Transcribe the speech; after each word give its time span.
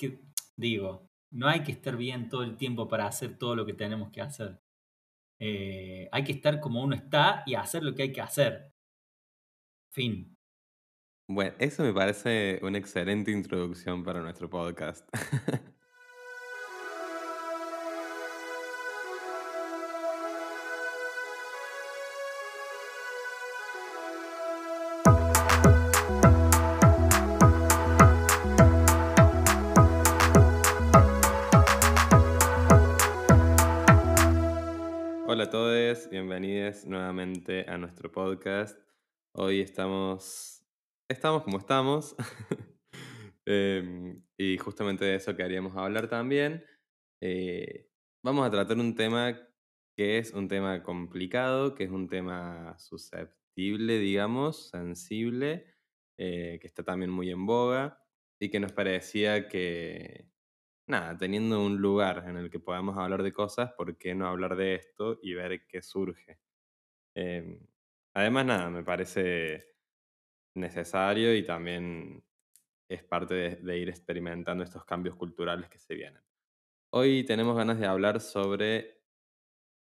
que, 0.00 0.22
digo, 0.56 1.06
no 1.30 1.46
hay 1.48 1.62
que 1.62 1.72
estar 1.72 1.96
bien 1.96 2.28
todo 2.28 2.42
el 2.42 2.56
tiempo 2.56 2.88
para 2.88 3.06
hacer 3.06 3.36
todo 3.38 3.54
lo 3.54 3.66
que 3.66 3.74
tenemos 3.74 4.10
que 4.10 4.22
hacer. 4.22 4.58
Eh, 5.38 6.08
hay 6.10 6.24
que 6.24 6.32
estar 6.32 6.60
como 6.60 6.82
uno 6.82 6.94
está 6.94 7.42
y 7.46 7.54
hacer 7.54 7.82
lo 7.82 7.94
que 7.94 8.02
hay 8.02 8.12
que 8.12 8.20
hacer. 8.20 8.72
Fin. 9.92 10.36
Bueno, 11.28 11.54
eso 11.58 11.82
me 11.82 11.92
parece 11.92 12.58
una 12.62 12.78
excelente 12.78 13.30
introducción 13.30 14.02
para 14.02 14.20
nuestro 14.20 14.48
podcast. 14.48 15.08
todos, 35.50 36.08
bienvenidos 36.08 36.84
nuevamente 36.86 37.68
a 37.68 37.76
nuestro 37.76 38.12
podcast. 38.12 38.78
Hoy 39.34 39.60
estamos, 39.60 40.64
estamos 41.08 41.42
como 41.42 41.58
estamos, 41.58 42.14
Em, 43.46 44.22
y 44.38 44.58
justamente 44.58 45.04
de 45.04 45.16
eso 45.16 45.34
queríamos 45.34 45.74
hablar 45.74 46.08
también. 46.08 46.64
Eh, 47.20 47.88
vamos 48.22 48.46
a 48.46 48.50
tratar 48.52 48.76
un 48.78 48.94
tema 48.94 49.40
que 49.96 50.18
es 50.18 50.32
un 50.34 50.46
tema 50.46 50.84
complicado, 50.84 51.74
que 51.74 51.82
es 51.82 51.90
un 51.90 52.06
tema 52.08 52.78
susceptible, 52.78 53.98
digamos, 53.98 54.68
sensible, 54.68 55.66
eh, 56.16 56.58
que 56.60 56.66
está 56.68 56.84
también 56.84 57.10
muy 57.10 57.28
en 57.28 57.44
boga 57.44 57.98
y 58.40 58.50
que 58.50 58.60
nos 58.60 58.70
parecía 58.70 59.48
que, 59.48 60.30
nada, 60.90 61.16
teniendo 61.18 61.64
un 61.64 61.78
lugar 61.80 62.24
en 62.28 62.36
el 62.36 62.50
que 62.50 62.60
podamos 62.60 62.98
hablar 62.98 63.22
de 63.22 63.32
cosas, 63.32 63.72
¿por 63.72 63.96
qué 63.98 64.14
no 64.14 64.26
hablar 64.28 64.56
de 64.56 64.74
esto 64.74 65.18
y 65.22 65.34
ver 65.34 65.66
qué 65.66 65.82
surge? 65.82 66.40
Em, 67.14 67.66
además, 68.14 68.46
nada, 68.46 68.70
me 68.70 68.84
parece 68.84 69.66
necesario 70.54 71.34
y 71.36 71.44
también 71.46 72.24
es 72.88 73.04
parte 73.04 73.34
de, 73.34 73.56
de 73.56 73.78
ir 73.78 73.88
experimentando 73.90 74.64
estos 74.64 74.84
cambios 74.84 75.16
culturales 75.16 75.68
que 75.70 75.78
se 75.78 75.94
vienen. 75.94 76.22
Hoy 76.92 77.24
tenemos 77.24 77.56
ganas 77.56 77.78
de 77.80 77.86
hablar 77.86 78.20
sobre 78.20 79.02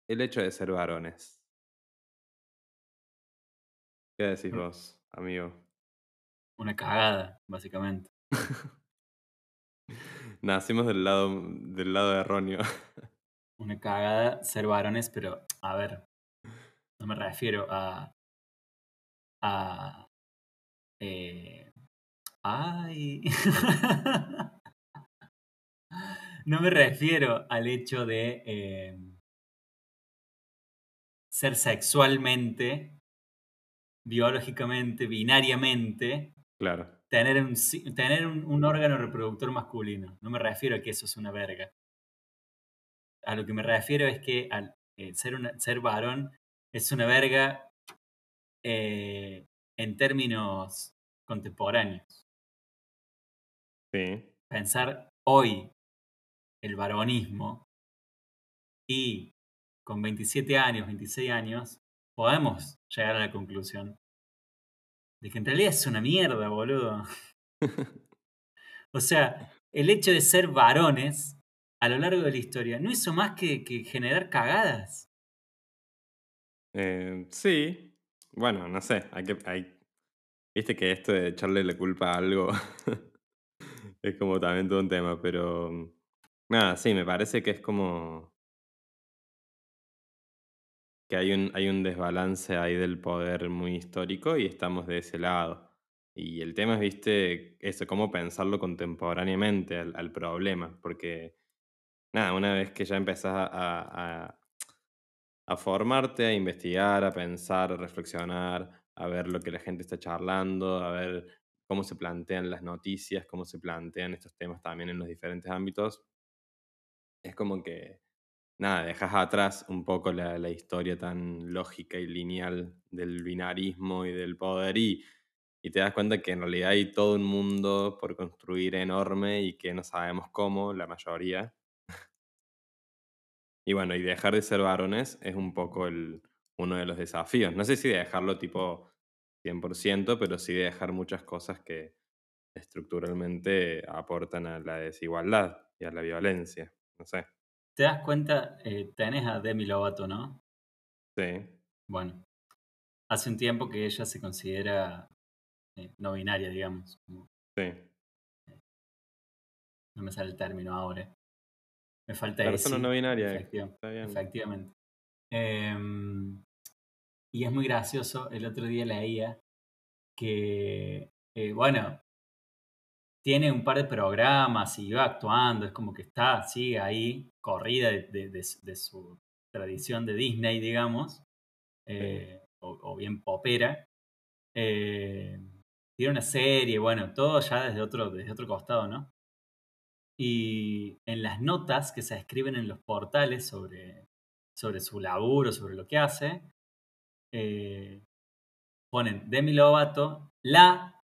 el 0.08 0.20
hecho 0.22 0.42
de 0.42 0.50
ser 0.52 0.72
varones. 0.72 1.42
¿Qué 4.18 4.24
decís 4.24 4.52
Mm. 4.52 4.58
vos, 4.58 5.00
amigo? 5.12 5.54
Una 6.58 6.76
cagada, 6.76 7.40
básicamente. 7.46 8.10
Nacimos 10.42 10.86
del 10.86 11.04
lado, 11.04 11.42
del 11.50 11.92
lado 11.92 12.20
erróneo. 12.20 12.58
Una 13.58 13.80
cagada 13.80 14.42
ser 14.42 14.66
varones, 14.66 15.10
pero 15.10 15.46
a 15.62 15.76
ver, 15.76 16.04
no 17.00 17.06
me 17.06 17.14
refiero 17.14 17.66
a. 17.70 18.14
a. 19.42 20.08
eh, 21.00 21.72
ay. 22.42 23.22
no 26.46 26.60
me 26.60 26.70
refiero 26.70 27.46
al 27.48 27.66
hecho 27.66 28.04
de 28.04 28.42
eh, 28.46 28.98
ser 31.30 31.56
sexualmente, 31.56 32.98
biológicamente, 34.06 35.06
binariamente, 35.06 36.36
Claro. 36.58 36.95
Tener 37.10 37.42
un, 37.44 37.54
tener 37.94 38.26
un, 38.26 38.44
un 38.44 38.64
órgano 38.64 38.98
reproductor 38.98 39.50
masculino. 39.52 40.18
No 40.20 40.30
me 40.30 40.38
refiero 40.38 40.76
a 40.76 40.80
que 40.82 40.90
eso 40.90 41.06
es 41.06 41.16
una 41.16 41.30
verga. 41.30 41.70
A 43.24 43.34
lo 43.34 43.44
que 43.44 43.52
me 43.52 43.62
refiero 43.62 44.06
es 44.06 44.20
que 44.20 44.48
al 44.50 44.74
eh, 44.96 45.14
ser, 45.14 45.34
una- 45.34 45.58
ser 45.58 45.80
varón 45.80 46.30
es 46.72 46.92
una 46.92 47.06
verga 47.06 47.68
eh, 48.64 49.46
en 49.78 49.96
términos 49.96 50.92
contemporáneos. 51.26 52.24
Sí. 53.92 54.32
Pensar 54.48 55.10
hoy 55.26 55.70
el 56.62 56.76
varonismo 56.76 57.64
y 58.88 59.32
con 59.84 60.02
27 60.02 60.58
años, 60.58 60.86
26 60.86 61.30
años, 61.30 61.78
podemos 62.16 62.76
llegar 62.94 63.16
a 63.16 63.20
la 63.20 63.30
conclusión 63.32 63.96
de 65.20 65.30
que 65.30 65.38
en 65.38 65.44
realidad 65.44 65.70
es 65.70 65.86
una 65.86 66.00
mierda, 66.00 66.48
boludo. 66.48 67.02
O 68.92 69.00
sea, 69.00 69.52
el 69.72 69.90
hecho 69.90 70.10
de 70.10 70.22
ser 70.22 70.48
varones 70.48 71.38
a 71.82 71.88
lo 71.90 71.98
largo 71.98 72.22
de 72.22 72.30
la 72.30 72.36
historia 72.38 72.80
no 72.80 72.90
hizo 72.90 73.12
más 73.12 73.32
que, 73.32 73.62
que 73.62 73.84
generar 73.84 74.30
cagadas. 74.30 75.12
Eh, 76.72 77.26
sí. 77.30 77.94
Bueno, 78.32 78.68
no 78.68 78.80
sé. 78.80 79.04
Hay 79.12 79.24
que, 79.24 79.36
hay... 79.44 79.78
Viste 80.54 80.74
que 80.74 80.92
esto 80.92 81.12
de 81.12 81.28
echarle 81.28 81.62
la 81.62 81.76
culpa 81.76 82.12
a 82.12 82.18
algo 82.18 82.48
es 84.02 84.16
como 84.16 84.40
también 84.40 84.68
todo 84.68 84.80
un 84.80 84.88
tema, 84.88 85.20
pero 85.20 85.94
nada, 86.48 86.76
sí, 86.78 86.94
me 86.94 87.04
parece 87.04 87.42
que 87.42 87.50
es 87.50 87.60
como 87.60 88.35
que 91.08 91.16
hay 91.16 91.32
un, 91.32 91.50
hay 91.54 91.68
un 91.68 91.82
desbalance 91.82 92.56
ahí 92.56 92.74
del 92.74 93.00
poder 93.00 93.48
muy 93.48 93.76
histórico 93.76 94.36
y 94.36 94.46
estamos 94.46 94.86
de 94.86 94.98
ese 94.98 95.18
lado. 95.18 95.70
Y 96.14 96.40
el 96.40 96.54
tema 96.54 96.74
es, 96.74 96.80
viste, 96.80 97.56
eso, 97.60 97.86
cómo 97.86 98.10
pensarlo 98.10 98.58
contemporáneamente 98.58 99.76
al, 99.78 99.94
al 99.96 100.12
problema, 100.12 100.78
porque 100.82 101.36
nada, 102.14 102.34
una 102.34 102.54
vez 102.54 102.72
que 102.72 102.84
ya 102.86 102.96
empezás 102.96 103.34
a, 103.52 104.26
a- 104.26 104.40
a 105.46 105.56
formarte, 105.56 106.24
a 106.26 106.32
investigar, 106.32 107.04
a 107.04 107.12
pensar, 107.12 107.72
a 107.72 107.76
reflexionar, 107.76 108.70
a 108.94 109.06
ver 109.06 109.28
lo 109.28 109.40
que 109.40 109.50
la 109.50 109.58
gente 109.60 109.82
está 109.82 109.98
charlando, 109.98 110.78
a 110.82 110.90
ver 110.92 111.26
cómo 111.66 111.82
se 111.84 111.96
plantean 111.96 112.50
las 112.50 112.62
noticias, 112.62 113.26
cómo 113.26 113.44
se 113.44 113.58
plantean 113.58 114.14
estos 114.14 114.34
temas 114.36 114.62
también 114.62 114.90
en 114.90 114.98
los 114.98 115.08
diferentes 115.08 115.50
ámbitos, 115.50 116.02
es 117.22 117.34
como 117.34 117.62
que, 117.62 118.00
nada, 118.58 118.84
dejas 118.84 119.14
atrás 119.14 119.64
un 119.68 119.84
poco 119.84 120.12
la, 120.12 120.38
la 120.38 120.50
historia 120.50 120.98
tan 120.98 121.52
lógica 121.52 121.98
y 121.98 122.06
lineal 122.06 122.74
del 122.90 123.22
binarismo 123.22 124.04
y 124.06 124.12
del 124.12 124.36
poder 124.36 124.78
y, 124.78 125.04
y 125.62 125.70
te 125.70 125.80
das 125.80 125.92
cuenta 125.92 126.22
que 126.22 126.32
en 126.32 126.40
realidad 126.40 126.70
hay 126.70 126.92
todo 126.92 127.14
un 127.16 127.24
mundo 127.24 127.98
por 128.00 128.16
construir 128.16 128.74
enorme 128.76 129.42
y 129.42 129.58
que 129.58 129.74
no 129.74 129.82
sabemos 129.82 130.28
cómo, 130.30 130.72
la 130.72 130.86
mayoría. 130.86 131.54
Y 133.66 133.72
bueno, 133.72 133.94
y 133.96 134.02
dejar 134.02 134.34
de 134.34 134.42
ser 134.42 134.60
varones 134.60 135.18
es 135.22 135.34
un 135.34 135.52
poco 135.52 135.88
el, 135.88 136.22
uno 136.58 136.76
de 136.76 136.86
los 136.86 136.96
desafíos. 136.96 137.54
No 137.54 137.64
sé 137.64 137.76
si 137.76 137.88
de 137.88 137.98
dejarlo 137.98 138.38
tipo 138.38 138.92
100%, 139.44 140.18
pero 140.18 140.38
sí 140.38 140.54
de 140.54 140.64
dejar 140.64 140.92
muchas 140.92 141.24
cosas 141.24 141.60
que 141.60 141.94
estructuralmente 142.54 143.84
aportan 143.88 144.46
a 144.46 144.60
la 144.60 144.76
desigualdad 144.78 145.58
y 145.80 145.84
a 145.84 145.90
la 145.90 146.02
violencia. 146.02 146.72
No 146.98 147.06
sé. 147.06 147.26
¿Te 147.76 147.82
das 147.82 148.02
cuenta? 148.02 148.58
Eh, 148.64 148.92
tenés 148.96 149.26
a 149.26 149.40
Demi 149.40 149.66
Lovato, 149.66 150.06
¿no? 150.06 150.42
Sí. 151.16 151.46
Bueno, 151.88 152.24
hace 153.10 153.30
un 153.30 153.36
tiempo 153.36 153.68
que 153.68 153.84
ella 153.84 154.04
se 154.06 154.20
considera 154.20 155.08
eh, 155.76 155.92
no 155.98 156.12
binaria, 156.14 156.48
digamos. 156.48 156.98
como- 157.06 157.28
Sí. 157.56 157.72
no 159.96 160.02
me 160.02 160.12
sale 160.12 160.30
el 160.30 160.36
término 160.36 160.74
ahora. 160.74 161.14
Me 162.08 162.14
falta 162.14 162.44
Persona 162.44 162.78
no 162.78 162.90
binaria. 162.90 163.32
Efectiva- 163.34 163.66
Está 163.66 163.90
bien. 163.90 164.04
efectivamente. 164.04 164.72
Em, 165.30 166.42
y 167.34 167.44
es 167.44 167.52
muy 167.52 167.64
gracioso. 167.66 168.30
El 168.30 168.46
otro 168.46 168.64
día 168.66 168.84
leía 168.86 169.40
que, 170.16 171.10
eh, 171.34 171.52
bueno, 171.52 172.00
tiene 173.26 173.52
un 173.52 173.64
par 173.64 173.78
de 173.78 173.84
programas 173.86 174.78
y 174.78 174.92
va 174.92 175.04
actuando. 175.06 175.66
Es 175.66 175.72
como 175.72 175.92
que 175.94 176.02
está, 176.02 176.42
sigue 176.44 176.80
ahí, 176.80 177.30
corrida 177.42 177.90
de, 177.90 178.04
de- 178.04 178.30
de 178.30 178.44
su- 178.44 178.60
de 178.64 178.76
su 178.76 179.18
tradición 179.52 180.06
de 180.06 180.14
Disney, 180.14 180.60
digamos. 180.60 181.22
eh, 181.88 182.42
o, 182.60 182.78
o 182.82 182.96
bien 182.96 183.22
popera. 183.22 183.86
Eh, 184.56 185.38
tiene 185.98 186.12
una 186.12 186.22
serie, 186.22 186.78
bueno, 186.80 187.14
todo 187.14 187.40
ya 187.40 187.66
desde 187.68 187.82
otro, 187.82 188.10
desde 188.10 188.32
otro 188.32 188.46
costado, 188.48 188.88
¿no? 188.88 189.10
Y 190.18 190.98
en 191.06 191.22
las 191.22 191.40
notas 191.42 191.92
que 191.92 192.02
se 192.02 192.16
escriben 192.16 192.56
en 192.56 192.68
los 192.68 192.80
portales 192.80 193.46
sobre, 193.46 194.08
sobre 194.56 194.80
su 194.80 195.00
laburo, 195.00 195.52
sobre 195.52 195.74
lo 195.74 195.86
que 195.86 195.98
hace, 195.98 196.42
eh, 197.32 198.02
ponen 198.90 199.30
Demi 199.30 199.52
Lovato, 199.52 200.32
la 200.44 201.02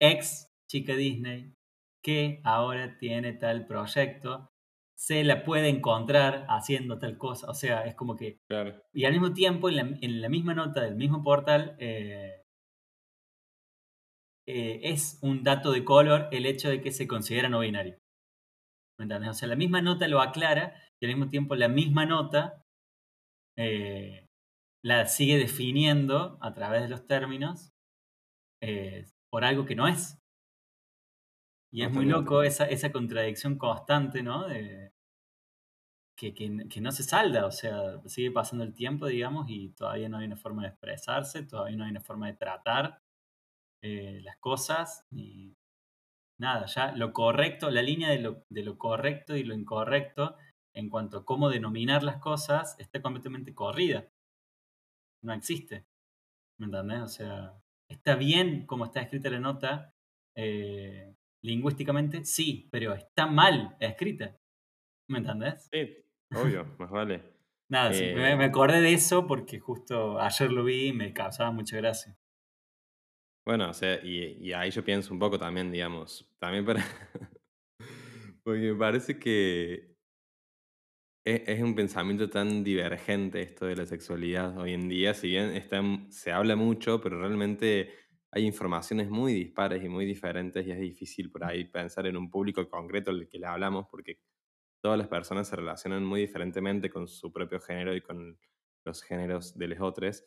ex 0.00 0.51
chica 0.72 0.96
Disney, 0.96 1.54
que 2.02 2.40
ahora 2.44 2.96
tiene 2.98 3.34
tal 3.34 3.66
proyecto, 3.66 4.50
se 4.96 5.22
la 5.22 5.44
puede 5.44 5.68
encontrar 5.68 6.46
haciendo 6.48 6.98
tal 6.98 7.18
cosa. 7.18 7.50
O 7.50 7.54
sea, 7.54 7.82
es 7.84 7.94
como 7.94 8.16
que 8.16 8.38
Claro. 8.48 8.82
y 8.94 9.04
al 9.04 9.12
mismo 9.12 9.34
tiempo, 9.34 9.68
en 9.68 9.76
la, 9.76 9.82
en 9.82 10.22
la 10.22 10.28
misma 10.30 10.54
nota 10.54 10.80
del 10.80 10.96
mismo 10.96 11.22
portal, 11.22 11.76
eh, 11.78 12.42
eh, 14.48 14.80
es 14.82 15.18
un 15.22 15.42
dato 15.44 15.72
de 15.72 15.84
color 15.84 16.28
el 16.32 16.46
hecho 16.46 16.70
de 16.70 16.80
que 16.80 16.90
se 16.90 17.06
considera 17.06 17.48
no 17.50 17.60
binario. 17.60 17.98
¿Me 18.98 19.04
entendés? 19.04 19.30
O 19.30 19.34
sea, 19.34 19.48
la 19.48 19.56
misma 19.56 19.82
nota 19.82 20.08
lo 20.08 20.20
aclara 20.20 20.74
y 21.00 21.06
al 21.06 21.12
mismo 21.12 21.28
tiempo 21.30 21.54
la 21.54 21.68
misma 21.68 22.06
nota 22.06 22.64
eh, 23.58 24.26
la 24.82 25.06
sigue 25.06 25.36
definiendo 25.36 26.38
a 26.40 26.54
través 26.54 26.82
de 26.82 26.88
los 26.88 27.06
términos 27.06 27.68
por 29.30 29.44
algo 29.44 29.64
que 29.66 29.74
no 29.74 29.88
es. 29.88 30.21
Y 31.72 31.82
es 31.82 31.90
muy 31.90 32.04
loco 32.04 32.42
esa, 32.42 32.66
esa 32.66 32.92
contradicción 32.92 33.56
constante, 33.56 34.22
¿no? 34.22 34.46
De, 34.46 34.92
que, 36.14 36.34
que, 36.34 36.80
no 36.80 36.92
se 36.92 37.02
salda, 37.02 37.46
o 37.46 37.50
sea, 37.50 38.00
sigue 38.06 38.30
pasando 38.30 38.62
el 38.64 38.74
tiempo, 38.74 39.06
digamos, 39.06 39.46
y 39.48 39.70
todavía 39.70 40.08
no 40.08 40.18
hay 40.18 40.26
una 40.26 40.36
forma 40.36 40.62
de 40.62 40.68
expresarse, 40.68 41.42
todavía 41.42 41.76
no 41.76 41.84
hay 41.84 41.90
una 41.90 42.00
forma 42.00 42.26
de 42.28 42.34
tratar 42.34 43.02
eh, 43.82 44.20
las 44.22 44.36
cosas, 44.36 45.06
ni 45.10 45.56
nada, 46.38 46.66
ya 46.66 46.92
lo 46.92 47.12
correcto, 47.12 47.70
la 47.70 47.82
línea 47.82 48.10
de 48.10 48.20
lo, 48.20 48.44
de 48.50 48.62
lo 48.62 48.78
correcto 48.78 49.36
y 49.36 49.44
lo 49.44 49.54
incorrecto 49.54 50.36
en 50.74 50.90
cuanto 50.90 51.18
a 51.18 51.24
cómo 51.24 51.50
denominar 51.50 52.02
las 52.02 52.18
cosas 52.18 52.76
está 52.78 53.02
completamente 53.02 53.54
corrida. 53.54 54.08
No 55.22 55.32
existe. 55.32 55.86
¿Me 56.58 56.66
entendés? 56.66 57.00
O 57.00 57.08
sea, 57.08 57.54
está 57.88 58.14
bien 58.16 58.66
como 58.66 58.84
está 58.84 59.00
escrita 59.00 59.30
la 59.30 59.40
nota, 59.40 59.94
eh, 60.36 61.14
lingüísticamente, 61.42 62.24
sí, 62.24 62.68
pero 62.70 62.94
está 62.94 63.26
mal 63.26 63.76
escrita. 63.80 64.36
¿Me 65.08 65.18
entendés? 65.18 65.68
Sí, 65.72 65.96
obvio, 66.34 66.64
más 66.78 66.90
vale. 66.90 67.22
Nada, 67.68 67.92
sí, 67.92 68.04
me, 68.04 68.36
me, 68.36 68.44
eh, 68.44 68.48
acordé 68.48 68.80
de 68.80 68.92
eso 68.92 69.26
porque 69.26 69.58
justo 69.58 70.20
ayer 70.20 70.52
lo 70.52 70.64
vi 70.64 70.88
y 70.88 70.92
me 70.92 71.12
causaba 71.12 71.50
mucha 71.50 71.76
gracia. 71.78 72.16
Bueno, 73.44 73.70
o 73.70 73.74
sea, 73.74 73.98
y, 74.04 74.38
y 74.40 74.52
ahí 74.52 74.70
yo 74.70 74.84
pienso 74.84 75.12
un 75.12 75.18
poco 75.18 75.38
también, 75.38 75.72
digamos, 75.72 76.30
también 76.38 76.64
para... 76.64 76.84
porque 78.44 78.72
me 78.72 78.78
parece 78.78 79.18
que 79.18 79.96
es, 81.24 81.42
es, 81.46 81.62
un 81.62 81.74
pensamiento 81.74 82.28
tan 82.28 82.62
divergente 82.62 83.42
esto 83.42 83.66
de 83.66 83.76
la 83.76 83.86
sexualidad 83.86 84.58
hoy 84.58 84.74
en 84.74 84.88
día, 84.88 85.14
si 85.14 85.28
bien 85.28 85.50
está, 85.50 85.82
se 86.10 86.30
habla 86.30 86.56
mucho, 86.56 87.00
pero 87.00 87.20
realmente 87.20 88.01
hay 88.32 88.46
informaciones 88.46 89.10
muy 89.10 89.34
dispares 89.34 89.84
y 89.84 89.88
muy 89.88 90.06
diferentes 90.06 90.66
y 90.66 90.70
es 90.70 90.80
difícil 90.80 91.30
por 91.30 91.44
ahí 91.44 91.64
pensar 91.64 92.06
en 92.06 92.16
un 92.16 92.30
público 92.30 92.66
concreto 92.68 93.10
al 93.10 93.28
que 93.28 93.38
le 93.38 93.46
hablamos 93.46 93.86
porque 93.90 94.20
todas 94.82 94.98
las 94.98 95.08
personas 95.08 95.48
se 95.48 95.56
relacionan 95.56 96.04
muy 96.04 96.22
diferentemente 96.22 96.90
con 96.90 97.06
su 97.06 97.30
propio 97.30 97.60
género 97.60 97.94
y 97.94 98.00
con 98.00 98.38
los 98.86 99.02
géneros 99.02 99.56
de 99.56 99.68
los 99.68 99.80
otros. 99.80 100.24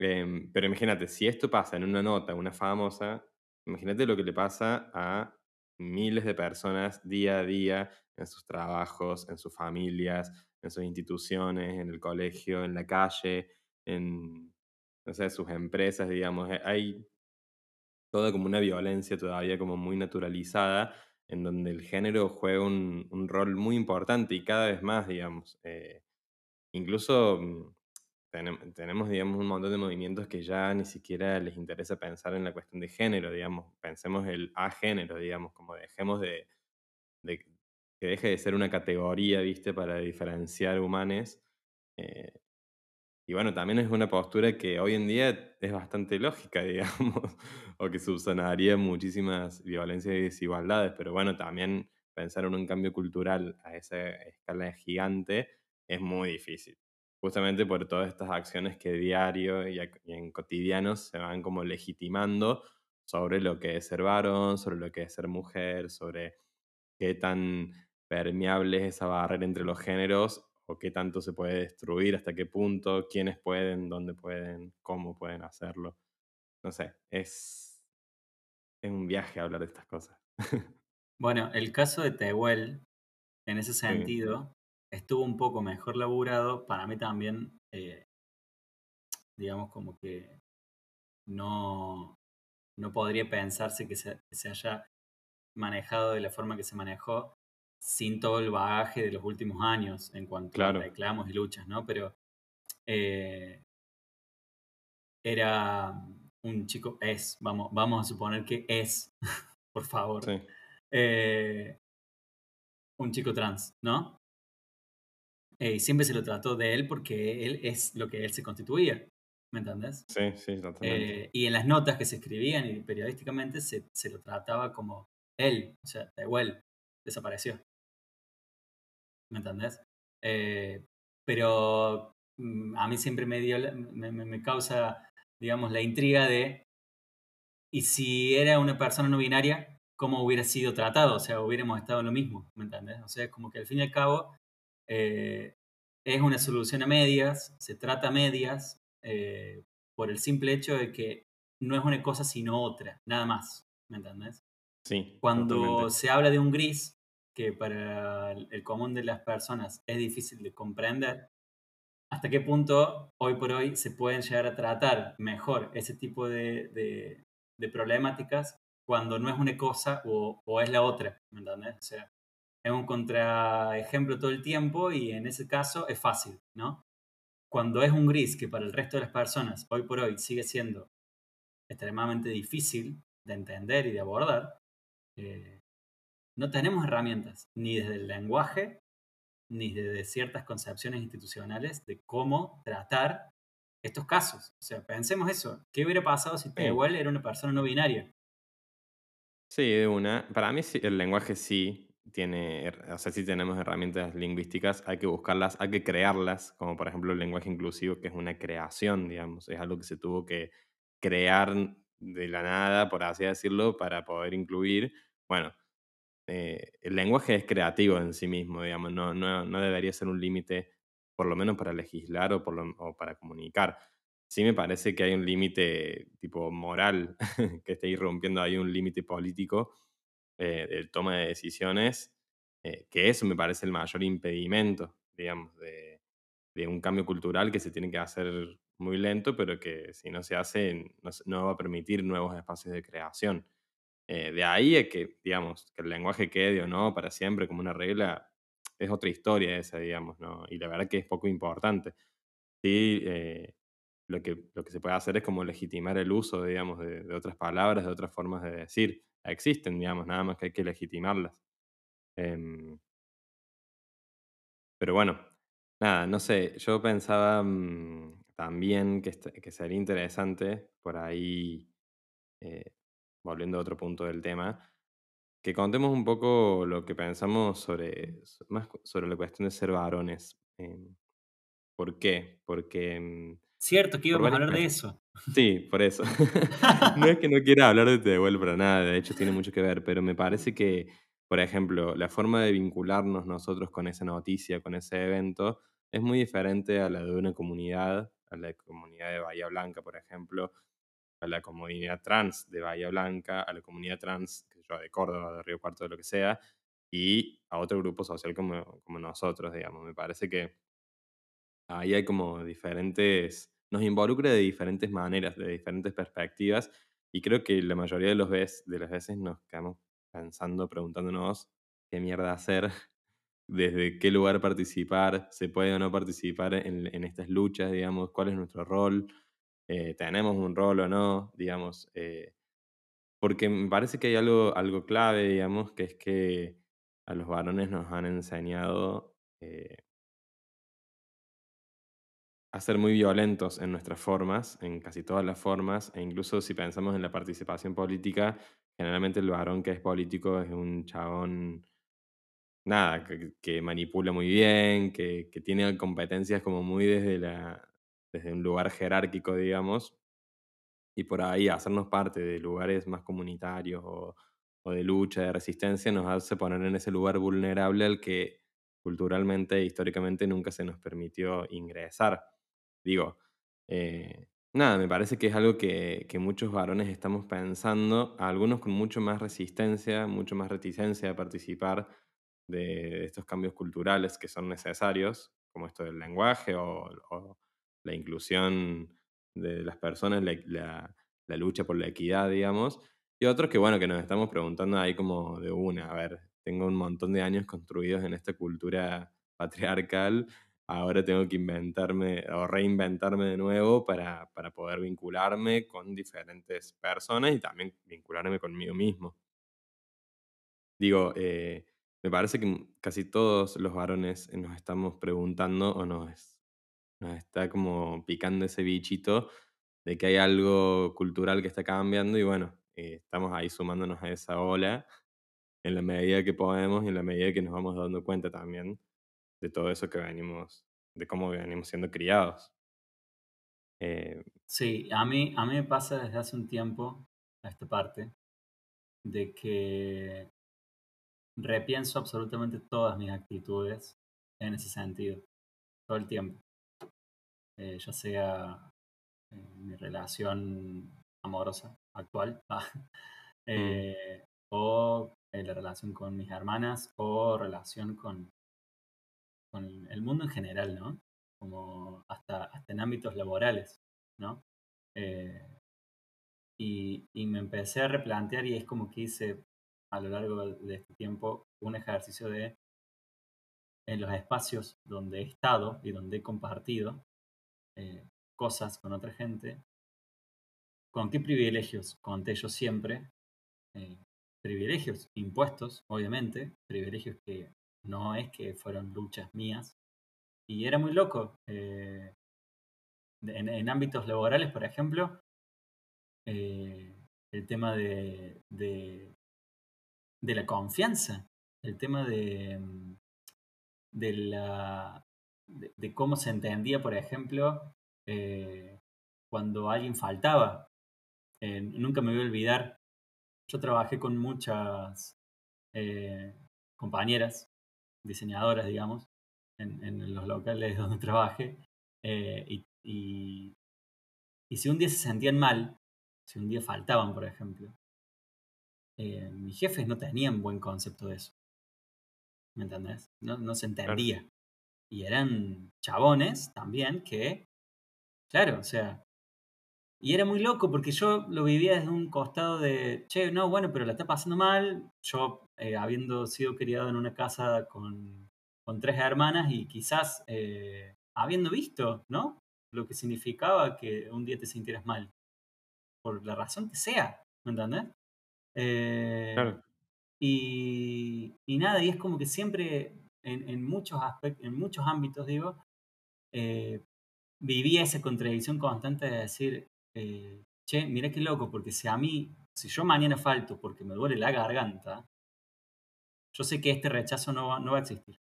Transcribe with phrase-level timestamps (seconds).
[0.00, 3.24] Em, pero imagínate, si esto pasa en una nota, una famosa,
[3.66, 5.36] imagínate lo que le pasa a
[5.78, 10.32] miles de personas día a día en sus trabajos, en sus familias,
[10.62, 13.48] en sus instituciones, en el colegio, en la calle,
[13.84, 14.52] en
[15.08, 16.50] no sus empresas, digamos.
[16.50, 17.06] Eh, hay
[18.10, 20.94] toda como una violencia todavía como muy naturalizada,
[21.28, 25.58] en donde el género juega un, un rol muy importante y cada vez más, digamos.
[25.62, 26.02] Eh,
[26.72, 27.74] incluso mm,
[28.30, 32.52] tenemos, digamos, un montón de movimientos que ya ni siquiera les interesa pensar en la
[32.52, 36.46] cuestión de género, digamos, pensemos el a género, digamos, como dejemos de,
[37.22, 37.38] de
[38.00, 41.42] que deje de ser una categoría, viste, para diferenciar humanes.
[41.96, 42.32] Eh,
[43.28, 47.36] y bueno, también es una postura que hoy en día es bastante lógica, digamos,
[47.78, 53.56] o que subsanaría muchísimas violencias y desigualdades, pero bueno, también pensar en un cambio cultural
[53.64, 55.48] a esa escala gigante
[55.86, 56.78] es muy difícil
[57.20, 62.62] justamente por todas estas acciones que diario y, en cotidianos se van como legitimando
[63.04, 66.36] sobre lo que es ser varón, sobre lo que es ser mujer, sobre
[66.98, 67.72] qué tan
[68.08, 72.46] permeable es esa barrera entre los géneros o qué tanto se puede destruir, hasta qué
[72.46, 75.96] punto, quiénes pueden, dónde pueden, cómo pueden hacerlo.
[76.62, 77.80] No sé, es,
[78.82, 80.18] es un viaje hablar de estas cosas.
[81.20, 82.86] Bueno, el caso de Tehuel,
[83.44, 84.54] en ese sentido,
[84.92, 88.06] estuvo un poco mejor laburado, para mí también, eh,
[89.36, 90.38] digamos como que
[91.26, 92.16] no,
[92.78, 94.88] no podría pensarse que se, haya
[95.56, 97.37] manejado de la forma que se manejó
[97.80, 101.86] sin todo el bagaje de los últimos años en cuanto a reclamos y luchas, ¿no?
[101.86, 102.14] Pero
[102.86, 103.62] eh,
[105.24, 105.92] era
[106.44, 109.14] un chico, es, vamos, vamos a suponer que es,
[109.72, 110.22] por favor,
[110.92, 111.78] eh,
[112.98, 114.18] un chico trans, ¿no?
[115.60, 118.42] Eh, y siempre se lo trató de él porque él es lo que él se
[118.42, 119.08] constituía.
[119.52, 120.04] ¿Me entendés?
[120.08, 121.24] Sí, sí, totalmente.
[121.24, 125.08] Eh, y en las notas que se escribían y periodísticamente se, se lo trataba como
[125.38, 126.62] él, o sea, igual,
[127.04, 127.58] desapareció.
[129.30, 129.80] ¿Me entendés?
[130.22, 130.84] Eh,
[131.24, 133.58] pero mm, a mí siempre me, dio,
[133.92, 134.98] me, me, causa,
[135.40, 136.66] digamos, la intriga de,
[137.70, 141.16] ¿y si era una persona no binaria, cómo hubiera sido tratado?
[141.16, 143.00] O sea, hubiéramos estado en lo mismo, ¿me entendés?
[143.04, 144.34] O sea, como que al fin y al cabo
[144.86, 145.56] eh,
[146.04, 150.92] es una solución a medias, se trata a medias, eh, por el simple hecho de
[150.92, 151.26] que
[151.60, 154.44] no es una cosa sino otra, nada más, ¿me entendés?
[154.84, 155.18] Sí.
[155.20, 156.97] Cuando se habla de un gris,
[157.38, 161.30] que para el común de las personas es difícil de comprender,
[162.10, 167.24] hasta qué punto hoy por hoy se pueden llegar a tratar mejor ese tipo de,
[167.72, 171.76] problemáticas cuando no es una cosa o, o, es la otra, ¿me entendés?
[171.76, 172.12] O sea,
[172.64, 176.84] es un contraejemplo todo el tiempo y en ese caso es fácil, ¿no?
[177.48, 180.42] Cuando es un gris que para el resto de las personas hoy por hoy sigue
[180.42, 180.90] siendo
[181.70, 184.58] extremadamente difícil de entender y de abordar,
[185.16, 185.60] eh,
[186.38, 188.80] no tenemos herramientas, ni desde el lenguaje,
[189.50, 193.32] ni desde ciertas concepciones institucionales de cómo tratar
[193.82, 194.54] estos casos.
[194.60, 195.66] O sea, pensemos eso.
[195.72, 198.14] ¿Qué hubiera pasado si Tehuel era una persona no binaria?
[199.50, 200.28] Sí, de una.
[200.32, 205.56] Para mí el lenguaje sí, tiene, o sea, si tenemos herramientas lingüísticas, hay que buscarlas,
[205.60, 209.58] hay que crearlas, como por ejemplo el lenguaje inclusivo, que es una creación, digamos, es
[209.58, 210.52] algo que se tuvo que
[211.00, 211.52] crear
[211.98, 214.92] de la nada, por así decirlo, para poder incluir.
[215.26, 215.52] Bueno,
[216.28, 220.20] eh, el lenguaje es creativo en sí mismo, digamos, no, no, no debería ser un
[220.20, 220.70] límite,
[221.16, 222.44] por lo menos para legislar o,
[222.96, 223.78] para comunicar.
[224.28, 227.16] Sí me parece que hay un límite tipo moral
[227.64, 229.74] que está irrumpiendo, hay un límite político
[230.38, 232.14] eh, de toma de decisiones,
[232.62, 236.00] eh, que eso me parece el mayor impedimento, digamos, de,
[236.66, 240.34] un cambio cultural que se tiene que hacer muy lento, pero que si no se
[240.34, 240.92] hace
[241.24, 243.46] no va a permitir nuevos espacios de creación.
[244.08, 247.60] Eh, de ahí es que, digamos, que el lenguaje quede o no para siempre como
[247.60, 248.30] una regla,
[248.78, 250.44] es otra historia esa, digamos, ¿no?
[250.50, 251.94] Y la verdad que es poco importante.
[252.62, 253.54] Sí, eh,
[254.08, 257.36] lo, que, lo que se puede hacer es como legitimar el uso, digamos, de, otras
[257.36, 259.04] palabras, de otras formas de decir.
[259.24, 261.34] Existen, digamos, nada más que hay que legitimarlas.
[262.16, 262.76] Eh,
[264.78, 265.18] pero bueno,
[265.80, 269.12] nada, no sé, yo pensaba mmm, también que,
[269.42, 271.68] que, sería interesante por ahí
[272.40, 272.72] eh,
[273.22, 274.70] volviendo a otro punto del tema,
[275.42, 280.38] que contemos un poco lo que pensamos sobre, más sobre la cuestión de ser varones.
[280.58, 280.88] Eh,
[281.76, 282.40] ¿Por qué?
[282.44, 282.98] Porque...
[283.00, 285.00] Mm, Cierto que íbamos a hablar de eso.
[285.34, 286.02] Sí, por eso.
[286.96, 289.62] no es que no quiera hablar de Te para nada, de hecho tiene mucho que
[289.62, 290.88] ver, pero me parece que,
[291.26, 295.60] por ejemplo, la forma de vincularnos nosotros con esa noticia, con ese evento,
[295.90, 299.96] es muy diferente a la de una comunidad, a la comunidad de Bahía Blanca, por
[299.96, 300.52] ejemplo,
[301.20, 305.58] a la comunidad trans de Bahía Blanca, a la comunidad trans de Córdoba, de Río
[305.58, 306.38] Cuarto, de lo que sea,
[306.90, 309.84] y a otro grupo social como, como nosotros, digamos.
[309.84, 310.54] Me parece que
[311.68, 316.70] ahí hay como diferentes, nos involucra de diferentes maneras, de diferentes perspectivas,
[317.12, 319.78] y creo que la mayoría de, los veces, de las veces nos quedamos
[320.12, 321.48] pensando, preguntándonos
[321.90, 322.70] qué mierda hacer,
[323.48, 328.28] desde qué lugar participar, se puede o no participar en, en estas luchas, digamos, cuál
[328.28, 329.08] es nuestro rol,
[329.68, 332.34] eh, tenemos un rol o no, digamos, eh,
[333.20, 336.58] porque me parece que hay algo, algo clave, digamos, que es que
[337.06, 339.76] a los varones nos han enseñado eh,
[342.52, 346.54] a ser muy violentos en nuestras formas, en casi todas las formas, e incluso si
[346.54, 348.38] pensamos en la participación política,
[348.78, 351.66] generalmente el varón que es político es un chabón,
[352.66, 357.67] nada, que, que manipula muy bien, que, que tiene competencias como muy desde la,
[358.12, 359.94] desde un lugar jerárquico, digamos,
[360.96, 364.16] y por ahí hacernos parte de lugares más comunitarios o,
[364.64, 368.40] o, de lucha, de resistencia, nos hace poner en ese lugar vulnerable al que
[368.82, 372.24] culturalmente e históricamente nunca se nos permitió ingresar.
[372.84, 373.18] Digo,
[373.68, 378.72] eh, nada, me parece que es algo que, que, muchos varones estamos pensando, algunos con
[378.72, 381.88] mucho más resistencia, mucho más reticencia a participar
[382.48, 387.38] de, estos cambios culturales que son necesarios, como esto del lenguaje o, o
[387.88, 388.96] la inclusión
[389.34, 390.94] de las personas, la,
[391.26, 392.80] la, lucha por la equidad, digamos,
[393.20, 396.66] y otros que, bueno, que nos estamos preguntando ahí como de una, a ver, tengo
[396.66, 400.26] un montón de años construidos en esta cultura patriarcal,
[400.66, 407.34] ahora tengo que inventarme o reinventarme de nuevo para, para poder vincularme con diferentes personas
[407.34, 409.16] y también vincularme conmigo mismo.
[410.78, 411.64] Digo, eh,
[412.02, 416.37] me parece que casi todos los varones nos estamos preguntando o nos
[417.00, 419.30] nos está como picando ese bichito
[419.84, 424.10] de que hay algo cultural que está cambiando y bueno, eh, estamos ahí sumándonos a
[424.10, 424.86] esa ola
[425.64, 428.80] en la medida que podemos y en la medida que nos vamos dando cuenta también
[429.40, 430.64] de todo eso que venimos,
[430.94, 432.52] de cómo venimos siendo criados.
[433.80, 437.06] Eh, sí, a mí, a mí me pasa desde hace un tiempo,
[437.44, 438.12] a esta parte,
[439.04, 440.30] de que
[441.36, 443.96] repienso absolutamente todas mis actitudes
[444.40, 445.20] en ese sentido,
[445.86, 446.42] todo el tiempo.
[447.58, 448.72] Eh, ya sea
[449.30, 450.90] mi relación
[451.24, 452.64] amorosa actual ah,
[453.46, 453.50] mm.
[453.50, 458.32] eh, o la relación con mis hermanas o relación con,
[459.52, 461.00] con el mundo en general, ¿no?
[461.38, 463.80] Como hasta, hasta en ámbitos laborales,
[464.18, 464.42] ¿no?
[464.96, 465.60] Eh,
[466.60, 469.44] y, y, me empecé a replantear y es como que hice
[469.92, 472.56] a lo largo de este tiempo un ejercicio de
[473.86, 477.04] en los espacios donde he estado y donde he compartido,
[477.78, 479.62] eh, cosas con otra gente,
[480.90, 483.12] ¿con qué privilegios conté yo siempre?
[483.74, 483.96] Eh,
[484.42, 487.54] privilegios impuestos, obviamente, privilegios que
[487.84, 489.76] no es que fueron luchas mías.
[490.48, 491.38] Y era muy loco.
[491.46, 492.16] Eh,
[493.22, 495.22] en, ámbitos laborales, por ejemplo,
[496.24, 499.16] el tema de, de,
[500.20, 501.30] de, la confianza,
[501.62, 502.60] el tema de,
[503.92, 505.07] de la,
[505.48, 507.74] de, cómo se entendía, por ejemplo,
[508.06, 508.80] eh,
[509.30, 510.68] cuando alguien faltaba.
[511.40, 512.80] Eh, nunca me voy a olvidar,
[513.48, 515.16] yo trabajé con muchas,
[515.74, 516.34] eh,
[516.76, 517.50] compañeras,
[518.04, 519.08] diseñadoras, digamos,
[519.58, 521.58] en, los locales donde trabaje.
[522.02, 523.56] Eh, y,
[524.50, 525.78] y, si un día se sentían mal,
[526.26, 527.72] si un día faltaban, por ejemplo,
[528.98, 531.32] eh, mis jefes no tenían buen concepto de eso.
[532.56, 533.12] ¿Me entendés?
[533.20, 534.26] No, no se entendía.
[534.90, 537.46] Y eran chabones también que,
[538.30, 539.02] claro, o sea,
[540.00, 543.72] y era muy loco porque yo lo vivía desde un costado de, che, no, bueno,
[543.72, 544.90] pero la está pasando mal.
[545.02, 548.30] Yo, eh, habiendo sido criado en una casa con,
[548.64, 552.40] con tres hermanas y quizás eh, habiendo visto, ¿no?
[552.72, 555.10] Lo que significaba que un día te sintieras mal.
[556.02, 557.84] Por la razón que sea, ¿me entendés?
[558.54, 559.62] Eh, claro.
[560.20, 562.94] Y, y, nada, y es como que siempre,
[563.28, 565.56] en, en muchos aspectos, en muchos ámbitos, digo,
[567.40, 572.34] vivía esa contradicción constante de decir, eh, che, mira qué loco, porque si a mí,
[572.56, 575.08] si yo mañana falto porque me duele la garganta,
[576.34, 578.18] yo sé que este rechazo no va, no va a existir.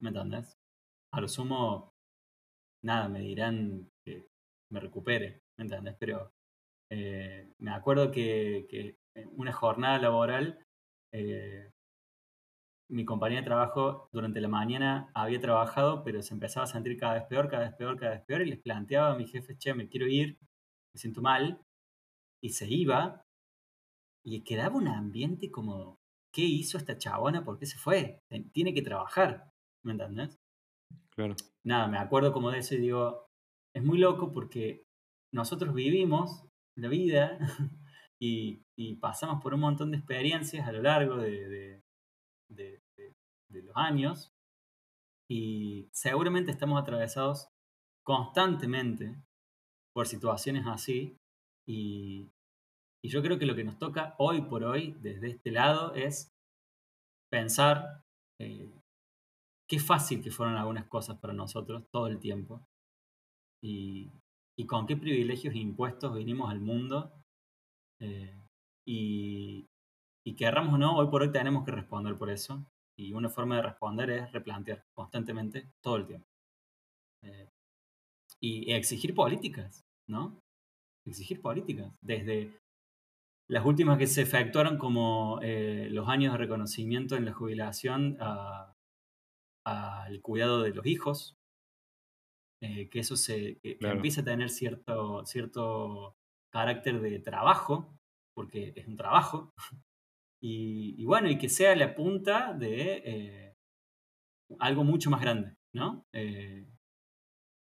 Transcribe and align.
¿Me 0.00 0.10
entendés? 0.10 0.58
A 1.12 1.20
lo 1.20 1.28
sumo, 1.28 1.94
nada, 2.82 3.08
me 3.08 3.20
dirán 3.20 3.90
que 4.04 4.28
me 4.70 4.80
recupere, 4.80 5.42
¿me 5.58 5.64
entendés? 5.64 5.96
Pero 5.98 6.32
eh, 6.90 7.52
me 7.58 7.72
acuerdo 7.72 8.10
que, 8.10 8.66
que, 8.68 8.96
una 9.36 9.52
jornada 9.52 9.98
laboral 9.98 10.66
eh, 11.12 11.70
mi 12.88 13.04
compañía 13.04 13.38
de 13.40 13.44
trabajo 13.44 14.08
durante 14.12 14.40
la 14.40 14.48
mañana 14.48 15.10
había 15.14 15.40
trabajado, 15.40 16.04
pero 16.04 16.22
se 16.22 16.34
empezaba 16.34 16.64
a 16.64 16.68
sentir 16.68 16.98
cada 16.98 17.14
vez 17.14 17.24
peor, 17.24 17.48
cada 17.48 17.64
vez 17.64 17.74
peor, 17.74 17.98
cada 17.98 18.12
vez 18.12 18.24
peor, 18.24 18.42
y 18.42 18.50
les 18.50 18.60
planteaba 18.60 19.12
a 19.12 19.16
mi 19.16 19.26
jefe, 19.26 19.56
che, 19.56 19.74
me 19.74 19.88
quiero 19.88 20.06
ir, 20.06 20.38
me 20.92 21.00
siento 21.00 21.22
mal, 21.22 21.60
y 22.42 22.50
se 22.50 22.66
iba, 22.68 23.22
y 24.24 24.42
quedaba 24.44 24.76
un 24.76 24.88
ambiente 24.88 25.50
como, 25.50 25.98
¿qué 26.32 26.42
hizo 26.42 26.78
esta 26.78 26.98
chabona? 26.98 27.44
¿Por 27.44 27.58
qué 27.58 27.66
se 27.66 27.78
fue? 27.78 28.20
Tiene 28.52 28.74
que 28.74 28.82
trabajar, 28.82 29.50
¿me 29.84 29.92
entendés? 29.92 30.36
Claro. 31.10 31.34
Nada, 31.64 31.88
me 31.88 31.98
acuerdo 31.98 32.32
como 32.32 32.50
de 32.50 32.58
eso 32.58 32.74
y 32.74 32.78
digo, 32.78 33.26
es 33.74 33.82
muy 33.82 33.98
loco 33.98 34.32
porque 34.32 34.84
nosotros 35.32 35.74
vivimos 35.74 36.46
la 36.76 36.88
vida 36.88 37.38
y, 38.20 38.62
pasamos 39.00 39.42
por 39.42 39.54
un 39.54 39.60
montón 39.60 39.90
de 39.90 39.98
experiencias 39.98 40.66
a 40.66 40.72
lo 40.72 40.82
largo 40.82 41.16
de 41.16 41.48
de, 41.48 41.83
los 42.48 43.76
años 43.76 44.32
y 45.28 45.88
seguramente 45.92 46.50
estamos 46.50 46.80
atravesados 46.80 47.48
constantemente 48.04 49.22
por 49.94 50.06
situaciones 50.06 50.66
así 50.66 51.16
y, 51.66 52.30
yo 53.06 53.20
creo 53.20 53.38
que 53.38 53.44
lo 53.44 53.54
que 53.54 53.64
nos 53.64 53.78
toca 53.78 54.14
hoy 54.16 54.40
por 54.40 54.64
hoy 54.64 54.96
desde 55.02 55.28
este 55.28 55.50
lado 55.50 55.92
es 55.94 56.32
pensar 57.30 58.02
eh, 58.40 58.80
qué 59.68 59.78
fácil 59.78 60.22
que 60.22 60.30
fueron 60.30 60.56
algunas 60.56 60.86
cosas 60.86 61.18
para 61.18 61.34
nosotros 61.34 61.84
todo 61.92 62.06
el 62.06 62.18
tiempo 62.18 62.66
y, 63.62 64.10
con 64.66 64.86
qué 64.86 64.96
privilegios 64.96 65.54
e 65.54 65.58
impuestos 65.58 66.14
vinimos 66.14 66.50
al 66.50 66.60
mundo 66.60 67.12
eh, 68.00 68.40
y, 68.86 69.68
y 70.26 70.34
querramos 70.34 70.74
o 70.74 70.78
no, 70.78 70.96
hoy 70.96 71.08
por 71.08 71.22
hoy 71.22 71.30
tenemos 71.30 71.64
que 71.64 71.72
responder 71.72 72.16
por 72.16 72.30
eso. 72.30 72.64
Y 72.96 73.12
una 73.12 73.28
forma 73.28 73.56
de 73.56 73.62
responder 73.62 74.10
es 74.10 74.32
replantear 74.32 74.84
constantemente 74.94 75.68
todo 75.82 75.96
el 75.96 76.06
tiempo. 76.06 76.28
Eh, 77.22 77.48
y 78.40 78.72
exigir 78.72 79.14
políticas, 79.14 79.84
¿no? 80.08 80.40
Exigir 81.06 81.40
políticas. 81.40 81.92
Desde 82.00 82.52
las 83.48 83.64
últimas 83.64 83.98
que 83.98 84.06
se 84.06 84.22
efectuaron 84.22 84.78
como 84.78 85.40
eh, 85.42 85.88
los 85.90 86.08
años 86.08 86.32
de 86.32 86.38
reconocimiento 86.38 87.16
en 87.16 87.26
la 87.26 87.32
jubilación 87.32 88.16
al 89.66 90.20
cuidado 90.22 90.62
de 90.62 90.74
los 90.74 90.86
hijos, 90.86 91.36
eh, 92.62 92.88
que 92.88 93.00
eso 93.00 93.16
se 93.16 93.58
empieza 93.62 94.22
a 94.22 94.24
tener 94.24 94.48
cierto, 94.48 95.26
cierto 95.26 96.16
carácter 96.50 97.00
de 97.00 97.18
trabajo, 97.18 97.94
porque 98.34 98.72
es 98.76 98.86
un 98.86 98.96
trabajo, 98.96 99.52
y, 100.46 101.02
bueno, 101.06 101.30
y 101.30 101.38
que 101.38 101.48
sea 101.48 101.74
la 101.74 101.94
punta 101.94 102.52
de 102.52 103.02
eh, 103.06 103.56
algo 104.58 104.84
mucho 104.84 105.08
más 105.08 105.22
grande, 105.22 105.56
¿no? 105.72 106.04
Eh, 106.12 106.68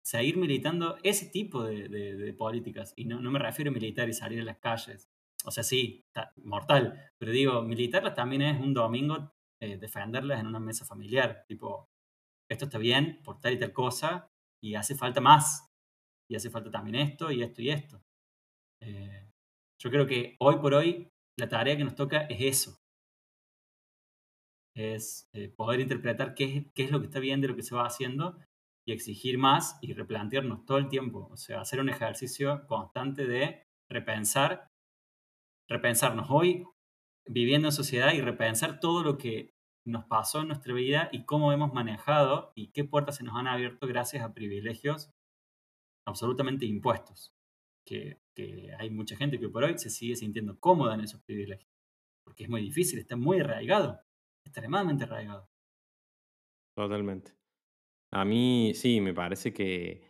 seguir 0.05 0.37
militando 0.37 0.97
ese 1.01 1.31
tipo 1.31 1.63
de, 1.63 2.35
políticas. 2.37 2.93
Y 2.95 3.05
no, 3.05 3.21
no, 3.21 3.31
me 3.31 3.39
refiero 3.39 3.71
a 3.71 3.73
militar 3.73 4.07
y 4.07 4.13
salir 4.13 4.41
a 4.41 4.43
las 4.43 4.59
calles. 4.59 5.09
O 5.45 5.49
sea, 5.49 5.63
sí, 5.63 6.03
está 6.05 6.31
mortal. 6.43 7.11
Pero 7.17 7.31
digo, 7.31 7.63
militarlas 7.63 8.13
también 8.13 8.43
es 8.43 8.61
un 8.61 8.75
domingo 8.75 9.33
eh, 9.59 9.77
defenderlas 9.77 10.39
en 10.39 10.45
una 10.45 10.59
mesa 10.59 10.85
familiar. 10.85 11.45
Tipo, 11.47 11.89
esto 12.51 12.65
está 12.65 12.77
bien 12.77 13.19
por 13.23 13.41
tal 13.41 13.53
y 13.53 13.57
tal 13.57 13.73
cosa 13.73 14.29
y 14.61 14.75
hace 14.75 14.93
falta 14.93 15.21
más. 15.21 15.67
Y 16.29 16.35
hace 16.35 16.51
falta 16.51 16.69
también 16.69 16.97
esto 16.97 17.31
y 17.31 17.41
esto 17.41 17.63
y 17.63 17.71
esto. 17.71 17.99
yo 19.81 19.89
creo 19.89 20.05
que 20.05 20.35
hoy 20.39 20.57
por 20.57 20.75
hoy 20.75 21.09
la 21.39 21.49
tarea 21.49 21.77
que 21.77 21.83
nos 21.83 21.95
toca 21.95 22.21
es 22.23 22.41
eso. 22.41 22.79
Es 24.75 25.29
eh, 25.33 25.49
poder 25.49 25.79
interpretar 25.79 26.35
qué 26.35 26.71
es, 26.75 26.91
lo 26.91 26.99
que 26.99 27.07
está 27.07 27.19
bien 27.19 27.41
de 27.41 27.47
lo 27.47 27.55
que 27.55 27.63
se 27.63 27.75
va 27.75 27.85
haciendo 27.85 28.37
y 28.85 28.93
exigir 28.93 29.37
más 29.37 29.77
y 29.81 29.93
replantearnos 29.93 30.65
todo 30.65 30.77
el 30.77 30.89
tiempo. 30.89 31.27
O 31.31 31.37
sea, 31.37 31.61
hacer 31.61 31.79
un 31.79 31.89
ejercicio 31.89 32.65
constante 32.67 33.25
de 33.27 33.67
repensar, 33.89 34.69
repensarnos 35.67 36.27
hoy 36.29 36.65
viviendo 37.25 37.67
en 37.67 37.71
sociedad 37.71 38.13
y 38.13 38.21
repensar 38.21 38.79
todo 38.79 39.03
lo 39.03 39.17
que 39.17 39.53
nos 39.85 40.05
pasó 40.05 40.41
en 40.41 40.47
nuestra 40.47 40.73
vida 40.73 41.09
y 41.11 41.25
cómo 41.25 41.51
hemos 41.51 41.73
manejado 41.73 42.51
y 42.55 42.71
qué 42.71 42.83
puertas 42.83 43.17
se 43.17 43.23
nos 43.23 43.35
han 43.35 43.47
abierto 43.47 43.87
gracias 43.87 44.23
a 44.23 44.33
privilegios 44.33 45.11
absolutamente 46.05 46.65
impuestos 46.65 47.33
que, 47.85 48.19
hay 48.77 48.89
mucha 48.89 49.15
gente 49.15 49.39
que 49.39 49.49
por 49.49 49.63
hoy 49.63 49.77
se 49.77 49.89
sigue 49.89 50.15
sintiendo 50.15 50.59
cómoda 50.59 50.95
en 50.95 51.01
esos 51.01 51.21
privilegios. 51.21 51.69
Porque 52.23 52.43
es 52.43 52.49
muy 52.49 52.61
difícil, 52.61 52.99
está 52.99 53.15
muy 53.15 53.39
arraigado, 53.39 53.99
extremadamente 54.43 55.03
arraigado. 55.05 55.49
Totalmente. 56.75 57.33
A 58.11 58.25
mí 58.25 58.73
sí, 58.75 59.01
me 59.01 59.13
parece 59.13 59.53
que 59.53 60.09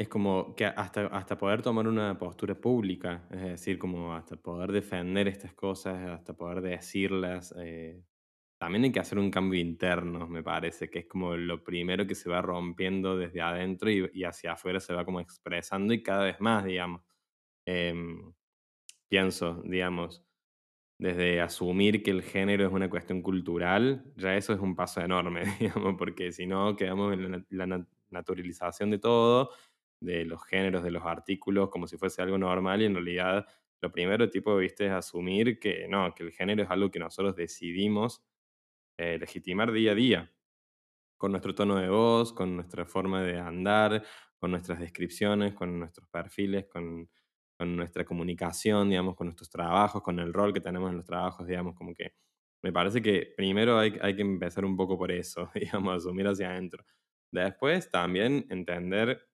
es 0.00 0.08
como 0.08 0.54
que 0.54 0.64
hasta, 0.64 1.06
hasta 1.08 1.36
poder 1.36 1.60
tomar 1.60 1.86
una 1.86 2.18
postura 2.18 2.54
pública, 2.54 3.28
es 3.30 3.42
decir, 3.42 3.78
como 3.78 4.14
hasta 4.14 4.36
poder 4.36 4.72
defender 4.72 5.28
estas 5.28 5.52
cosas, 5.52 6.08
hasta 6.08 6.32
poder 6.32 6.62
decirlas, 6.62 7.54
eh, 7.58 8.02
también 8.60 8.84
hay 8.84 8.92
que 8.92 9.00
hacer 9.00 9.18
un 9.18 9.30
cambio 9.30 9.58
interno, 9.58 10.28
me 10.28 10.42
parece, 10.42 10.90
que 10.90 10.98
es 11.00 11.06
como 11.06 11.34
lo 11.34 11.64
primero 11.64 12.06
que 12.06 12.14
se 12.14 12.28
va 12.28 12.42
rompiendo 12.42 13.16
desde 13.16 13.40
adentro 13.40 13.90
y, 13.90 14.22
hacia 14.24 14.52
afuera 14.52 14.80
se 14.80 14.92
va 14.92 15.06
como 15.06 15.18
expresando 15.18 15.94
y 15.94 16.02
cada 16.02 16.24
vez 16.24 16.40
más, 16.40 16.62
digamos. 16.66 17.00
Em, 17.64 18.34
pienso, 19.08 19.62
digamos, 19.64 20.22
desde 20.98 21.40
asumir 21.40 22.02
que 22.02 22.10
el 22.10 22.22
género 22.22 22.66
es 22.66 22.72
una 22.72 22.90
cuestión 22.90 23.22
cultural, 23.22 24.04
ya 24.16 24.36
eso 24.36 24.52
es 24.52 24.60
un 24.60 24.76
paso 24.76 25.00
enorme, 25.00 25.42
digamos, 25.60 25.96
porque 25.96 26.30
si 26.30 26.46
no 26.46 26.76
quedamos 26.76 27.14
en 27.14 27.46
la, 27.48 27.86
naturalización 28.10 28.90
de 28.90 28.98
todo, 28.98 29.52
de 30.00 30.26
los 30.26 30.44
géneros, 30.44 30.82
de 30.82 30.90
los 30.90 31.04
artículos, 31.06 31.70
como 31.70 31.86
si 31.86 31.96
fuese 31.96 32.20
algo 32.20 32.36
normal 32.36 32.82
y 32.82 32.86
en 32.86 32.94
realidad 32.94 33.46
lo 33.80 33.90
primero 33.90 34.28
tipo, 34.28 34.54
viste, 34.56 34.86
es 34.86 34.92
asumir 34.92 35.58
que 35.58 35.88
no, 35.88 36.14
que 36.14 36.24
el 36.24 36.32
género 36.32 36.62
es 36.64 36.70
algo 36.70 36.90
que 36.90 36.98
nosotros 36.98 37.36
decidimos 37.36 38.22
eh, 39.00 39.16
legitimar 39.18 39.72
día 39.72 39.92
a 39.92 39.94
día, 39.94 40.30
con 41.16 41.30
nuestro 41.32 41.54
tono 41.54 41.76
de 41.76 41.88
voz, 41.88 42.34
con 42.34 42.54
nuestra 42.54 42.84
forma 42.84 43.22
de 43.22 43.38
andar, 43.40 44.04
con 44.38 44.50
nuestras 44.50 44.78
descripciones, 44.78 45.54
con 45.54 45.78
nuestros 45.78 46.06
perfiles, 46.10 46.66
con, 46.66 47.08
nuestra 47.60 48.04
comunicación, 48.04 48.90
digamos, 48.90 49.16
con 49.16 49.28
nuestros 49.28 49.48
trabajos, 49.48 50.02
con 50.02 50.18
el 50.18 50.34
rol 50.34 50.52
que 50.52 50.60
tenemos 50.60 50.90
en 50.90 50.98
los 50.98 51.06
trabajos, 51.06 51.46
digamos, 51.46 51.74
como 51.74 51.94
que 51.94 52.12
me 52.62 52.74
parece 52.74 53.00
que 53.00 53.32
primero 53.34 53.78
hay, 53.78 53.98
hay 54.02 54.14
que 54.14 54.22
empezar 54.22 54.66
un 54.66 54.76
poco 54.76 54.98
por 54.98 55.10
eso, 55.10 55.50
digamos, 55.54 55.96
asumir 55.96 56.28
hacia 56.28 56.50
adentro. 56.50 56.84
Después 57.32 57.90
también 57.90 58.46
entender 58.50 59.26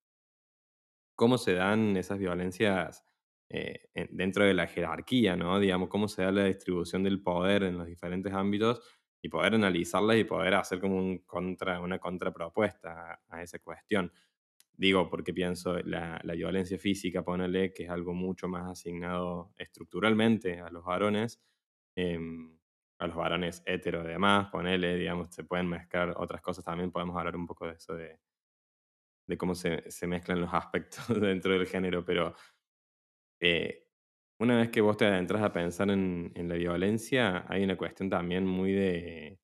cómo 1.16 1.38
se 1.38 1.54
dan 1.54 1.96
esas 1.96 2.20
violencias 2.20 3.04
eh, 3.48 3.88
dentro 4.10 4.44
de 4.44 4.54
la 4.54 4.68
jerarquía, 4.68 5.34
¿no? 5.34 5.58
Digamos, 5.58 5.88
cómo 5.88 6.06
se 6.06 6.22
da 6.22 6.30
la 6.30 6.44
distribución 6.44 7.02
del 7.02 7.20
poder 7.20 7.64
en 7.64 7.78
los 7.78 7.86
diferentes 7.88 8.32
ámbitos 8.32 8.80
y 9.22 9.28
poder 9.28 9.54
analizarlas 9.54 10.16
y 10.18 10.24
poder 10.24 10.54
hacer 10.54 10.80
como 10.80 10.96
un 10.96 11.18
contra, 11.20 11.80
una 11.80 11.98
contrapropuesta 11.98 13.12
a, 13.12 13.36
a 13.36 13.42
esa 13.42 13.58
cuestión. 13.58 14.12
Digo, 14.78 15.08
porque 15.08 15.32
pienso 15.32 15.78
la, 15.80 16.20
la 16.22 16.34
violencia 16.34 16.78
física, 16.78 17.22
ponele, 17.24 17.72
que 17.72 17.84
es 17.84 17.90
algo 17.90 18.12
mucho 18.14 18.46
más 18.48 18.70
asignado 18.70 19.52
estructuralmente 19.56 20.60
a 20.60 20.68
los 20.70 20.84
varones, 20.84 21.40
em, 21.96 22.58
a 22.98 23.06
los 23.06 23.16
varones 23.16 23.62
hetero 23.66 24.00
además, 24.02 24.48
ponele, 24.50 24.96
digamos, 24.96 25.30
se 25.34 25.44
pueden 25.44 25.68
mezclar 25.68 26.14
otras 26.18 26.42
cosas 26.42 26.64
también, 26.64 26.90
podemos 26.92 27.16
hablar 27.16 27.36
un 27.36 27.46
poco 27.46 27.66
de 27.66 27.74
eso, 27.74 27.94
de, 27.94 28.18
de 29.26 29.36
cómo 29.38 29.54
se, 29.54 29.90
se 29.90 30.06
mezclan 30.06 30.40
los 30.40 30.50
aspectos 30.54 31.08
dentro 31.20 31.52
del 31.52 31.66
género, 31.66 32.04
pero 32.04 32.34
eh, 33.40 33.85
una 34.38 34.56
vez 34.58 34.70
que 34.70 34.80
vos 34.80 34.96
te 34.96 35.06
adentras 35.06 35.42
a 35.42 35.52
pensar 35.52 35.90
en, 35.90 36.32
en 36.34 36.48
la 36.48 36.56
violencia, 36.56 37.44
hay 37.48 37.64
una 37.64 37.76
cuestión 37.76 38.10
también 38.10 38.46
muy 38.46 38.72
de, 38.72 39.40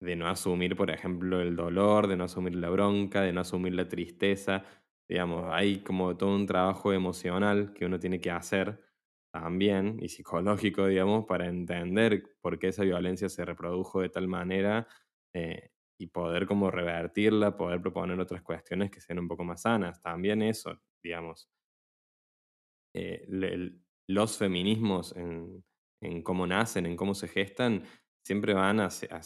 de 0.00 0.16
no 0.16 0.28
asumir, 0.28 0.76
por 0.76 0.90
ejemplo, 0.90 1.40
el 1.40 1.56
dolor, 1.56 2.06
de 2.06 2.16
no 2.16 2.24
asumir 2.24 2.54
la 2.56 2.68
bronca, 2.70 3.22
de 3.22 3.32
no 3.32 3.40
asumir 3.40 3.74
la 3.74 3.88
tristeza. 3.88 4.64
Digamos, 5.08 5.46
hay 5.52 5.80
como 5.82 6.16
todo 6.16 6.34
un 6.34 6.46
trabajo 6.46 6.92
emocional 6.92 7.72
que 7.72 7.86
uno 7.86 7.98
tiene 7.98 8.20
que 8.20 8.30
hacer 8.30 8.80
también 9.32 9.98
y 10.00 10.08
psicológico, 10.08 10.86
digamos, 10.86 11.24
para 11.26 11.46
entender 11.48 12.22
por 12.40 12.58
qué 12.58 12.68
esa 12.68 12.84
violencia 12.84 13.28
se 13.28 13.44
reprodujo 13.44 14.00
de 14.00 14.08
tal 14.10 14.28
manera 14.28 14.86
eh, 15.32 15.70
y 15.98 16.08
poder 16.08 16.46
como 16.46 16.70
revertirla, 16.70 17.56
poder 17.56 17.80
proponer 17.80 18.20
otras 18.20 18.42
cuestiones 18.42 18.90
que 18.90 19.00
sean 19.00 19.18
un 19.18 19.28
poco 19.28 19.44
más 19.44 19.62
sanas. 19.62 20.00
También 20.02 20.42
eso, 20.42 20.78
digamos, 21.02 21.48
eh, 22.96 23.72
los 24.08 24.38
feminismos 24.38 25.14
en, 25.16 25.62
cómo 26.22 26.46
nacen, 26.46 26.86
en 26.86 26.96
cómo 26.96 27.14
se 27.14 27.28
gestan, 27.28 27.84
siempre 28.24 28.54
van 28.54 28.80
hacia, 28.80 29.20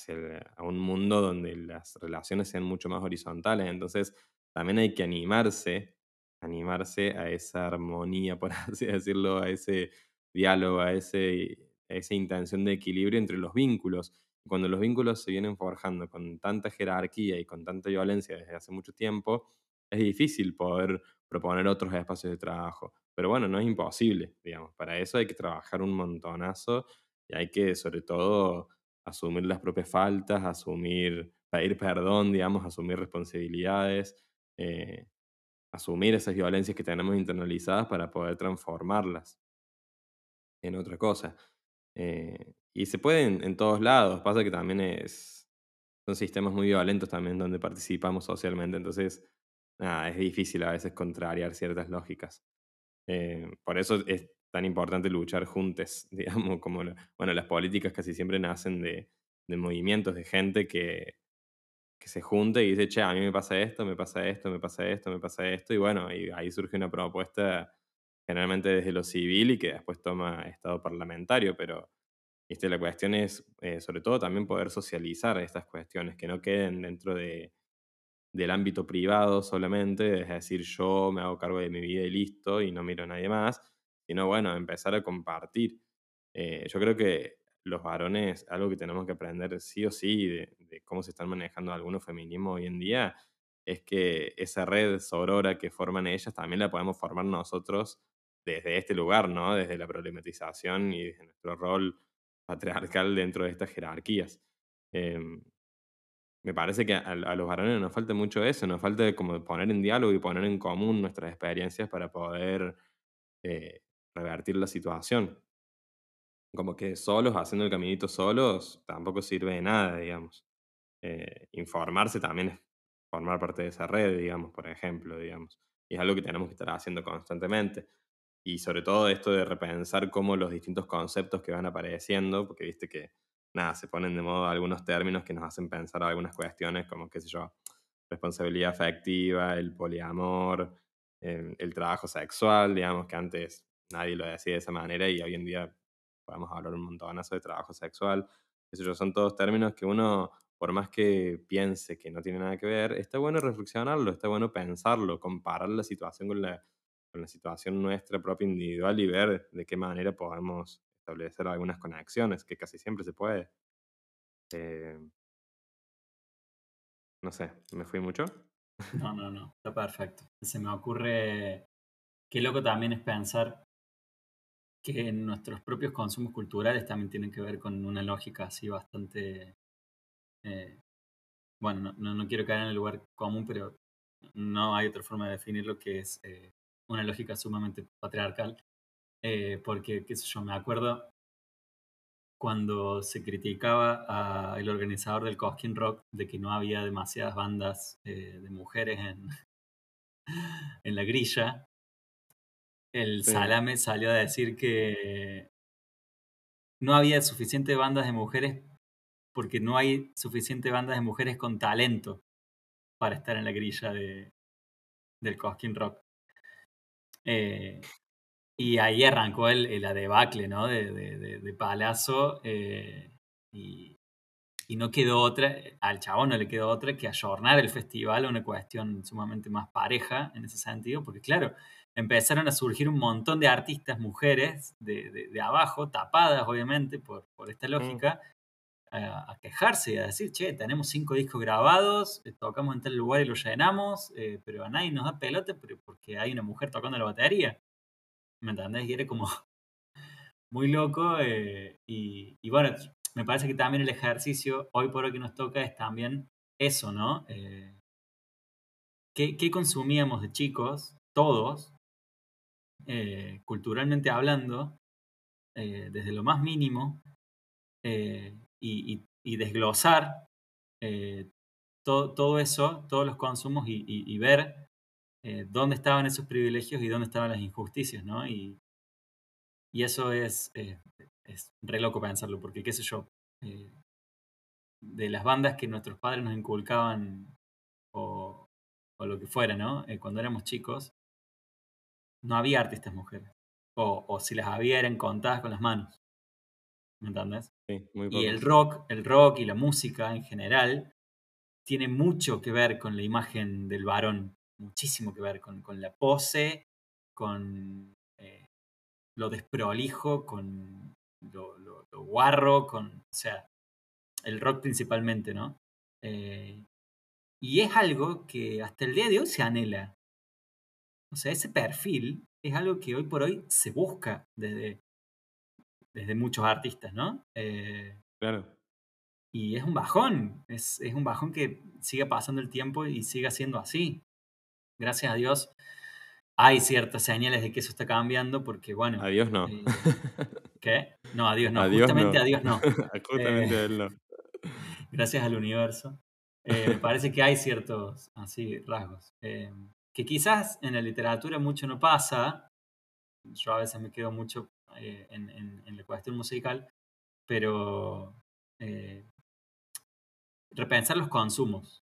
un 0.58 0.78
mundo 0.78 1.20
donde 1.20 1.54
las 1.54 1.96
relaciones 2.00 2.48
sean 2.48 2.64
mucho 2.64 2.88
más 2.88 3.02
horizontales. 3.02 3.68
Entonces, 3.68 4.14
también 4.52 4.78
hay 4.78 4.92
que 4.94 5.04
animarse, 5.04 5.94
animarse 6.42 7.12
a 7.16 7.30
esa 7.30 7.68
armonía, 7.68 8.36
por 8.40 8.52
así 8.52 8.86
decirlo, 8.86 9.38
a 9.38 9.48
ese 9.48 9.90
diálogo, 10.34 10.80
a, 10.80 10.92
ese, 10.92 11.58
a 11.88 11.94
esa 11.94 12.14
intención 12.14 12.64
de 12.64 12.72
equilibrio 12.72 13.18
entre 13.18 13.38
los 13.38 13.54
vínculos. 13.54 14.12
Cuando 14.48 14.68
los 14.68 14.80
vínculos 14.80 15.22
se 15.22 15.30
vienen 15.30 15.56
forjando 15.56 16.08
con 16.08 16.40
tanta 16.40 16.70
jerarquía 16.70 17.38
y 17.38 17.44
con 17.44 17.64
tanta 17.64 17.88
violencia 17.88 18.36
desde 18.36 18.56
hace 18.56 18.72
mucho 18.72 18.92
tiempo, 18.92 19.46
es 19.90 20.00
difícil 20.00 20.56
poder 20.56 21.02
proponer 21.28 21.66
otros 21.68 21.92
espacios 21.94 22.32
de 22.32 22.36
trabajo. 22.38 22.94
Pero 23.20 23.28
bueno, 23.28 23.48
no 23.48 23.58
es 23.60 23.66
imposible, 23.66 24.34
digamos. 24.42 24.72
Para 24.76 24.98
eso 24.98 25.18
hay 25.18 25.26
que 25.26 25.34
trabajar 25.34 25.82
un 25.82 25.92
montonazo 25.92 26.86
y 27.28 27.36
hay 27.36 27.50
que, 27.50 27.74
sobre 27.74 28.00
todo, 28.00 28.70
asumir 29.04 29.44
las 29.44 29.60
propias 29.60 29.90
faltas, 29.90 30.42
asumir, 30.42 31.30
pedir 31.50 31.76
perdón, 31.76 32.32
digamos, 32.32 32.64
asumir 32.64 32.98
responsabilidades, 32.98 34.16
eh, 34.58 35.06
asumir 35.70 36.14
esas 36.14 36.34
violencias 36.34 36.74
que 36.74 36.82
tenemos 36.82 37.14
internalizadas 37.14 37.88
para 37.88 38.10
poder 38.10 38.38
transformarlas 38.38 39.38
en 40.64 40.76
otra 40.76 40.96
cosa. 40.96 41.36
Eh, 41.94 42.54
y 42.74 42.86
se 42.86 42.98
puede 42.98 43.24
en, 43.24 43.56
todos 43.58 43.82
lados, 43.82 44.22
pasa 44.22 44.42
que 44.42 44.50
también 44.50 44.80
es, 44.80 45.46
son 46.06 46.16
sistemas 46.16 46.54
muy 46.54 46.68
violentos 46.68 47.10
también 47.10 47.36
donde 47.36 47.58
participamos 47.58 48.24
socialmente, 48.24 48.78
entonces 48.78 49.22
es 49.78 50.16
difícil 50.16 50.62
a 50.62 50.72
veces 50.72 50.94
contrariar 50.94 51.54
ciertas 51.54 51.90
lógicas. 51.90 52.42
Eh, 53.06 53.50
por 53.64 53.78
eso 53.78 54.04
es 54.06 54.30
tan 54.50 54.64
importante 54.64 55.10
luchar 55.10 55.44
juntos, 55.44 56.08
digamos, 56.10 56.60
como, 56.60 56.82
bueno, 57.18 57.34
las 57.34 57.46
políticas 57.46 57.92
casi 57.92 58.14
siempre 58.14 58.38
nacen 58.38 58.80
de, 58.80 59.08
de 59.48 59.56
movimientos 59.56 60.14
de 60.14 60.24
gente 60.24 60.66
que, 60.66 61.16
que 61.98 62.08
se 62.08 62.22
junta 62.22 62.62
y 62.62 62.70
dice, 62.70 62.88
che, 62.88 63.02
a 63.02 63.12
mí 63.12 63.20
me 63.20 63.32
pasa 63.32 63.60
esto, 63.60 63.84
me 63.84 63.94
pasa 63.96 64.26
esto, 64.26 64.50
me 64.50 64.58
pasa 64.58 64.88
esto, 64.88 65.10
me 65.10 65.20
pasa 65.20 65.48
esto, 65.48 65.74
y 65.74 65.76
bueno, 65.76 66.12
y 66.12 66.30
ahí 66.30 66.50
surge 66.50 66.76
una 66.76 66.90
propuesta 66.90 67.74
generalmente 68.26 68.68
desde 68.70 68.92
lo 68.92 69.02
civil 69.04 69.52
y 69.52 69.58
que 69.58 69.72
después 69.74 70.00
toma 70.00 70.42
estado 70.42 70.82
parlamentario, 70.82 71.56
pero 71.56 71.90
¿viste? 72.48 72.68
la 72.68 72.78
cuestión 72.78 73.14
es, 73.14 73.44
eh, 73.60 73.80
sobre 73.80 74.00
todo, 74.00 74.18
también 74.18 74.46
poder 74.46 74.70
socializar 74.70 75.38
estas 75.38 75.66
cuestiones, 75.66 76.16
que 76.16 76.28
no 76.28 76.40
queden 76.42 76.82
dentro 76.82 77.14
de, 77.14 77.52
del 78.32 78.50
ámbito 78.50 78.86
privado 78.86 79.42
solamente, 79.42 80.22
es 80.22 80.28
decir, 80.28 80.62
yo 80.62 81.10
me 81.12 81.20
hago 81.20 81.38
cargo 81.38 81.58
de 81.58 81.70
mi 81.70 81.80
vida 81.80 82.02
y 82.02 82.10
listo, 82.10 82.62
y 82.62 82.70
no 82.72 82.82
miro 82.82 83.04
a 83.04 83.06
nadie 83.06 83.28
más, 83.28 83.60
sino 84.06 84.26
bueno, 84.26 84.56
empezar 84.56 84.94
a 84.94 85.02
compartir. 85.02 85.80
Eh, 86.34 86.66
yo 86.68 86.78
creo 86.80 86.96
que 86.96 87.38
los 87.64 87.82
varones, 87.82 88.46
algo 88.48 88.68
que 88.68 88.76
tenemos 88.76 89.04
que 89.06 89.12
aprender 89.12 89.60
sí 89.60 89.84
o 89.84 89.90
sí 89.90 90.26
de, 90.26 90.82
cómo 90.84 91.02
se 91.02 91.10
están 91.10 91.28
manejando 91.28 91.72
algunos 91.72 92.04
feminismos 92.04 92.56
hoy 92.56 92.66
en 92.66 92.78
día, 92.78 93.16
es 93.64 93.82
que 93.82 94.32
esa 94.36 94.64
red 94.64 94.98
sorora 95.00 95.58
que 95.58 95.70
forman 95.70 96.06
ellas 96.06 96.34
también 96.34 96.60
la 96.60 96.70
podemos 96.70 96.98
formar 96.98 97.24
nosotros 97.24 98.00
desde 98.44 98.78
este 98.78 98.94
lugar, 98.94 99.28
¿no? 99.28 99.54
Desde 99.54 99.76
la 99.76 99.86
problematización 99.86 100.92
y 100.92 101.04
desde 101.04 101.24
nuestro 101.24 101.56
rol 101.56 102.00
patriarcal 102.46 103.14
dentro 103.14 103.44
de 103.44 103.50
estas 103.50 103.70
jerarquías. 103.70 104.40
Em, 104.92 105.42
me 106.42 106.54
parece 106.54 106.86
que 106.86 106.94
a, 106.94 107.14
los 107.14 107.46
varones 107.46 107.80
nos 107.80 107.92
falta 107.92 108.14
mucho 108.14 108.42
eso, 108.44 108.66
nos 108.66 108.80
falta 108.80 109.14
como 109.14 109.44
poner 109.44 109.70
en 109.70 109.82
diálogo 109.82 110.12
y 110.12 110.18
poner 110.18 110.44
en 110.44 110.58
común 110.58 111.02
nuestras 111.02 111.30
experiencias 111.30 111.88
para 111.88 112.10
poder 112.10 112.76
eh, 113.44 113.82
revertir 114.14 114.56
la 114.56 114.66
situación. 114.66 115.38
Como 116.54 116.74
que 116.74 116.96
solos, 116.96 117.36
haciendo 117.36 117.64
el 117.64 117.70
caminito 117.70 118.08
solos, 118.08 118.82
tampoco 118.86 119.22
sirve 119.22 119.54
de 119.54 119.62
nada, 119.62 119.96
digamos. 119.98 120.44
Eh, 121.02 121.48
informarse 121.52 122.20
también 122.20 122.48
es 122.48 122.60
formar 123.10 123.38
parte 123.38 123.62
de 123.62 123.68
esa 123.68 123.86
red, 123.86 124.18
digamos, 124.18 124.50
por 124.52 124.66
ejemplo, 124.66 125.18
digamos. 125.18 125.60
Y 125.88 125.94
es 125.94 126.00
algo 126.00 126.14
que 126.14 126.22
tenemos 126.22 126.48
que 126.48 126.54
estar 126.54 126.70
haciendo 126.70 127.04
constantemente. 127.04 127.88
Y 128.44 128.58
sobre 128.58 128.82
todo 128.82 129.08
esto 129.08 129.30
de 129.32 129.44
repensar 129.44 130.10
cómo 130.10 130.36
los 130.36 130.50
distintos 130.50 130.86
conceptos 130.86 131.42
que 131.42 131.52
van 131.52 131.66
apareciendo, 131.66 132.46
porque 132.46 132.64
viste 132.64 132.88
que, 132.88 133.12
nada, 133.54 133.74
se 133.74 133.88
ponen 133.88 134.14
de 134.14 134.22
modo 134.22 134.46
algunos 134.46 134.84
términos 134.84 135.24
que 135.24 135.34
nos 135.34 135.44
hacen 135.44 135.68
pensar 135.68 136.02
algunas 136.02 136.34
cuestiones 136.34 136.86
como, 136.86 137.08
qué 137.08 137.20
sé 137.20 137.28
yo, 137.28 137.52
responsabilidad 138.08 138.70
afectiva, 138.70 139.54
el 139.54 139.72
poliamor, 139.74 140.74
el 141.20 141.74
trabajo 141.74 142.08
sexual, 142.08 142.74
digamos 142.74 143.06
que 143.06 143.16
antes 143.16 143.66
nadie 143.92 144.16
lo 144.16 144.26
decía 144.26 144.54
de 144.54 144.58
esa 144.58 144.72
manera 144.72 145.08
y 145.08 145.20
hoy 145.20 145.34
en 145.34 145.44
día 145.44 145.76
podemos 146.24 146.50
hablar 146.52 146.74
un 146.74 146.82
montonazo 146.82 147.34
de 147.34 147.40
trabajo 147.40 147.72
sexual. 147.72 148.28
Eso 148.70 148.94
son 148.94 149.12
todos 149.12 149.34
términos 149.34 149.74
que 149.74 149.84
uno, 149.84 150.30
por 150.56 150.72
más 150.72 150.88
que 150.88 151.44
piense 151.48 151.98
que 151.98 152.10
no 152.10 152.22
tiene 152.22 152.38
nada 152.38 152.56
que 152.56 152.66
ver, 152.66 152.92
está 152.92 153.18
bueno 153.18 153.40
reflexionarlo, 153.40 154.12
está 154.12 154.28
bueno 154.28 154.52
pensarlo, 154.52 155.18
comparar 155.18 155.68
la 155.68 155.82
situación 155.82 156.28
con 156.28 156.40
la, 156.40 156.64
con 157.10 157.20
la 157.20 157.26
situación 157.26 157.82
nuestra 157.82 158.20
propia 158.22 158.46
individual 158.46 158.98
y 159.00 159.06
ver 159.06 159.48
de 159.52 159.66
qué 159.66 159.76
manera 159.76 160.14
podemos 160.14 160.82
establecer 161.00 161.48
algunas 161.48 161.78
conexiones, 161.78 162.44
que 162.44 162.56
casi 162.56 162.78
siempre 162.78 163.04
se 163.04 163.12
puede. 163.12 163.50
Eh, 164.52 164.98
no 167.22 167.32
sé, 167.32 167.52
¿me 167.72 167.84
fui 167.84 168.00
mucho? 168.00 168.24
No, 168.94 169.12
no, 169.12 169.30
no, 169.30 169.54
está 169.56 169.74
perfecto. 169.74 170.24
Se 170.40 170.58
me 170.58 170.70
ocurre, 170.70 171.68
qué 172.30 172.40
loco 172.40 172.62
también 172.62 172.92
es 172.92 173.00
pensar 173.00 173.66
que 174.82 175.12
nuestros 175.12 175.60
propios 175.60 175.92
consumos 175.92 176.32
culturales 176.32 176.86
también 176.86 177.10
tienen 177.10 177.30
que 177.30 177.42
ver 177.42 177.58
con 177.58 177.84
una 177.84 178.02
lógica 178.02 178.44
así 178.44 178.68
bastante... 178.68 179.56
Eh, 180.42 180.80
bueno, 181.60 181.92
no, 181.98 182.14
no, 182.14 182.26
quiero 182.26 182.46
caer 182.46 182.62
en 182.62 182.68
el 182.68 182.74
lugar 182.74 183.02
común, 183.14 183.46
pero 183.46 183.76
no 184.32 184.74
hay 184.74 184.86
otra 184.86 185.02
forma 185.02 185.26
de 185.26 185.32
definirlo 185.32 185.78
que 185.78 185.98
es 185.98 186.18
eh, 186.22 186.54
una 186.88 187.02
lógica 187.02 187.36
sumamente 187.36 187.86
patriarcal. 188.00 188.56
Eh, 189.22 189.60
porque, 189.64 190.04
qué 190.04 190.16
sé 190.16 190.26
yo, 190.26 190.42
me 190.42 190.54
acuerdo 190.54 191.12
cuando 192.38 193.02
se 193.02 193.22
criticaba 193.22 194.54
al 194.54 194.68
organizador 194.68 195.24
del 195.24 195.36
Cosquín 195.36 195.76
Rock 195.76 196.04
de 196.10 196.26
que 196.26 196.38
no 196.38 196.52
había 196.52 196.82
demasiadas 196.82 197.34
bandas 197.34 198.00
de 198.02 198.48
mujeres 198.50 198.98
en, 198.98 199.28
en 200.84 200.94
la 200.94 201.04
grilla, 201.04 201.68
el 202.92 203.24
Salame 203.24 203.76
salió 203.76 204.10
a 204.10 204.14
decir 204.14 204.56
que 204.56 205.50
no 206.80 206.94
había 206.94 207.22
suficientes 207.22 207.76
bandas 207.76 208.06
de 208.06 208.12
mujeres 208.12 208.64
porque 209.32 209.60
no 209.60 209.76
hay 209.76 210.10
suficientes 210.16 210.72
bandas 210.72 210.96
de 210.96 211.02
mujeres 211.02 211.36
con 211.36 211.58
talento 211.58 212.24
para 212.98 213.14
estar 213.14 213.36
en 213.36 213.44
la 213.44 213.52
grilla 213.52 213.92
de, 213.92 214.32
del 215.20 215.36
Cosquín 215.36 215.74
Rock. 215.74 215.98
Eh, 217.24 217.80
y 218.60 218.76
ahí 218.76 219.04
arrancó 219.04 219.48
el, 219.48 219.80
la 219.80 219.94
debacle, 219.94 220.46
¿no? 220.46 220.66
De, 220.66 220.92
de, 220.92 221.38
de, 221.40 221.52
Palazo. 221.54 222.42
Eh, 222.44 223.10
y, 223.50 223.98
y 224.68 224.76
no 224.76 224.90
quedó 224.90 225.22
otra, 225.22 225.56
al 225.80 225.98
chabón 225.98 226.28
no 226.28 226.36
le 226.36 226.46
quedó 226.46 226.68
otra 226.68 226.94
que 226.94 227.08
ayornar 227.08 227.58
el 227.58 227.70
festival 227.70 228.26
a 228.26 228.28
una 228.28 228.44
cuestión 228.44 229.02
sumamente 229.02 229.48
más 229.48 229.70
pareja 229.70 230.30
en 230.34 230.44
ese 230.44 230.58
sentido, 230.58 231.02
porque 231.02 231.22
claro, 231.22 231.54
empezaron 231.94 232.48
a 232.48 232.52
surgir 232.52 232.86
un 232.90 232.98
montón 232.98 233.40
de 233.40 233.48
artistas 233.48 233.98
mujeres 233.98 234.76
de, 234.78 235.10
de, 235.32 235.40
abajo, 235.40 235.88
tapadas 235.88 236.44
obviamente 236.46 236.98
por, 236.98 237.26
por 237.36 237.48
esta 237.48 237.66
mm. 237.66 237.70
lógica, 237.70 238.20
a, 238.90 239.38
quejarse 239.40 239.94
y 239.94 239.96
a 239.96 240.06
decir, 240.06 240.32
che, 240.32 240.52
tenemos 240.52 240.90
cinco 240.90 241.14
discos 241.14 241.40
grabados, 241.40 242.20
eh, 242.26 242.32
tocamos 242.32 242.74
en 242.74 242.82
tal 242.82 242.94
lugar 242.94 243.22
y 243.22 243.24
lo 243.24 243.34
llenamos, 243.34 244.12
eh, 244.16 244.38
pero 244.44 244.66
a 244.66 244.68
nadie 244.68 244.92
nos 244.92 245.06
da 245.06 245.18
pelota 245.18 245.56
porque 245.82 246.18
hay 246.18 246.32
una 246.32 246.42
mujer 246.42 246.70
tocando 246.70 246.98
la 246.98 247.04
batería. 247.04 247.58
¿Me 248.42 248.52
entendés? 248.52 248.88
Y 248.88 248.92
era 248.92 249.06
como 249.06 249.26
muy 250.52 250.68
loco. 250.68 251.18
Eh, 251.20 251.78
y, 251.88 252.50
bueno, 252.50 252.74
me 253.14 253.24
parece 253.24 253.46
que 253.46 253.54
también 253.54 253.82
el 253.82 253.88
ejercicio 253.88 254.68
hoy 254.72 254.88
por 254.88 255.04
hoy 255.04 255.12
que 255.12 255.18
nos 255.18 255.34
toca 255.34 255.62
es 255.62 255.74
también 255.76 256.28
eso, 256.60 256.92
¿no? 256.92 257.26
¿qué, 259.14 259.50
consumíamos 259.50 260.22
de 260.22 260.32
chicos, 260.32 260.96
todos, 261.14 261.74
culturalmente 263.44 264.10
hablando, 264.10 264.76
desde 265.54 266.12
lo 266.12 266.22
más 266.22 266.40
mínimo, 266.42 267.00
y, 268.62 269.36
desglosar 269.36 270.26
eh, 270.82 271.30
todo, 271.84 272.38
eso, 272.38 272.86
todos 272.88 273.06
los 273.06 273.16
consumos 273.16 273.64
y, 273.66 274.18
ver 274.18 274.69
eh, 275.22 275.46
dónde 275.48 275.76
estaban 275.76 276.06
esos 276.06 276.26
privilegios 276.26 276.82
y 276.82 276.88
dónde 276.88 277.06
estaban 277.06 277.30
las 277.30 277.40
injusticias, 277.40 278.04
¿no? 278.04 278.26
Y, 278.26 278.60
eso 279.72 280.12
es, 280.12 280.50
eh, 280.54 280.80
es 281.24 281.52
re 281.62 281.80
loco 281.80 282.00
pensarlo, 282.00 282.40
porque 282.40 282.62
qué 282.62 282.72
sé 282.72 282.82
yo, 282.82 283.08
de 284.80 285.10
las 285.10 285.22
bandas 285.22 285.56
que 285.56 285.68
nuestros 285.68 285.98
padres 285.98 286.24
nos 286.24 286.36
inculcaban 286.36 287.38
o, 287.94 288.50
o 288.98 289.06
lo 289.06 289.18
que 289.18 289.28
fuera, 289.28 289.56
¿no? 289.56 289.84
cuando 290.00 290.18
éramos 290.20 290.42
chicos, 290.42 290.92
no 292.22 292.36
había 292.36 292.60
artistas 292.60 292.92
mujeres. 292.92 293.30
O, 293.76 294.04
o 294.08 294.18
si 294.18 294.34
las 294.34 294.48
había 294.48 294.80
eran 294.80 294.96
contadas 294.96 295.40
con 295.40 295.52
las 295.52 295.60
manos. 295.60 296.00
¿me 297.00 297.08
entiendes? 297.08 297.52
Sí, 297.66 297.88
muy 297.94 298.08
Y 298.10 298.26
el 298.26 298.40
rock, 298.40 298.84
el 298.88 299.04
rock 299.04 299.40
y 299.40 299.44
la 299.44 299.54
música 299.54 300.14
en 300.14 300.22
general 300.22 300.94
tiene 301.64 301.88
mucho 301.88 302.40
que 302.40 302.52
ver 302.52 302.78
con 302.78 302.96
la 302.96 303.02
imagen 303.02 303.68
del 303.68 303.84
varón, 303.84 304.36
muchísimo 304.60 305.12
que 305.14 305.20
ver 305.20 305.40
con, 305.40 305.62
con 305.62 305.80
la 305.80 305.92
pose, 305.92 306.66
con 307.14 307.96
eh, 308.18 308.48
lo 309.16 309.30
desprolijo, 309.30 310.24
con 310.26 310.96
lo, 311.20 311.58
lo, 311.58 311.86
guarro, 312.04 312.66
con, 312.66 312.86
o 312.86 313.12
sea, 313.12 313.48
el 314.24 314.40
rock 314.40 314.62
principalmente, 314.62 315.34
¿no? 315.34 315.58
Eh, 316.02 316.64
y 317.42 317.60
es 317.60 317.76
algo 317.76 318.26
que 318.26 318.62
hasta 318.62 318.84
el 318.84 318.94
día 318.94 319.08
de 319.08 319.20
hoy 319.20 319.26
se 319.26 319.42
anhela. 319.42 319.96
O 321.12 321.16
sea, 321.16 321.32
ese 321.32 321.48
perfil 321.48 322.26
es 322.42 322.54
algo 322.54 322.80
que 322.80 322.94
hoy 322.94 323.04
por 323.04 323.22
hoy 323.22 323.44
se 323.48 323.70
busca 323.70 324.28
desde, 324.36 324.80
desde 325.94 326.14
muchos 326.14 326.44
artistas, 326.44 326.92
¿no? 326.92 327.24
Eh, 327.34 327.98
claro. 328.20 328.46
Y 329.32 329.56
es 329.56 329.64
un 329.64 329.74
bajón, 329.74 330.44
es, 330.48 330.80
un 330.94 331.04
bajón 331.04 331.32
que 331.32 331.62
sigue 331.80 332.06
pasando 332.06 332.40
el 332.40 332.50
tiempo 332.50 332.86
y 332.86 333.02
sigue 333.02 333.30
siendo 333.30 333.58
así. 333.58 334.02
Gracias 334.80 335.12
a 335.12 335.14
Dios 335.14 335.54
hay 336.42 336.60
ciertas 336.60 337.02
señales 337.02 337.42
de 337.42 337.52
que 337.52 337.60
eso 337.60 337.68
está 337.68 337.84
cambiando 337.86 338.42
porque, 338.42 338.72
bueno... 338.72 339.02
Adiós 339.02 339.30
no. 339.30 339.46
Eh, 339.46 339.62
¿Qué? 340.60 340.94
No, 341.12 341.28
adiós 341.28 341.52
no. 341.52 341.68
Justamente 341.70 342.16
a 342.16 342.24
Dios 342.24 342.42
no. 342.42 342.58
Justamente 343.06 343.56
a 343.56 343.64
él 343.64 343.78
no. 343.78 343.88
Gracias 344.90 345.22
al 345.22 345.36
universo. 345.36 346.00
Eh, 346.44 346.64
me 346.68 346.78
parece 346.78 347.12
que 347.12 347.22
hay 347.22 347.36
ciertos 347.36 348.10
así 348.14 348.58
rasgos. 348.66 349.14
que 349.20 350.04
quizás 350.06 350.58
en 350.62 350.72
la 350.72 350.80
literatura 350.80 351.38
mucho 351.38 351.66
no 351.66 351.78
pasa. 351.78 352.50
Yo 353.22 353.52
a 353.52 353.58
veces 353.58 353.78
me 353.82 353.92
quedo 353.92 354.10
mucho 354.10 354.50
eh, 354.78 355.06
en, 355.10 355.76
la 355.76 355.84
cuestión 355.84 356.16
musical, 356.16 356.72
pero 357.26 358.16
eh, 358.58 359.06
repensar 360.52 360.96
los 360.96 361.08
consumos. 361.08 361.84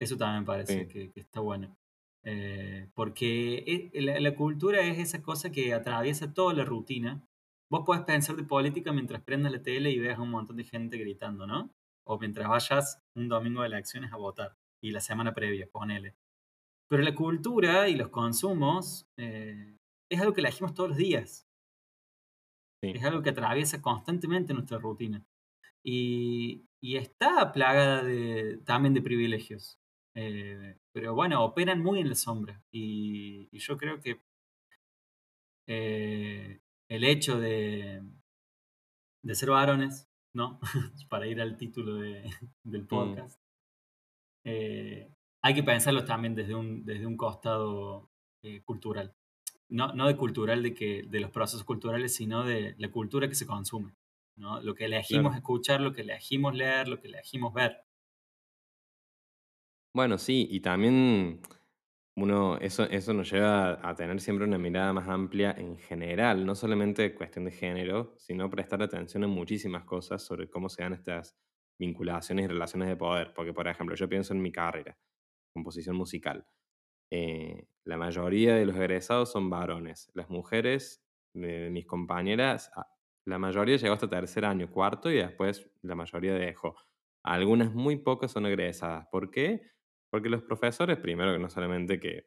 Eso 0.00 0.16
también 0.16 0.44
parece 0.44 0.88
que, 0.88 1.12
está 1.14 1.38
bueno. 1.38 1.76
Eh, 2.24 2.88
porque 2.94 3.90
la, 3.94 4.34
cultura 4.36 4.80
es 4.80 4.98
esa 4.98 5.22
cosa 5.22 5.50
que 5.50 5.74
atraviesa 5.74 6.32
toda 6.32 6.54
la 6.54 6.64
rutina. 6.64 7.22
Vos 7.70 7.82
podés 7.84 8.02
pensar 8.02 8.36
de 8.36 8.44
política 8.44 8.92
mientras 8.92 9.22
prendas 9.22 9.52
la 9.52 9.62
tele 9.62 9.90
y 9.90 9.98
veas 9.98 10.18
a 10.18 10.22
un 10.22 10.30
montón 10.30 10.56
de 10.56 10.64
gente 10.64 10.98
gritando, 10.98 11.46
¿no? 11.46 11.70
O 12.04 12.18
mientras 12.18 12.48
vayas 12.48 13.00
un 13.14 13.28
domingo 13.28 13.62
de 13.62 13.68
elecciones 13.68 14.12
a 14.12 14.16
votar 14.16 14.56
y 14.82 14.90
la 14.90 15.00
semana 15.00 15.34
previa, 15.34 15.68
ponele. 15.70 16.16
Pero 16.88 17.02
la 17.02 17.14
cultura 17.14 17.88
y 17.88 17.96
los 17.96 18.08
consumos 18.08 19.06
es 19.16 20.20
algo 20.20 20.34
que 20.34 20.42
elegimos 20.42 20.74
todos 20.74 20.90
los 20.90 20.98
días. 20.98 21.46
Es 22.82 23.04
algo 23.04 23.22
que 23.22 23.30
atraviesa 23.30 23.80
constantemente 23.80 24.52
nuestra 24.52 24.78
rutina. 24.78 25.24
Y, 25.84 26.66
está 26.82 27.52
plagada 27.52 28.02
de, 28.02 28.58
también 28.64 28.92
de 28.92 29.02
privilegios. 29.02 29.78
Eh, 30.14 30.78
pero 30.92 31.14
bueno, 31.14 31.44
operan 31.44 31.82
muy 31.82 32.00
en 32.00 32.10
la 32.10 32.14
sombra. 32.14 32.62
Y, 32.70 33.48
yo 33.58 33.76
creo 33.76 34.00
que 34.00 34.20
eh, 35.66 36.60
el 36.88 37.04
hecho 37.04 37.38
de, 37.40 38.02
de 39.22 39.34
ser 39.34 39.50
varones, 39.50 40.08
¿no? 40.34 40.60
Para 41.08 41.26
ir 41.26 41.40
al 41.40 41.56
título 41.56 41.96
del 41.96 42.82
mm. 42.82 42.86
podcast. 42.86 43.40
Eh, 44.44 45.08
hay 45.42 45.54
que 45.54 45.62
pensarlo 45.62 46.04
también 46.04 46.34
desde 46.34 46.54
un, 46.54 46.84
desde 46.84 47.06
un 47.06 47.16
costado 47.16 48.10
cultural 48.64 49.14
no, 49.72 49.94
no 49.94 50.06
de 50.06 50.16
cultural 50.16 50.62
de, 50.62 50.74
que, 50.74 51.02
de 51.02 51.20
los 51.20 51.30
procesos 51.30 51.64
culturales, 51.64 52.14
sino 52.14 52.44
de 52.44 52.74
la 52.76 52.90
cultura 52.90 53.28
que 53.28 53.34
se 53.34 53.46
consume. 53.46 53.94
¿no? 54.36 54.60
Lo 54.60 54.74
que 54.74 54.84
elegimos 54.84 55.34
escuchar, 55.34 55.80
lo 55.80 55.92
que 55.92 56.02
elegimos 56.02 56.54
leer, 56.54 56.88
lo 56.88 57.00
que 57.00 57.08
elegimos 57.08 57.54
ver. 57.54 57.78
Bueno, 59.94 60.16
sí, 60.18 60.48
y 60.50 60.60
también 60.60 61.40
uno, 62.16 62.58
eso, 62.58 62.84
eso 62.84 63.12
nos 63.14 63.30
lleva 63.30 63.86
a 63.88 63.94
tener 63.94 64.20
siempre 64.20 64.46
una 64.46 64.58
mirada 64.58 64.92
más 64.94 65.08
amplia 65.08 65.52
en 65.58 65.78
general, 65.78 66.46
no 66.46 66.54
solamente 66.54 67.14
cuestión 67.14 67.44
de 67.46 67.52
género, 67.52 68.14
sino 68.18 68.48
prestar 68.50 68.82
atención 68.82 69.24
a 69.24 69.28
muchísimas 69.28 69.84
cosas 69.84 70.22
sobre 70.22 70.48
cómo 70.50 70.68
se 70.70 70.82
dan 70.82 70.94
estas 70.94 71.36
vinculaciones 71.78 72.46
y 72.46 72.48
relaciones 72.48 72.88
de 72.88 72.96
poder. 72.96 73.34
Porque, 73.34 73.52
por 73.52 73.68
ejemplo, 73.68 73.94
yo 73.96 74.08
pienso 74.08 74.32
en 74.34 74.42
mi 74.42 74.50
carrera, 74.52 74.98
composición 75.52 75.96
musical. 75.96 76.46
Eh, 77.10 77.66
la 77.84 77.96
mayoría 77.98 78.56
de 78.56 78.66
los 78.66 78.76
egresados 78.76 79.32
son 79.32 79.50
varones. 79.50 80.10
Las 80.14 80.30
mujeres 80.30 81.04
mis 81.34 81.86
compañeras, 81.86 82.70
ah, 82.76 82.88
la 83.26 83.38
mayoría 83.38 83.76
llegó 83.76 83.94
hasta 83.94 84.08
tercer 84.10 84.44
año, 84.44 84.70
cuarto, 84.70 85.10
y 85.10 85.16
después 85.16 85.70
la 85.82 85.94
mayoría 85.94 86.34
dejó. 86.34 86.76
Algunas 87.24 87.72
muy 87.74 87.96
pocas 87.98 88.32
son 88.32 88.46
egresadas. 88.46 89.06
¿Por 89.10 89.30
qué? 89.30 89.62
Porque 90.12 90.28
los 90.28 90.42
profesores, 90.42 90.98
primero 90.98 91.32
que 91.32 91.38
no 91.38 91.48
solamente 91.48 91.98
que 91.98 92.26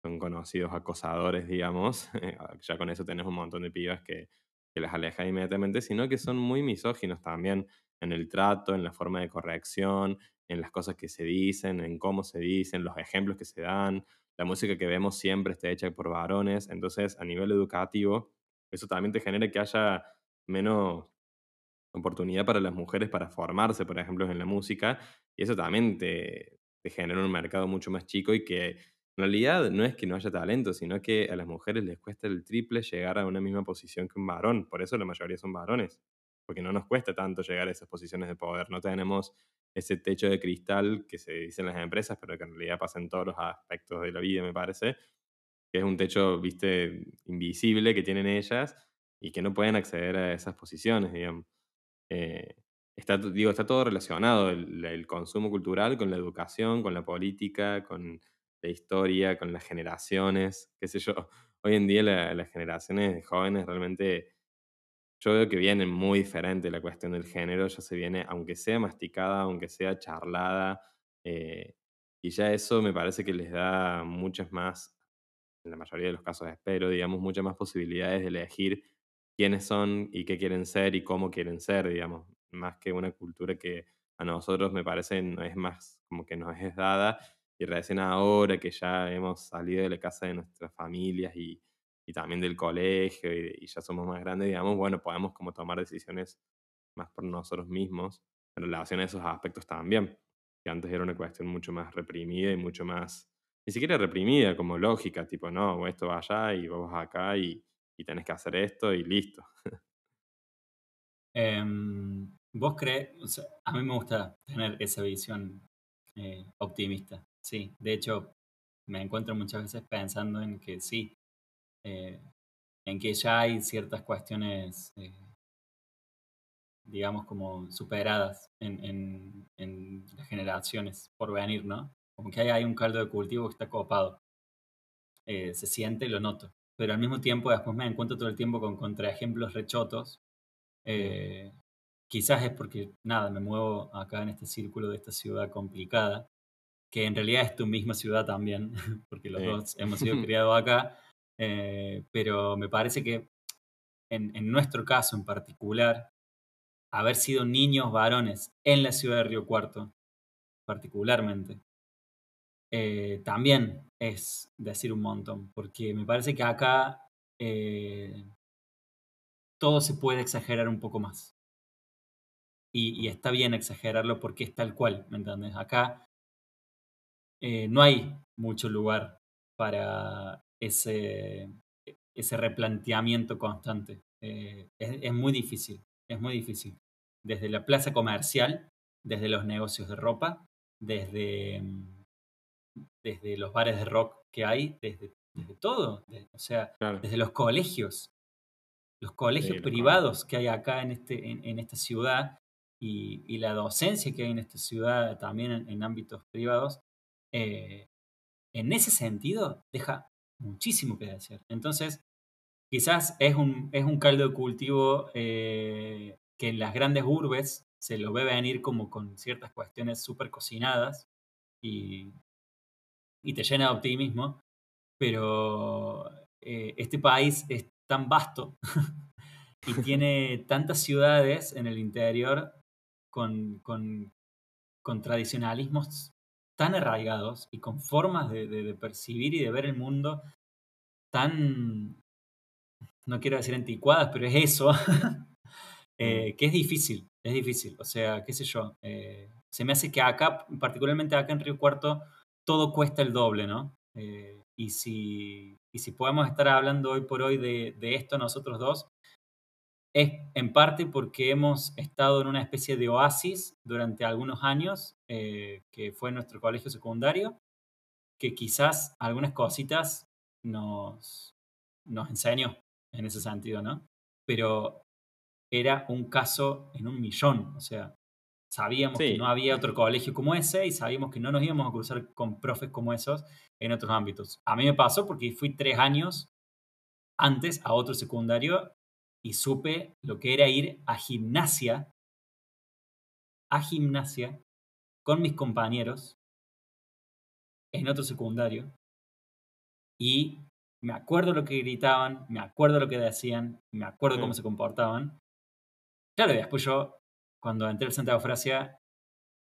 son 0.00 0.20
conocidos 0.20 0.72
acosadores, 0.72 1.48
digamos, 1.48 2.08
ya 2.60 2.78
con 2.78 2.88
eso 2.88 3.04
tenemos 3.04 3.30
un 3.30 3.34
montón 3.34 3.62
de 3.62 3.72
pibas 3.72 4.00
que, 4.02 4.30
que 4.72 4.80
las 4.80 4.94
alejan 4.94 5.26
inmediatamente, 5.26 5.82
sino 5.82 6.08
que 6.08 6.18
son 6.18 6.36
muy 6.36 6.62
misóginos 6.62 7.20
también 7.20 7.66
en 8.00 8.12
el 8.12 8.28
trato, 8.28 8.76
en 8.76 8.84
la 8.84 8.92
forma 8.92 9.20
de 9.20 9.28
corrección, 9.28 10.18
en 10.48 10.60
las 10.60 10.70
cosas 10.70 10.94
que 10.94 11.08
se 11.08 11.24
dicen, 11.24 11.80
en 11.80 11.98
cómo 11.98 12.22
se 12.22 12.38
dicen, 12.38 12.84
los 12.84 12.96
ejemplos 12.96 13.36
que 13.36 13.44
se 13.44 13.62
dan. 13.62 14.06
La 14.38 14.44
música 14.44 14.78
que 14.78 14.86
vemos 14.86 15.18
siempre 15.18 15.54
está 15.54 15.68
hecha 15.68 15.90
por 15.90 16.08
varones. 16.10 16.68
Entonces, 16.68 17.18
a 17.18 17.24
nivel 17.24 17.50
educativo, 17.50 18.32
eso 18.70 18.86
también 18.86 19.10
te 19.10 19.20
genera 19.20 19.50
que 19.50 19.58
haya 19.58 20.04
menos 20.46 21.06
oportunidad 21.92 22.44
para 22.46 22.60
las 22.60 22.74
mujeres 22.74 23.08
para 23.08 23.30
formarse, 23.30 23.84
por 23.84 23.98
ejemplo, 23.98 24.30
en 24.30 24.38
la 24.38 24.44
música. 24.44 25.00
Y 25.36 25.42
eso 25.42 25.56
también 25.56 25.98
te, 25.98 26.60
te 26.86 26.90
genera 26.90 27.18
un 27.24 27.32
mercado 27.32 27.66
mucho 27.66 27.90
más 27.90 28.06
chico 28.06 28.32
y 28.32 28.44
que 28.44 28.68
en 28.68 28.76
realidad 29.16 29.72
no 29.72 29.84
es 29.84 29.96
que 29.96 30.06
no 30.06 30.14
haya 30.14 30.30
talento, 30.30 30.72
sino 30.72 31.02
que 31.02 31.28
a 31.28 31.34
las 31.34 31.48
mujeres 31.48 31.82
les 31.82 31.98
cuesta 31.98 32.28
el 32.28 32.44
triple 32.44 32.80
llegar 32.80 33.18
a 33.18 33.26
una 33.26 33.40
misma 33.40 33.64
posición 33.64 34.06
que 34.06 34.20
un 34.20 34.26
varón. 34.28 34.68
Por 34.68 34.82
eso 34.82 34.96
la 34.96 35.04
mayoría 35.04 35.36
son 35.36 35.52
varones 35.52 35.98
porque 36.46 36.62
no 36.62 36.72
nos 36.72 36.86
cuesta 36.86 37.12
tanto 37.12 37.42
llegar 37.42 37.66
a 37.66 37.72
esas 37.72 37.88
posiciones 37.88 38.28
de 38.28 38.36
poder. 38.36 38.70
No 38.70 38.80
tenemos 38.80 39.34
ese 39.74 39.96
techo 39.96 40.28
de 40.28 40.38
cristal 40.38 41.06
que 41.08 41.18
se 41.18 41.32
dice 41.32 41.60
en 41.62 41.66
las 41.66 41.76
empresas, 41.76 42.18
pero 42.20 42.38
que 42.38 42.44
en 42.44 42.50
realidad 42.50 42.78
pasa 42.78 43.00
en 43.00 43.08
todos 43.08 43.26
los 43.26 43.34
aspectos 43.36 44.02
de 44.02 44.12
la 44.12 44.20
vida, 44.20 44.42
me 44.44 44.52
parece, 44.52 44.96
que 45.72 45.78
es 45.78 45.84
un 45.84 45.96
techo, 45.96 46.40
viste, 46.40 47.04
invisible 47.24 47.96
que 47.96 48.04
tienen 48.04 48.28
ellas 48.28 48.76
y 49.20 49.32
que 49.32 49.42
no 49.42 49.52
pueden 49.52 49.74
acceder 49.74 50.16
a 50.16 50.32
esas 50.32 50.54
posiciones, 50.54 51.12
digamos. 51.12 51.46
Eh, 52.10 52.54
está, 52.96 53.18
digo, 53.18 53.50
está 53.50 53.66
todo 53.66 53.84
relacionado, 53.84 54.50
el, 54.50 55.06
consumo 55.06 55.50
cultural 55.50 55.96
con 55.98 56.10
la 56.10 56.16
educación, 56.16 56.82
con 56.82 56.94
la 56.94 57.04
política, 57.04 57.84
con 57.84 58.20
la 58.62 58.68
historia, 58.70 59.38
con 59.38 59.52
las 59.52 59.64
generaciones, 59.64 60.72
qué 60.80 60.88
sé 60.88 60.98
yo. 60.98 61.14
Hoy 61.62 61.76
en 61.76 61.86
día 61.86 62.02
las 62.02 62.50
generaciones 62.50 63.26
jóvenes 63.26 63.66
realmente 63.66 64.28
yo 65.20 65.32
veo 65.32 65.48
que 65.48 65.56
viene 65.56 65.86
muy 65.86 66.20
diferente 66.20 66.70
la 66.70 66.80
cuestión 66.80 67.12
del 67.12 67.24
género, 67.24 67.66
ya 67.68 67.80
se 67.80 67.96
viene, 67.96 68.24
aunque 68.28 68.54
sea 68.54 68.78
masticada, 68.78 69.42
aunque 69.42 69.68
sea 69.68 69.98
charlada, 69.98 70.80
eh, 71.24 71.74
y 72.22 72.30
ya 72.30 72.52
eso 72.52 72.82
me 72.82 72.92
parece 72.92 73.24
que 73.24 73.32
les 73.32 73.50
da 73.50 74.04
muchas 74.04 74.52
más, 74.52 74.96
en 75.64 75.70
la 75.72 75.76
mayoría 75.76 76.08
de 76.08 76.12
los 76.14 76.22
casos 76.22 76.48
espero, 76.48 76.88
digamos, 76.90 77.20
muchas 77.20 77.44
más 77.44 77.56
posibilidades 77.56 78.22
de 78.22 78.28
elegir 78.28 78.84
quiénes 79.36 79.66
son 79.66 80.08
y 80.12 80.24
qué 80.24 80.38
quieren 80.38 80.66
ser 80.66 80.94
y 80.94 81.04
cómo 81.04 81.30
quieren 81.30 81.60
ser, 81.60 81.88
digamos, 81.88 82.26
más 82.56 82.78
que 82.78 82.92
una 82.92 83.12
cultura 83.12 83.56
que 83.56 83.86
a 84.18 84.24
nosotros 84.24 84.72
me 84.72 84.84
parece 84.84 85.22
no 85.22 85.42
es 85.42 85.56
más 85.56 86.00
como 86.08 86.24
que 86.26 86.36
nos 86.36 86.56
es 86.60 86.74
dada 86.76 87.18
y 87.58 87.64
recién 87.66 87.98
ahora 87.98 88.58
que 88.58 88.70
ya 88.70 89.12
hemos 89.12 89.46
salido 89.48 89.82
de 89.84 89.90
la 89.90 89.98
casa 89.98 90.26
de 90.26 90.34
nuestras 90.34 90.74
familias 90.74 91.34
y, 91.36 91.62
y 92.06 92.12
también 92.12 92.40
del 92.40 92.56
colegio 92.56 93.32
y, 93.34 93.66
ya 93.66 93.80
somos 93.80 94.06
más 94.06 94.20
grandes, 94.20 94.48
digamos, 94.48 94.76
bueno, 94.76 95.00
podemos 95.02 95.32
como 95.32 95.52
tomar 95.52 95.78
decisiones 95.78 96.38
más 96.96 97.10
por 97.10 97.24
nosotros 97.24 97.68
mismos 97.68 98.22
en 98.56 98.64
relación 98.64 99.00
a 99.00 99.04
esos 99.04 99.22
aspectos 99.24 99.66
también, 99.66 100.18
que 100.64 100.70
antes 100.70 100.90
era 100.92 101.02
una 101.02 101.16
cuestión 101.16 101.48
mucho 101.48 101.72
más 101.72 101.94
reprimida 101.94 102.52
y 102.52 102.56
mucho 102.56 102.84
más, 102.84 103.30
ni 103.66 103.72
siquiera 103.72 103.98
reprimida, 103.98 104.56
como 104.56 104.78
lógica, 104.78 105.26
tipo, 105.26 105.50
no, 105.50 105.86
esto 105.86 106.08
va 106.08 106.18
allá 106.18 106.54
y 106.54 106.68
vos 106.68 106.90
acá 106.94 107.36
y, 107.36 107.62
y 107.98 108.04
tenés 108.04 108.24
que 108.24 108.32
hacer 108.32 108.56
esto 108.56 108.92
y 108.94 109.04
listo. 109.04 109.42
Em, 111.34 112.35
¿Vos 112.58 112.74
crees? 112.74 113.10
a 113.66 113.72
mí 113.72 113.82
me 113.82 113.94
gusta 113.94 114.34
tener 114.46 114.76
esa 114.80 115.02
visión 115.02 115.60
eh, 116.14 116.46
optimista, 116.56 117.22
sí. 117.38 117.76
De 117.78 117.92
hecho, 117.92 118.34
me 118.86 119.02
encuentro 119.02 119.34
muchas 119.34 119.64
veces 119.64 119.82
pensando 119.86 120.40
en 120.40 120.58
que 120.58 120.80
sí, 120.80 121.18
eh, 121.84 122.18
en 122.86 122.98
que 122.98 123.12
ya 123.12 123.40
hay 123.40 123.60
ciertas 123.60 124.00
cuestiones, 124.02 124.90
eh, 124.96 125.12
digamos, 126.84 127.26
como 127.26 127.70
superadas 127.70 128.50
en, 128.58 129.46
las 130.16 130.26
generaciones 130.28 131.10
por 131.18 131.32
venir, 131.32 131.62
¿no? 131.62 131.94
Como 132.14 132.30
que 132.30 132.40
hay, 132.40 132.64
un 132.64 132.74
caldo 132.74 133.00
de 133.00 133.10
cultivo 133.10 133.48
que 133.48 133.52
está 133.52 133.68
copado. 133.68 134.22
se 135.26 135.66
siente 135.66 136.06
y 136.06 136.08
lo 136.08 136.20
noto. 136.20 136.54
Pero 136.76 136.94
al 136.94 136.98
mismo 137.00 137.20
tiempo 137.20 137.50
después 137.50 137.76
me 137.76 137.86
encuentro 137.86 138.16
todo 138.16 138.28
el 138.30 138.36
tiempo 138.36 138.60
con 138.60 138.76
contraejemplos 138.76 139.52
rechotos 139.52 140.20
quizás 142.08 142.42
es 142.42 142.50
porque, 142.50 142.92
nada, 143.04 143.30
me 143.30 143.40
muevo 143.40 143.94
acá 143.94 144.22
en 144.22 144.30
este 144.30 144.46
círculo 144.46 144.88
de 144.88 144.96
esta 144.96 145.12
ciudad 145.12 145.50
complicada, 145.50 146.28
que 146.90 147.04
en 147.04 147.14
realidad 147.14 147.42
es 147.42 147.56
tu 147.56 147.66
misma 147.66 147.94
ciudad 147.94 148.24
también, 148.24 148.72
porque 149.08 149.30
los 149.30 149.42
dos 149.42 149.76
hemos 149.78 149.98
sido 149.98 150.16
criados 150.22 150.56
acá, 150.60 150.98
eh, 151.38 152.04
pero 152.12 152.56
me 152.56 152.68
parece 152.68 153.02
que 153.02 153.28
en, 154.10 154.50
nuestro 154.50 154.84
caso 154.84 155.16
en 155.16 155.24
particular, 155.24 156.12
haber 156.92 157.16
sido 157.16 157.44
niños 157.44 157.90
varones 157.92 158.52
en 158.64 158.82
la 158.82 158.92
ciudad 158.92 159.18
de 159.18 159.24
Río 159.24 159.46
Cuarto, 159.46 159.92
particularmente, 160.64 161.60
eh, 162.72 163.20
también 163.24 163.90
es 164.00 164.52
decir 164.56 164.92
un 164.92 165.02
montón, 165.02 165.50
porque 165.52 165.92
me 165.92 166.04
parece 166.04 166.34
que 166.34 166.42
acá 166.42 167.02
eh, 167.40 168.24
todo 169.58 169.80
se 169.80 169.94
puede 169.94 170.20
exagerar 170.20 170.68
un 170.68 170.80
poco 170.80 171.00
más 171.00 171.35
y, 172.78 173.08
está 173.08 173.30
bien 173.30 173.54
exagerarlo 173.54 174.20
porque 174.20 174.44
es 174.44 174.54
tal 174.54 174.74
cual, 174.74 175.06
¿me 175.08 175.16
entiendes? 175.16 175.56
Acá 175.56 176.06
eh, 177.40 177.68
no 177.68 177.80
hay 177.80 178.14
mucho 178.36 178.68
lugar 178.68 179.18
para 179.56 180.44
ese, 180.60 181.50
ese 182.14 182.36
replanteamiento 182.36 183.38
constante. 183.38 184.02
Eh, 184.22 184.68
es, 184.78 185.12
muy 185.14 185.32
difícil, 185.32 185.82
es 186.06 186.20
muy 186.20 186.34
difícil. 186.34 186.78
Desde 187.24 187.48
la 187.48 187.64
plaza 187.64 187.94
comercial, 187.94 188.70
desde 189.02 189.30
los 189.30 189.46
negocios 189.46 189.88
de 189.88 189.96
ropa, 189.96 190.46
desde, 190.78 191.62
desde 193.02 193.38
los 193.38 193.54
bares 193.54 193.76
de 193.76 193.86
rock 193.86 194.16
que 194.30 194.44
hay, 194.44 194.78
desde, 194.82 195.14
desde 195.34 195.54
todo, 195.54 196.04
o 196.32 196.38
sea, 196.38 196.76
desde 197.00 197.16
los 197.16 197.30
colegios, 197.30 198.10
los 199.00 199.12
colegios 199.12 199.62
privados 199.62 200.26
que 200.26 200.36
hay 200.36 200.48
acá 200.48 200.82
en, 200.82 200.90
este, 200.90 201.30
en, 201.30 201.58
esta 201.58 201.76
ciudad, 201.76 202.38
y, 202.80 203.38
la 203.38 203.54
docencia 203.54 204.12
que 204.12 204.24
hay 204.24 204.30
en 204.30 204.38
esta 204.38 204.58
ciudad 204.58 205.18
también 205.18 205.68
en, 205.68 205.82
ámbitos 205.82 206.24
privados, 206.30 206.80
eh, 207.32 207.88
en 208.54 208.72
ese 208.72 208.90
sentido 208.90 209.64
deja 209.72 210.10
muchísimo 210.38 210.98
que 210.98 211.06
decir. 211.06 211.42
Entonces, 211.48 212.04
quizás 212.70 213.16
es 213.20 213.34
un, 213.34 213.70
es 213.72 213.84
un 213.84 213.98
caldo 213.98 214.28
de 214.28 214.34
cultivo 214.34 215.10
eh, 215.14 216.18
que 216.38 216.48
en 216.48 216.58
las 216.58 216.74
grandes 216.74 217.04
urbes 217.06 217.66
se 217.78 217.98
lo 217.98 218.12
ve 218.12 218.24
venir 218.24 218.62
como 218.62 218.90
con 218.90 219.16
ciertas 219.18 219.52
cuestiones 219.52 220.02
súper 220.02 220.30
cocinadas 220.30 221.08
y, 221.62 222.12
y, 223.22 223.34
te 223.34 223.44
llena 223.44 223.66
de 223.66 223.76
optimismo, 223.76 224.42
pero 224.98 226.10
eh, 226.40 226.74
este 226.78 226.98
país 226.98 227.44
es 227.48 227.70
tan 227.88 228.08
vasto 228.08 228.56
y 229.66 229.74
tiene 229.82 230.44
tantas 230.48 230.82
ciudades 230.82 231.54
en 231.54 231.66
el 231.66 231.78
interior 231.78 232.55
con, 233.16 233.60
con, 234.82 235.02
tradicionalismos 235.02 236.12
tan 236.54 236.74
arraigados 236.74 237.48
y 237.50 237.60
con 237.60 237.80
formas 237.80 238.30
de, 238.30 238.76
percibir 238.78 239.32
y 239.32 239.42
de 239.42 239.50
ver 239.50 239.64
el 239.64 239.74
mundo 239.74 240.22
tan, 241.10 241.96
no 243.06 243.18
quiero 243.18 243.38
decir 243.38 243.54
anticuadas, 243.54 244.10
pero 244.12 244.26
es 244.26 244.34
eso, 244.34 244.70
eh, 245.98 246.32
mm. 246.32 246.36
que 246.36 246.44
es 246.44 246.52
difícil, 246.52 247.08
es 247.22 247.32
difícil. 247.32 247.74
O 247.78 247.84
sea, 247.84 248.22
qué 248.22 248.34
sé 248.34 248.44
yo, 248.44 248.76
eh, 248.82 249.30
se 249.48 249.64
me 249.64 249.72
hace 249.72 249.90
que 249.90 250.02
acá, 250.02 250.46
particularmente 250.60 251.16
acá 251.16 251.32
en 251.32 251.40
Río 251.40 251.58
Cuarto, 251.58 252.02
todo 252.44 252.70
cuesta 252.70 253.00
el 253.00 253.14
doble, 253.14 253.46
¿no? 253.46 253.74
Eh, 253.94 254.42
y, 254.56 254.68
si, 254.70 255.58
y 255.72 255.78
si 255.78 255.92
podemos 255.92 256.28
estar 256.28 256.48
hablando 256.48 256.90
hoy 256.90 257.00
por 257.00 257.22
hoy 257.22 257.38
de, 257.38 257.74
de 257.78 257.94
esto 257.94 258.18
nosotros 258.18 258.58
dos, 258.58 258.90
es 259.96 260.12
en 260.34 260.52
parte 260.52 260.84
porque 260.84 261.30
hemos 261.30 261.72
estado 261.78 262.20
en 262.20 262.26
una 262.26 262.42
especie 262.42 262.76
de 262.76 262.90
oasis 262.90 263.56
durante 263.64 264.04
algunos 264.04 264.44
años, 264.44 264.94
eh, 265.08 265.64
que 265.72 265.90
fue 265.90 266.12
nuestro 266.12 266.38
colegio 266.38 266.70
secundario, 266.70 267.40
que 268.20 268.34
quizás 268.34 268.94
algunas 268.98 269.32
cositas 269.32 270.06
nos, 270.44 271.34
nos 271.86 272.10
enseñó 272.10 272.58
en 272.92 273.06
ese 273.06 273.22
sentido, 273.22 273.62
¿no? 273.62 273.88
Pero 274.26 274.82
era 275.50 275.86
un 275.88 276.10
caso 276.10 276.70
en 276.74 276.88
un 276.88 277.00
millón, 277.00 277.56
o 277.56 277.60
sea, 277.60 277.94
sabíamos 278.52 278.98
que 278.98 279.16
no 279.16 279.26
había 279.26 279.56
otro 279.56 279.72
colegio 279.72 280.12
como 280.12 280.34
ese 280.34 280.66
y 280.66 280.72
sabíamos 280.72 281.10
que 281.10 281.20
no 281.20 281.32
nos 281.32 281.42
íbamos 281.42 281.68
a 281.68 281.72
cruzar 281.72 282.12
con 282.12 282.38
profes 282.38 282.68
como 282.68 282.92
esos 282.92 283.24
en 283.58 283.72
otros 283.72 283.90
ámbitos. 283.90 284.42
A 284.44 284.56
mí 284.56 284.66
me 284.66 284.74
pasó 284.74 285.06
porque 285.06 285.32
fui 285.32 285.56
tres 285.56 285.78
años 285.78 286.28
antes 287.16 287.62
a 287.64 287.72
otro 287.72 287.94
secundario 287.94 288.75
y 289.26 289.32
supe 289.32 289.96
lo 290.04 290.20
que 290.20 290.34
era 290.34 290.46
ir 290.46 290.80
a 290.86 290.94
gimnasia, 290.94 291.92
a 293.50 293.60
gimnasia, 293.60 294.40
con 295.04 295.20
mis 295.20 295.32
compañeros 295.32 296.16
en 297.74 297.88
otro 297.88 298.04
secundario. 298.04 298.72
Y 299.98 300.38
me 300.80 300.92
acuerdo 300.92 301.32
lo 301.32 301.44
que 301.44 301.58
gritaban, 301.58 302.24
me 302.28 302.38
acuerdo 302.38 302.78
lo 302.78 302.88
que 302.88 302.98
decían, 302.98 303.60
me 303.72 303.84
acuerdo 303.84 304.20
cómo 304.20 304.32
se 304.32 304.44
comportaban. 304.44 305.18
Claro, 306.16 306.32
y 306.32 306.36
después 306.36 306.62
yo, 306.62 307.00
cuando 307.42 307.68
entré 307.68 307.86
al 307.86 307.92
Santa 307.92 308.20
Francia, 308.20 308.78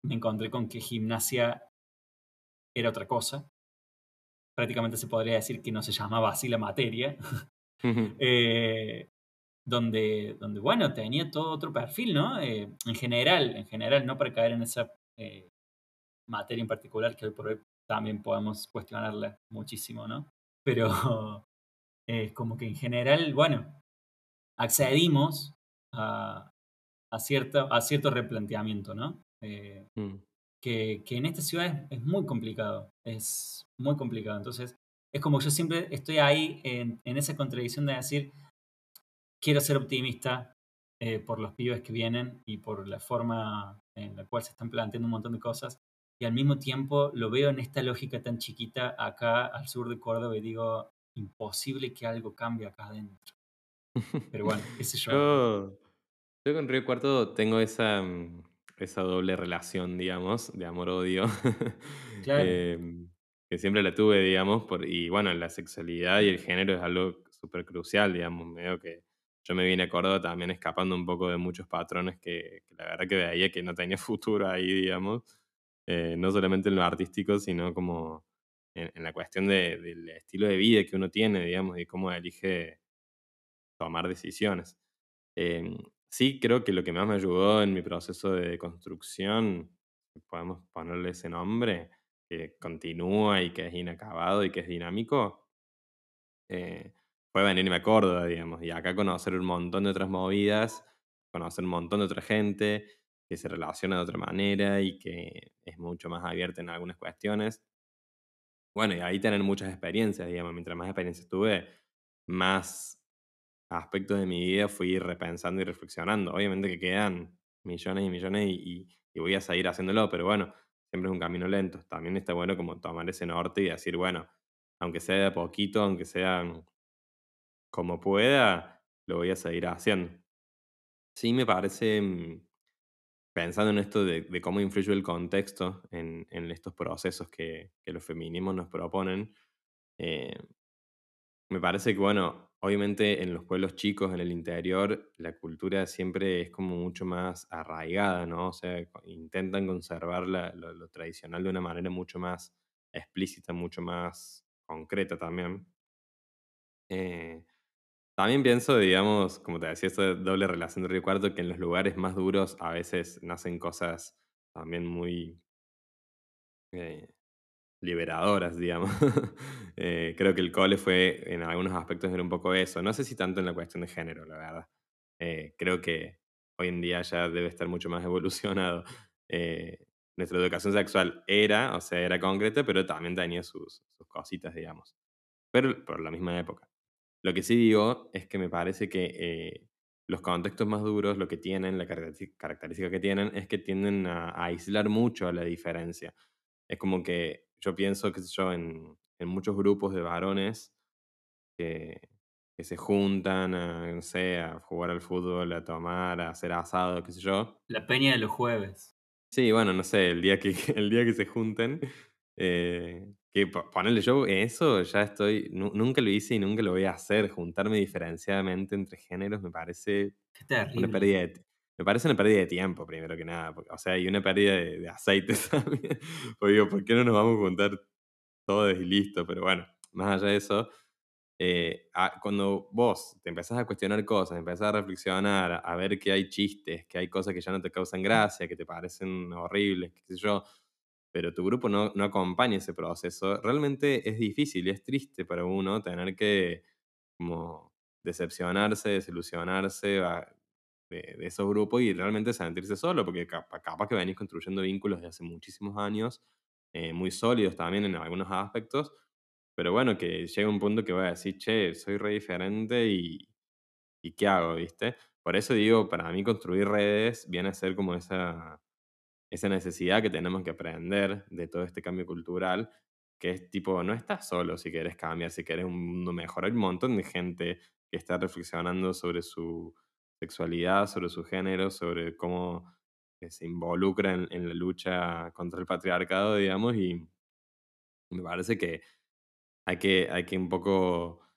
me 0.02 0.14
encontré 0.14 0.48
con 0.48 0.66
que 0.66 0.81
gimnasia 0.81 1.62
era 2.74 2.88
otra 2.88 3.07
cosa. 3.07 3.46
Prácticamente 4.57 4.96
se 4.96 5.09
podría 5.09 5.35
decir 5.35 5.61
que 5.61 5.72
no 5.72 5.83
se 5.83 5.92
llamaba 5.92 6.31
así 6.31 6.48
la 6.48 6.57
materia. 6.57 7.18
eh, 8.18 9.11
donde, 9.68 10.35
donde, 10.40 10.61
bueno, 10.61 10.94
tenía 10.94 11.31
todo 11.31 11.50
otro 11.50 11.72
perfil, 11.72 12.14
¿no? 12.14 12.40
Eh, 12.40 12.74
en 12.87 12.94
general, 12.94 13.54
en 13.54 13.66
general, 13.66 14.07
no 14.07 14.16
para 14.16 14.33
caer 14.33 14.52
en 14.52 14.62
esa 14.62 14.90
eh, 15.18 15.50
materia 16.26 16.62
en 16.62 16.68
particular 16.68 17.14
que 17.14 17.26
hoy 17.26 17.33
por 17.33 17.48
hoy 17.48 17.61
también 17.87 18.22
podemos 18.22 18.66
cuestionarla 18.68 19.38
muchísimo, 19.50 20.08
¿no? 20.08 20.33
Pero 20.64 21.46
es 22.06 22.33
como 22.35 22.56
que 22.56 22.66
en 22.66 22.77
general, 22.77 23.35
bueno, 23.35 23.83
accedimos 24.58 25.54
a, 25.92 26.50
a, 27.12 27.19
cierto, 27.19 27.71
a 27.71 27.81
cierto 27.83 28.10
replanteamiento, 28.10 28.94
¿no? 28.94 29.23
Eh, 29.42 29.87
mm. 29.96 30.14
que, 30.62 31.02
que, 31.04 31.16
en 31.16 31.27
esta 31.27 31.42
ciudad 31.42 31.87
es, 31.90 32.02
muy 32.02 32.25
complicado, 32.25 32.90
es 33.04 33.66
muy 33.79 33.96
complicado. 33.96 34.38
Entonces, 34.38 34.79
es 35.12 35.21
como 35.21 35.40
yo 35.40 35.50
siempre 35.50 35.88
estoy 35.90 36.19
ahí 36.19 36.62
en, 36.64 37.02
en 37.04 37.19
esa 37.19 37.37
contradicción 37.37 37.85
de 37.85 37.94
decir, 37.94 38.33
quiero 39.40 39.60
ser 39.60 39.76
optimista 39.76 40.56
eh, 41.00 41.20
por 41.20 41.38
los 41.38 41.54
pibes 41.54 41.82
que 41.82 41.92
vienen 41.92 42.42
y 42.44 42.58
por 42.58 42.88
la 42.88 42.98
forma 42.98 43.80
en 43.94 44.16
la 44.16 44.24
cual 44.24 44.42
se 44.42 44.50
están 44.50 44.70
planteando 44.70 45.06
un 45.06 45.12
montón 45.12 45.32
de 45.32 45.38
cosas. 45.38 45.80
Y 46.20 46.24
al 46.24 46.32
mismo 46.32 46.58
tiempo 46.58 47.12
lo 47.14 47.30
veo 47.30 47.50
en 47.50 47.60
esta 47.60 47.82
lógica 47.82 48.20
tan 48.20 48.38
chiquita 48.38 48.96
acá 48.98 49.46
al 49.46 49.68
sur 49.68 49.88
de 49.88 50.00
Córdoba 50.00 50.36
y 50.36 50.40
digo, 50.40 50.92
imposible 51.14 51.92
que 51.92 52.06
algo 52.06 52.34
cambie 52.34 52.66
acá 52.66 52.86
adentro. 52.86 53.36
Pero 54.32 54.44
bueno, 54.44 54.62
sé 54.80 54.98
yo. 54.98 55.12
Yo, 55.12 55.78
yo 56.44 56.54
con 56.54 56.68
Río 56.68 56.84
Cuarto 56.84 57.32
tengo 57.34 57.60
esa, 57.60 58.02
mm, 58.02 58.42
esa 58.78 59.02
doble 59.02 59.36
relación, 59.36 59.98
digamos, 59.98 60.52
de 60.52 60.66
amor-odio, 60.66 61.26
Claro, 62.24 62.44
em, 62.44 63.08
que 63.48 63.58
siempre 63.58 63.82
la 63.82 63.94
tuve, 63.94 64.20
digamos, 64.20 64.64
por, 64.64 64.84
y 64.84 65.08
bueno, 65.08 65.32
la 65.32 65.48
sexualidad 65.48 66.20
y 66.22 66.28
el 66.28 66.40
género 66.40 66.74
es 66.74 66.80
algo 66.82 67.22
súper 67.30 67.64
crucial, 67.64 68.12
digamos, 68.12 68.46
medio 68.48 68.78
que 68.80 69.04
yo 69.49 69.55
me 69.55 69.65
vine 69.67 69.85
a 69.85 69.88
Córdoba 69.88 70.21
también 70.23 70.51
escapando 70.53 70.94
un 70.94 71.07
poco 71.07 71.31
de 71.31 71.37
muchos 71.38 71.67
patrones 71.69 72.19
que, 72.21 72.63
que 72.69 72.75
la 72.77 72.85
verdad 72.87 73.09
que 73.09 73.17
veía 73.17 73.51
que 73.53 73.63
no 73.63 73.75
tenía 73.75 73.99
futuro 73.99 74.49
ahí, 74.49 74.67
digamos, 74.73 75.23
eh, 75.87 76.17
no 76.19 76.31
solamente 76.31 76.69
en 76.69 76.77
lo 76.77 76.83
artístico, 76.85 77.38
sino 77.38 77.75
como 77.75 78.27
en, 78.75 78.90
en 78.94 79.03
la 79.05 79.13
cuestión 79.13 79.46
de- 79.49 79.79
del 79.79 80.09
estilo 80.11 80.49
de 80.49 80.57
vida 80.57 80.85
que 80.85 80.96
uno 80.96 81.11
tiene, 81.11 81.44
digamos, 81.44 81.79
y 81.79 81.87
cómo 81.87 82.13
elige 82.13 82.81
tomar 83.79 84.09
decisiones. 84.09 84.79
Em, 85.37 85.79
sí, 86.11 86.40
creo 86.40 86.65
que 86.65 86.73
lo 86.73 86.85
que 86.85 86.92
más 86.92 87.07
me 87.09 87.15
ayudó 87.17 87.63
en 87.63 87.73
mi 87.75 87.83
proceso 87.83 88.33
de 88.33 88.59
construcción, 88.59 89.71
podemos 90.29 90.65
ponerle 90.73 91.11
ese 91.11 91.29
nombre, 91.29 91.90
que 92.29 92.57
continúa 92.59 93.42
y 93.42 93.53
que 93.53 93.69
es 93.69 93.75
inacabado 93.75 94.44
y 94.44 94.51
que 94.53 94.61
es 94.61 94.69
dinámico, 94.69 95.49
eh, 96.49 96.92
fue 97.33 97.42
venirme 97.42 97.76
a 97.76 97.83
Córdoba, 97.83 98.26
digamos, 98.26 98.62
y 98.62 98.70
acá 98.70 98.94
conocer 98.94 99.35
un 99.35 99.44
montón 99.46 99.85
de 99.85 99.90
otras 99.90 100.08
movidas, 100.08 100.85
conocer 101.33 101.64
un 101.64 101.70
montón 101.70 102.00
de 102.00 102.06
otra 102.06 102.22
gente 102.22 102.87
que 103.29 103.37
se 103.37 103.48
relaciona 103.48 103.96
de 103.96 104.02
otra 104.02 104.18
manera 104.18 104.81
y 104.81 104.98
que 104.98 105.52
es 105.64 105.79
mucho 105.79 106.08
más 106.08 106.24
abierta 106.24 106.60
en 106.62 106.70
algunas 106.70 106.96
cuestiones. 106.96 107.62
Bueno, 108.74 108.94
y 108.94 109.00
ahí 109.00 109.18
tener 109.20 109.42
muchas 109.42 109.68
experiencias, 109.70 110.29
digamos, 110.29 110.52
mientras 110.52 110.76
más 110.76 110.88
experiencias 110.88 111.29
tuve, 111.29 111.68
más 112.26 113.02
aspectos 113.70 114.20
de 114.20 114.26
mi 114.26 114.46
vida 114.46 114.68
fui 114.68 114.98
repensando 114.98 115.62
y 115.62 115.64
reflexionando. 115.64 116.33
Obviamente 116.35 116.68
que 116.68 116.79
quedan 116.81 117.38
millones 117.64 118.04
y 118.06 118.10
millones 118.10 118.48
y, 118.50 118.88
y- 119.14 119.20
voy 119.20 119.35
a 119.35 119.40
seguir 119.40 119.68
haciéndolo, 119.68 120.08
pero 120.10 120.24
bueno, 120.26 120.54
siempre 120.90 121.08
es 121.10 121.12
un 121.12 121.18
camino 121.20 121.48
lento. 121.48 121.85
También 121.88 122.16
está 122.16 122.35
bueno 122.35 122.56
como 122.56 122.81
tomar 122.81 123.08
ese 123.10 123.26
norte 123.26 123.62
y 123.62 123.66
decir, 123.70 123.96
bueno, 123.96 124.29
aunque 124.81 125.00
sea 125.00 125.16
de 125.24 125.31
poquito, 125.33 125.83
aunque 125.83 126.04
sea 126.04 126.44
como 127.71 128.00
pueda, 128.00 128.85
lo 129.06 129.16
voy 129.19 129.31
a 129.31 129.37
seguir 129.37 129.66
haciendo. 129.66 130.10
Sí 131.14 131.33
me 131.33 131.46
parece, 131.46 132.00
mm, 132.00 132.46
pensando 133.35 133.71
en 133.73 133.79
esto 133.79 134.04
de, 134.04 134.23
de 134.23 134.40
cómo 134.40 134.60
influye 134.60 134.92
el 134.92 135.02
contexto 135.02 135.83
en, 135.92 136.27
en 136.31 136.50
estos 136.50 136.75
procesos 136.75 137.29
que, 137.31 137.73
que 137.85 137.92
los 137.92 138.04
feminismos 138.04 138.54
nos 138.54 138.69
proponen, 138.69 139.35
eh, 139.98 140.37
Me 141.50 141.60
parece 141.60 141.94
que, 141.94 141.98
bueno, 142.00 142.52
obviamente 142.60 143.23
en 143.23 143.33
los 143.33 143.44
pueblos 143.44 143.75
chicos, 143.75 144.12
en 144.12 144.21
el 144.21 144.31
interior, 144.33 145.12
la 145.16 145.38
cultura 145.38 145.87
siempre 145.87 146.42
es 146.42 146.50
como 146.50 146.77
mucho 146.77 147.04
más 147.06 147.46
arraigada, 147.50 148.27
¿no? 148.27 148.48
O 148.48 148.52
sea, 148.52 148.87
intentan 149.04 149.66
conservar 149.66 150.27
la- 150.29 150.52
lo, 150.54 150.73
lo 150.75 150.88
tradicional 150.88 151.42
de 151.42 151.50
una 151.50 151.60
manera 151.62 151.88
mucho 151.90 152.19
más 152.19 152.54
explícita, 152.92 153.52
mucho 153.54 153.81
más 153.81 154.44
concreta 154.66 155.16
también. 155.19 155.66
Eh, 156.90 157.42
también 158.19 158.42
pienso, 158.42 158.77
digamos, 158.79 159.38
como 159.38 159.60
te 159.60 159.66
decía, 159.69 159.87
esto 159.87 160.02
de 160.02 160.16
doble 160.16 160.48
relación 160.48 160.83
de 160.83 160.88
Río 160.88 161.02
Cuarto, 161.02 161.33
que 161.35 161.40
en 161.40 161.48
los 161.50 161.58
lugares 161.58 161.96
más 161.96 162.16
duros 162.16 162.56
a 162.58 162.73
veces 162.73 163.21
nacen 163.23 163.60
cosas 163.60 164.19
también 164.52 164.85
muy... 164.85 165.40
eh, 166.73 167.08
liberadoras, 167.83 168.58
digamos. 168.58 168.90
Eh, 169.81 170.14
creo 170.19 170.35
que 170.35 170.40
el 170.40 170.52
cole 170.52 170.77
fue, 170.77 171.23
en 171.33 171.42
algunos 171.42 171.73
aspectos, 171.73 172.12
era 172.12 172.23
un 172.23 172.29
poco 172.29 172.54
eso. 172.54 172.83
No 172.83 172.92
sé 172.92 173.04
si 173.04 173.16
tanto 173.16 173.40
en 173.40 173.46
la 173.46 173.54
cuestión 173.54 173.83
de 173.83 173.88
género, 173.88 174.25
la 174.25 174.37
verdad. 174.37 174.69
Eh, 175.21 175.54
creo 175.58 175.81
que 175.81 176.19
hoy 176.58 176.69
en 176.69 176.81
día 176.81 177.02
ya 177.02 177.29
debe 177.29 177.48
estar 177.48 177.69
mucho 177.69 177.88
más 177.88 178.04
evolucionado. 178.06 178.85
Nuestra 180.16 180.38
educación 180.38 180.73
sexual 180.73 181.23
era, 181.29 181.77
o 181.77 181.81
sea, 181.81 182.00
era 182.00 182.19
concreta, 182.21 182.64
pero 182.64 182.85
también 182.87 183.14
tenía 183.14 183.42
sus, 183.44 183.85
sus 183.96 184.08
cositas, 184.08 184.54
digamos. 184.54 184.96
Pero 185.52 185.85
por 185.85 186.00
la 186.00 186.10
misma 186.10 186.38
época. 186.40 186.69
Lo 187.23 187.35
que 187.35 187.42
sí 187.42 187.56
digo 187.56 188.10
es 188.12 188.27
que 188.29 188.38
me 188.38 188.48
parece 188.48 188.88
que 188.88 189.06
eh, 189.19 189.69
los 190.08 190.21
contextos 190.23 190.66
más 190.66 190.83
duros, 190.83 191.19
lo 191.19 191.29
que 191.29 191.37
tienen, 191.37 191.79
la 191.79 191.87
característica 191.87 192.90
que 192.90 193.00
tienen, 193.00 193.37
es 193.37 193.46
que 193.48 193.58
tienden 193.58 194.06
a, 194.06 194.31
a 194.31 194.44
aislar 194.46 194.88
mucho 194.88 195.29
a 195.29 195.33
la 195.33 195.44
diferencia. 195.44 196.14
Es 196.69 196.79
como 196.79 197.02
que 197.02 197.48
yo 197.60 197.75
pienso, 197.77 198.12
qué 198.12 198.21
sé 198.23 198.29
yo, 198.35 198.52
en, 198.52 198.96
en 199.19 199.29
muchos 199.29 199.56
grupos 199.56 199.94
de 199.94 200.02
varones 200.02 200.75
que, 201.56 202.00
que 202.56 202.64
se 202.64 202.77
juntan 202.77 203.54
a, 203.54 203.92
no 203.92 204.02
sé, 204.02 204.38
a 204.40 204.60
jugar 204.60 204.90
al 204.90 205.00
fútbol, 205.00 205.52
a 205.52 205.64
tomar, 205.64 206.21
a 206.21 206.31
hacer 206.31 206.52
asado, 206.52 207.02
qué 207.02 207.12
sé 207.12 207.21
yo. 207.21 207.62
la 207.66 207.87
peña 207.87 208.12
de 208.12 208.19
los 208.19 208.31
jueves. 208.31 208.98
Sí, 209.31 209.52
bueno, 209.52 209.73
no 209.73 209.85
sé, 209.85 210.10
el 210.10 210.23
día 210.23 210.38
que, 210.38 210.54
el 210.77 210.90
día 210.90 211.04
que 211.04 211.12
se 211.12 211.27
junten, 211.27 211.81
eh, 212.37 213.06
que 213.33 213.46
po- 213.46 213.70
ponerle 213.70 214.00
yo 214.00 214.26
eso, 214.26 214.83
ya 214.83 215.02
estoy, 215.02 215.48
nu- 215.52 215.72
nunca 215.74 216.00
lo 216.00 216.10
hice 216.10 216.35
y 216.37 216.38
nunca 216.38 216.62
lo 216.62 216.72
voy 216.72 216.85
a 216.85 216.92
hacer. 216.92 217.29
Juntarme 217.31 217.79
diferenciadamente 217.79 218.74
entre 218.74 218.98
géneros 218.98 219.42
me 219.42 219.50
parece 219.50 220.14
Qué 220.33 220.44
una 220.74 220.88
terrible. 220.88 220.88
pérdida 220.88 221.20
de, 221.20 221.44
me 221.79 221.85
parece 221.85 222.08
una 222.08 222.16
pérdida 222.16 222.38
de 222.40 222.46
tiempo, 222.46 222.87
primero 222.87 223.16
que 223.16 223.24
nada. 223.24 223.54
porque- 223.54 223.70
o 223.72 223.79
sea, 223.79 223.98
y 223.98 224.08
una 224.08 224.22
pérdida 224.22 224.54
de, 224.56 224.81
de 224.81 224.88
aceite 224.88 225.35
también. 225.50 225.98
Porque 226.38 226.54
digo, 226.54 226.68
¿por 226.68 226.85
qué 226.85 226.94
no 226.94 227.04
nos 227.04 227.14
vamos 227.14 227.37
a 227.38 227.40
juntar 227.40 227.81
todos 228.46 228.74
y 228.74 228.85
listo? 228.85 229.26
Pero 229.26 229.42
bueno, 229.42 229.66
más 229.92 230.22
allá 230.22 230.33
de 230.33 230.37
eso, 230.37 230.68
eh, 231.38 231.88
ah, 231.94 232.18
cuando 232.22 232.68
vos 232.72 233.16
te 233.22 233.29
empezás 233.31 233.58
a 233.58 233.66
cuestionar 233.66 234.04
cosas, 234.04 234.38
empezás 234.38 234.68
a 234.68 234.72
reflexionar, 234.72 235.52
a, 235.52 235.56
a 235.58 235.76
ver 235.76 235.98
que 235.98 236.12
hay 236.12 236.29
chistes, 236.29 236.87
que 236.87 236.98
hay 236.98 237.08
cosas 237.08 237.35
que 237.35 237.40
ya 237.40 237.52
no 237.52 237.60
te 237.60 237.70
causan 237.70 238.02
gracia, 238.02 238.48
que 238.48 238.56
te 238.56 238.66
parecen 238.66 239.33
horribles, 239.33 239.92
qué 239.92 240.02
sé 240.02 240.16
yo, 240.16 240.42
pero 241.19 241.35
tu 241.35 241.44
grupo 241.44 241.69
no, 241.69 241.92
no 241.96 242.04
acompaña 242.04 242.58
ese 242.58 242.75
proceso, 242.75 243.38
realmente 243.42 244.08
es 244.08 244.19
difícil 244.21 244.69
y 244.69 244.71
es 244.71 244.85
triste 244.85 245.25
para 245.25 245.44
uno 245.44 245.83
tener 245.83 246.14
que 246.16 246.62
como 247.16 247.75
decepcionarse, 248.04 248.90
desilusionarse 248.90 249.98
a- 250.00 250.33
de, 250.90 251.16
de 251.19 251.27
esos 251.27 251.48
grupos 251.48 251.83
y 251.83 251.92
realmente 251.92 252.33
sentirse 252.33 252.77
solo, 252.77 253.04
porque 253.04 253.27
capa- 253.27 253.60
capaz, 253.60 253.88
que 253.88 253.96
venís 253.96 254.16
construyendo 254.16 254.62
vínculos 254.62 255.00
de 255.02 255.08
hace 255.08 255.25
muchísimos 255.25 255.77
años, 255.79 256.23
eh, 256.73 256.92
muy 256.92 257.10
sólidos 257.10 257.56
también 257.56 257.85
en 257.85 257.96
algunos 257.96 258.29
aspectos, 258.31 258.92
pero 259.56 259.73
bueno, 259.73 259.98
que 259.98 260.27
llega 260.29 260.48
un 260.48 260.60
punto 260.60 260.85
que 260.85 260.92
voy 260.92 261.06
a 261.06 261.10
decir, 261.10 261.38
che, 261.38 261.75
soy 261.75 261.96
re 261.98 262.12
diferente 262.12 262.87
y, 262.88 263.29
¿y 264.02 264.12
qué 264.12 264.27
hago, 264.29 264.54
viste? 264.56 264.96
Por 265.23 265.37
eso 265.37 265.54
digo, 265.54 265.88
para 265.88 266.10
mí 266.12 266.23
construir 266.25 266.69
redes 266.69 267.29
viene 267.29 267.50
a 267.50 267.54
ser 267.54 267.75
como 267.77 267.94
esa 267.94 268.60
esa 269.31 269.48
necesidad 269.48 270.02
que 270.02 270.10
tenemos 270.10 270.42
que 270.42 270.50
aprender 270.50 271.24
de 271.31 271.48
todo 271.48 271.64
este 271.64 271.83
cambio 271.83 272.06
cultural, 272.06 272.70
que 273.18 273.31
es 273.31 273.50
tipo, 273.50 273.83
no 273.83 273.92
estás 273.92 274.29
solo 274.29 274.56
si 274.56 274.70
quieres 274.70 274.96
cambiar, 274.96 275.31
si 275.31 275.44
quieres 275.44 275.64
un 275.66 275.79
mundo 275.87 276.12
mejor. 276.12 276.44
Hay 276.44 276.52
un 276.52 276.58
montón 276.58 276.96
de 276.96 277.04
gente 277.04 277.60
que 277.90 277.96
está 277.96 278.18
reflexionando 278.18 278.94
sobre 278.94 279.22
su 279.22 279.74
sexualidad, 280.18 280.87
sobre 280.87 281.08
su 281.08 281.24
género, 281.24 281.70
sobre 281.70 282.16
cómo 282.16 282.72
eh, 283.20 283.31
se 283.31 283.46
involucra 283.46 284.14
en, 284.14 284.29
en 284.31 284.48
la 284.48 284.54
lucha 284.54 285.31
contra 285.33 285.60
el 285.60 285.66
patriarcado, 285.66 286.37
digamos, 286.37 286.76
y 286.76 287.08
me 288.10 288.22
parece 288.22 288.56
que 288.58 288.83
hay 289.66 289.79
que, 289.79 290.08
hay 290.10 290.24
que 290.24 290.38
un 290.38 290.48
poco 290.48 291.27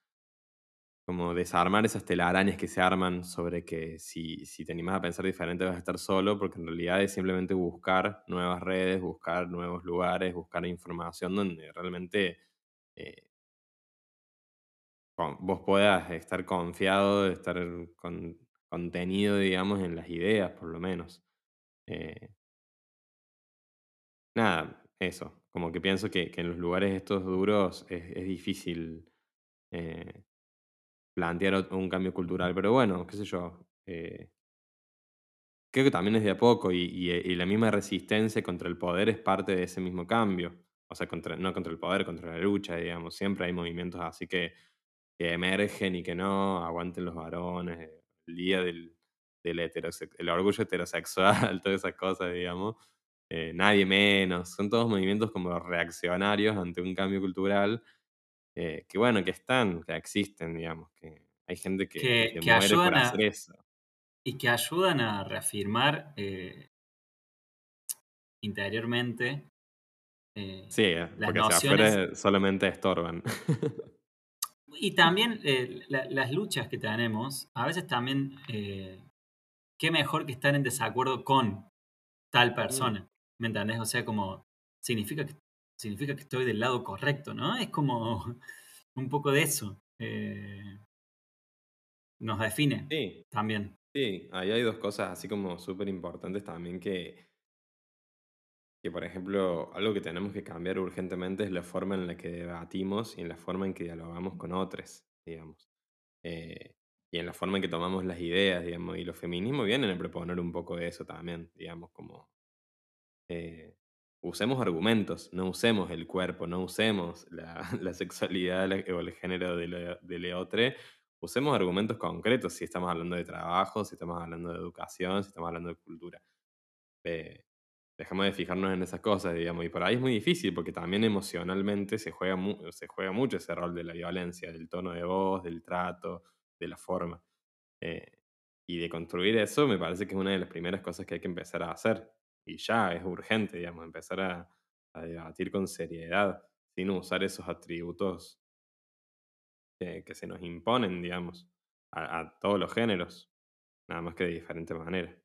como 1.05 1.33
desarmar 1.33 1.85
esas 1.85 2.05
telarañas 2.05 2.57
que 2.57 2.67
se 2.67 2.81
arman 2.81 3.23
sobre 3.25 3.65
que 3.65 3.99
si, 3.99 4.45
si 4.45 4.65
te 4.65 4.71
animas 4.71 4.95
a 4.95 5.01
pensar 5.01 5.25
diferente 5.25 5.65
vas 5.65 5.75
a 5.75 5.79
estar 5.79 5.97
solo, 5.99 6.37
porque 6.39 6.59
en 6.59 6.67
realidad 6.67 7.01
es 7.01 7.13
simplemente 7.13 7.53
buscar 7.53 8.23
nuevas 8.27 8.61
redes, 8.61 9.01
buscar 9.01 9.47
nuevos 9.49 9.83
lugares, 9.83 10.33
buscar 10.33 10.65
información 10.65 11.35
donde 11.35 11.71
realmente 11.73 12.39
eh, 12.95 13.23
vos 15.39 15.61
puedas 15.65 16.09
estar 16.11 16.45
confiado, 16.45 17.27
estar 17.27 17.57
con, 17.95 18.37
contenido, 18.69 19.37
digamos, 19.37 19.81
en 19.81 19.95
las 19.95 20.09
ideas, 20.09 20.51
por 20.51 20.69
lo 20.69 20.79
menos. 20.79 21.23
Eh, 21.87 22.29
nada, 24.35 24.83
eso. 24.99 25.43
Como 25.51 25.71
que 25.71 25.81
pienso 25.81 26.09
que, 26.09 26.31
que 26.31 26.41
en 26.41 26.49
los 26.49 26.57
lugares 26.57 26.93
estos 26.95 27.23
duros 27.23 27.85
es, 27.89 28.03
es 28.15 28.25
difícil 28.25 29.09
eh, 29.71 30.23
plantear 31.13 31.67
un 31.71 31.89
cambio 31.89 32.13
cultural, 32.13 32.53
pero 32.55 32.71
bueno, 32.73 33.05
qué 33.07 33.17
sé 33.17 33.25
yo. 33.25 33.65
eh, 33.85 34.29
Creo 35.73 35.85
que 35.85 35.91
también 35.91 36.17
es 36.17 36.23
de 36.23 36.31
a 36.31 36.37
poco 36.37 36.71
y, 36.71 36.79
y, 36.83 37.11
eh, 37.11 37.21
y 37.23 37.35
la 37.35 37.45
misma 37.45 37.71
resistencia 37.71 38.43
contra 38.43 38.67
el 38.67 38.77
poder 38.77 39.07
es 39.09 39.17
parte 39.19 39.55
de 39.55 39.63
ese 39.63 39.79
mismo 39.79 40.05
cambio. 40.05 40.53
O 40.89 40.95
sea, 40.95 41.07
contra, 41.07 41.37
no 41.37 41.53
contra 41.53 41.71
el 41.71 41.79
poder, 41.79 42.03
contra 42.05 42.31
la 42.31 42.37
lucha, 42.39 42.75
digamos. 42.75 43.15
Siempre 43.15 43.45
hay 43.45 43.53
movimientos 43.53 44.01
así 44.01 44.27
que, 44.27 44.53
que 45.17 45.31
emergen 45.33 45.95
y 45.95 46.03
que 46.03 46.13
no, 46.15 46.63
aguanten 46.65 47.05
los 47.05 47.15
varones, 47.15 47.79
eh, 47.79 48.03
el 48.27 48.35
día 48.35 48.61
del, 48.61 48.95
del 49.43 49.59
el 50.17 50.29
orgullo 50.29 50.63
heterosexual, 50.63 51.61
todas 51.63 51.79
esas 51.81 51.95
cosas, 51.95 52.33
digamos. 52.33 52.75
Eh, 53.29 53.53
nadie 53.55 53.85
menos. 53.85 54.49
Son 54.53 54.69
todos 54.69 54.89
movimientos 54.89 55.31
como 55.31 55.57
reaccionarios 55.59 56.57
ante 56.57 56.81
un 56.81 56.93
cambio 56.95 57.21
cultural 57.21 57.81
eh, 58.55 58.85
que, 58.87 58.97
bueno, 58.97 59.23
que 59.23 59.31
están, 59.31 59.83
que 59.83 59.95
existen, 59.95 60.55
digamos, 60.55 60.91
que 60.93 61.21
Hay 61.47 61.55
gente 61.57 61.87
que, 61.89 61.99
Que, 62.01 62.31
que 62.33 62.41
que 62.41 62.51
muere 62.53 62.77
por 62.77 62.93
ayudan 62.93 62.97
a, 62.97 63.09
hacer 63.09 63.21
eso. 63.21 63.53
y 64.23 64.37
que 64.37 64.49
ayudan 64.49 64.99
a 65.01 65.23
reafirmar 65.23 66.13
eh, 66.17 66.69
interiormente 68.43 69.49
eh, 70.35 70.65
Sí, 70.69 70.93
las 70.95 71.19
porque 71.25 71.39
hacia 71.39 71.55
nociones 71.55 71.95
afuera 71.95 72.15
solamente 72.15 72.67
estorban. 72.67 73.23
y 74.79 74.95
también 74.95 75.39
la- 75.89 76.05
las 76.09 76.31
luchas 76.31 76.67
que 76.67 76.77
tenemos, 76.77 77.49
a 77.55 77.65
veces 77.67 77.85
también, 77.87 78.35
qué 79.79 79.91
mejor 79.91 80.25
que 80.25 80.31
estar 80.31 80.55
en 80.55 80.63
desacuerdo 80.63 81.23
con 81.23 81.67
tal 82.31 82.51
Mm, 82.51 82.55
persona, 82.55 83.07
¿me 83.39 83.47
entendés? 83.47 83.79
O 83.79 83.85
sea, 83.85 84.05
como 84.05 84.43
significa 84.81 85.25
que, 85.25 85.33
significa 85.81 86.15
que 86.15 86.21
estoy 86.23 86.45
del 86.45 86.59
lado 86.59 86.83
correcto, 86.83 87.33
¿no? 87.33 87.57
Es 87.57 87.69
como 87.69 88.25
un 88.95 89.09
poco 89.09 89.31
de 89.31 89.43
eso. 89.43 89.81
eh, 89.99 90.79
nos 92.19 92.39
define 92.39 92.89
Sí, 92.89 93.25
también. 93.29 93.77
sí, 93.93 94.29
ahí 94.33 94.51
hay 94.51 94.61
dos 94.63 94.77
cosas 94.79 95.11
así 95.11 95.27
como 95.29 95.59
súper 95.59 95.87
importantes 95.89 96.43
también 96.43 96.79
que, 96.79 97.29
que, 98.83 98.91
por 98.91 99.03
ejemplo, 99.03 99.71
algo 99.73 99.93
que 99.93 100.01
tenemos 100.01 100.33
que 100.33 100.43
cambiar 100.43 100.79
urgentemente 100.79 101.43
es 101.43 101.51
la 101.51 101.63
forma 101.63 101.95
en 101.95 102.07
la 102.07 102.17
que 102.17 102.29
debatimos 102.29 103.17
y 103.17 103.21
en 103.21 103.29
la 103.29 103.37
forma 103.37 103.65
en 103.67 103.73
que 103.73 103.83
dialogamos 103.85 104.35
con 104.37 104.53
otros, 104.53 105.05
digamos. 105.25 105.69
Eh, 106.23 106.75
y 107.11 107.19
en 107.19 107.25
la 107.27 107.33
forma 107.33 107.57
en 107.57 107.63
que 107.63 107.69
tomamos 107.69 108.05
las 108.05 108.19
ideas, 108.21 108.63
digamos. 108.65 108.97
Y 108.97 109.05
los 109.05 109.17
feminismos 109.17 109.67
vienen 109.67 109.91
a 109.91 109.97
proponer 109.97 110.39
un 110.39 110.51
poco 110.51 110.77
de 110.77 110.87
eso 110.87 111.05
también, 111.05 111.51
digamos, 111.55 111.91
como 111.91 112.31
eh, 113.29 113.75
usemos 114.21 114.61
argumentos, 114.61 115.29
no 115.33 115.49
usemos 115.49 115.91
el 115.91 116.07
cuerpo, 116.07 116.47
no 116.47 116.61
usemos 116.63 117.25
la, 117.31 117.61
la 117.81 117.93
sexualidad 117.93 118.67
la- 118.69 118.95
o 118.95 118.99
el 118.99 119.11
género 119.13 119.55
de, 119.57 119.67
la- 119.67 119.99
de 120.01 120.19
leotre, 120.19 120.75
usemos 121.21 121.55
argumentos 121.55 121.97
concretos 121.97 122.53
si 122.53 122.63
estamos 122.65 122.89
hablando 122.91 123.15
de 123.15 123.23
trabajo, 123.25 123.85
si 123.85 123.95
estamos 123.95 124.21
hablando 124.21 124.51
de 124.53 124.57
educación, 124.59 125.23
si 125.23 125.29
estamos 125.29 125.47
hablando 125.49 125.69
de 125.69 125.75
cultura. 125.75 126.21
Eh, 127.03 127.43
dejemos 127.97 128.25
de 128.25 128.33
fijarnos 128.33 128.73
en 128.73 128.83
esas 128.83 128.99
cosas, 129.01 129.35
digamos, 129.35 129.65
y 129.65 129.69
por 129.69 129.83
ahí 129.83 129.95
es 129.95 130.01
muy 130.01 130.13
difícil 130.13 130.53
porque 130.53 130.71
también 130.71 131.03
emocionalmente 131.03 131.97
se 131.99 132.11
juega, 132.11 132.35
mu- 132.35 132.71
se 132.71 132.87
juega 132.87 133.11
mucho 133.11 133.37
ese 133.37 133.55
rol 133.55 133.75
de 133.75 133.83
la 133.83 133.93
violencia, 133.93 134.51
del 134.51 134.69
tono 134.69 134.91
de 134.93 135.03
voz, 135.03 135.43
del 135.43 135.63
trato, 135.63 136.23
de 136.59 136.67
la 136.67 136.77
forma. 136.77 137.23
Eh, 137.81 138.11
y 138.67 138.79
de 138.79 138.89
construir 138.89 139.37
eso 139.37 139.67
me 139.67 139.77
parece 139.79 140.07
que 140.07 140.13
es 140.15 140.19
una 140.21 140.31
de 140.31 140.39
las 140.39 140.49
primeras 140.49 140.81
cosas 140.81 141.05
que 141.05 141.15
hay 141.15 141.21
que 141.21 141.27
empezar 141.27 141.63
a 141.63 141.71
hacer. 141.71 142.11
Y 142.45 142.57
ya 142.57 142.93
es 142.93 143.03
urgente, 143.03 143.57
digamos, 143.57 143.85
empezar 143.85 144.19
a, 144.21 144.49
a 144.93 145.01
debatir 145.01 145.51
con 145.51 145.67
seriedad, 145.67 146.43
sin 146.75 146.89
usar 146.91 147.23
esos 147.23 147.47
atributos 147.47 148.41
que, 149.79 150.03
que 150.05 150.15
se 150.15 150.27
nos 150.27 150.41
imponen, 150.41 151.01
digamos, 151.01 151.49
a, 151.91 152.19
a 152.19 152.39
todos 152.39 152.59
los 152.59 152.73
géneros, 152.73 153.31
nada 153.89 154.01
más 154.01 154.15
que 154.15 154.25
de 154.25 154.31
diferente 154.31 154.73
manera. 154.73 155.17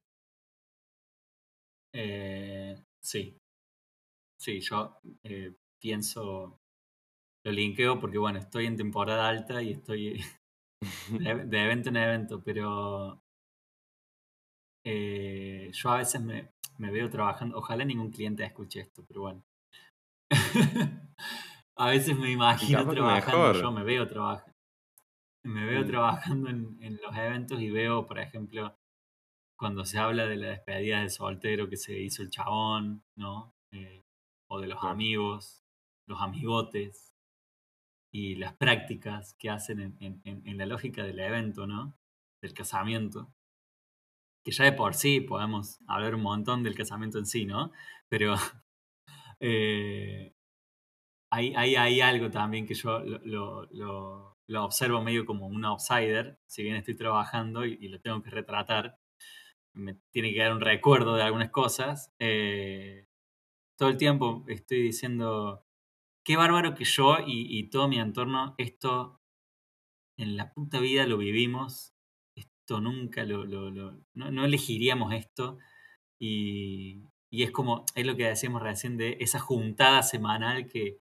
Eh, 1.93 2.77
sí, 3.01 3.41
sí, 4.39 4.61
yo 4.61 4.99
eh, 5.25 5.55
pienso, 5.81 6.61
lo 7.45 7.53
linkeo 7.53 8.01
porque, 8.01 8.19
bueno, 8.19 8.39
estoy 8.41 8.67
en 8.67 8.77
temporada 8.77 9.29
alta 9.29 9.63
y 9.63 9.73
estoy 9.73 10.21
de, 11.11 11.47
de 11.47 11.65
evento 11.65 11.91
en 11.91 11.97
evento, 11.97 12.43
pero 12.45 13.26
eh, 14.87 15.71
yo 15.75 15.91
a 15.91 15.99
veces 15.99 16.23
me, 16.23 16.53
me 16.79 16.93
veo 16.93 17.11
trabajando, 17.11 17.59
ojalá 17.59 17.85
ningún 17.85 18.11
cliente 18.13 18.45
escuche 18.45 18.81
esto, 18.83 19.05
pero 19.07 19.23
bueno. 19.23 19.45
a 21.77 21.91
veces 21.91 22.19
me 22.19 22.31
imagino 22.33 22.89
trabajando, 22.89 23.53
yo 23.53 23.71
me 23.73 23.85
veo 23.85 24.09
trabajando. 24.09 24.53
Me 25.45 25.65
veo 25.67 25.85
Mm, 25.85 25.87
trabajando 25.87 26.51
en, 26.51 26.79
en 26.83 26.99
los 27.03 27.17
eventos 27.17 27.61
y 27.63 27.71
veo, 27.71 28.07
por 28.07 28.19
ejemplo, 28.19 28.77
cuando 29.59 29.85
se 29.87 29.99
habla 29.99 30.27
de 30.27 30.37
la 30.37 30.49
despedida 30.51 31.03
de 31.03 31.11
soltero 31.11 31.69
que 31.71 31.77
se 31.79 31.99
hizo 32.01 32.23
el 32.23 32.31
chabón, 32.31 33.05
¿no? 33.17 33.55
Eh, 33.73 34.05
o 34.49 34.61
de 34.61 34.69
los 34.69 34.81
claro. 34.81 34.87
amigos, 34.87 35.65
los 36.09 36.21
amigotes 36.23 37.15
y 38.13 38.35
las 38.37 38.55
prácticas 38.57 39.35
que 39.39 39.49
hacen 39.51 39.81
en, 39.81 39.97
en- 40.01 40.21
en- 40.25 40.47
en 40.49 40.59
la 40.59 40.67
lógica 40.67 41.05
del 41.05 41.21
evento, 41.21 41.67
¿no? 41.69 41.97
Del 42.43 42.53
casamiento. 42.55 43.33
Que 44.47 44.53
ya 44.53 44.65
de 44.65 44.73
por 44.73 44.95
sí 44.95 45.21
podemos 45.21 45.81
hablar 45.89 46.15
un 46.17 46.23
montón 46.23 46.63
del 46.65 46.77
casamiento 46.77 47.19
en 47.19 47.27
sí, 47.27 47.47
¿no? 47.47 47.73
Pero 48.09 48.37
eh, 49.41 50.35
hay, 51.31 51.55
hay, 51.57 52.01
algo 52.01 52.31
también 52.31 52.67
que 52.67 52.75
yo 52.75 53.01
lo, 53.01 53.67
lo- 53.71 54.37
observo 54.65 55.03
medio 55.03 55.27
como 55.27 55.47
un 55.49 55.65
outsider, 55.65 56.39
si 56.47 56.63
bien 56.63 56.77
estoy 56.77 56.97
trabajando 56.97 57.67
y, 57.67 57.79
y 57.81 57.89
lo 57.89 58.01
tengo 58.01 58.23
que 58.23 58.31
retratar, 58.31 58.99
me 59.75 59.97
tiene 60.13 60.33
que 60.35 60.41
dar 60.41 60.53
un 60.55 60.61
recuerdo 60.63 61.17
de 61.17 61.23
algunas 61.25 61.51
cosas. 61.51 62.13
eh, 62.21 63.07
todo 63.79 63.91
el 63.91 63.99
tiempo 63.99 64.45
estoy 64.49 64.83
diciendo, 64.83 65.65
qué 66.25 66.37
bárbaro 66.37 66.75
que 66.75 66.85
yo 66.85 67.19
y, 67.27 67.59
y 67.59 67.71
todo 67.71 67.89
mi 67.89 67.99
entorno, 68.01 68.55
esto 68.59 69.21
en 70.19 70.37
la 70.37 70.53
puta 70.53 70.81
vida 70.81 71.07
lo 71.07 71.17
vivimos, 71.19 71.96
esto 72.67 72.81
nunca 72.81 73.25
lo, 73.25 73.45
lo- 73.47 73.71
lo- 73.71 74.01
no, 74.15 74.31
no 74.31 74.45
elegiríamos 74.45 75.13
esto. 75.15 75.59
Y, 76.19 77.03
y 77.31 77.43
es 77.45 77.51
como, 77.53 77.85
es 77.95 78.07
lo 78.07 78.17
que 78.17 78.27
decíamos 78.29 78.63
recién 78.63 78.97
de 78.99 79.19
esa 79.21 79.41
juntada 79.41 80.03
semanal 80.03 80.69
que, 80.69 80.99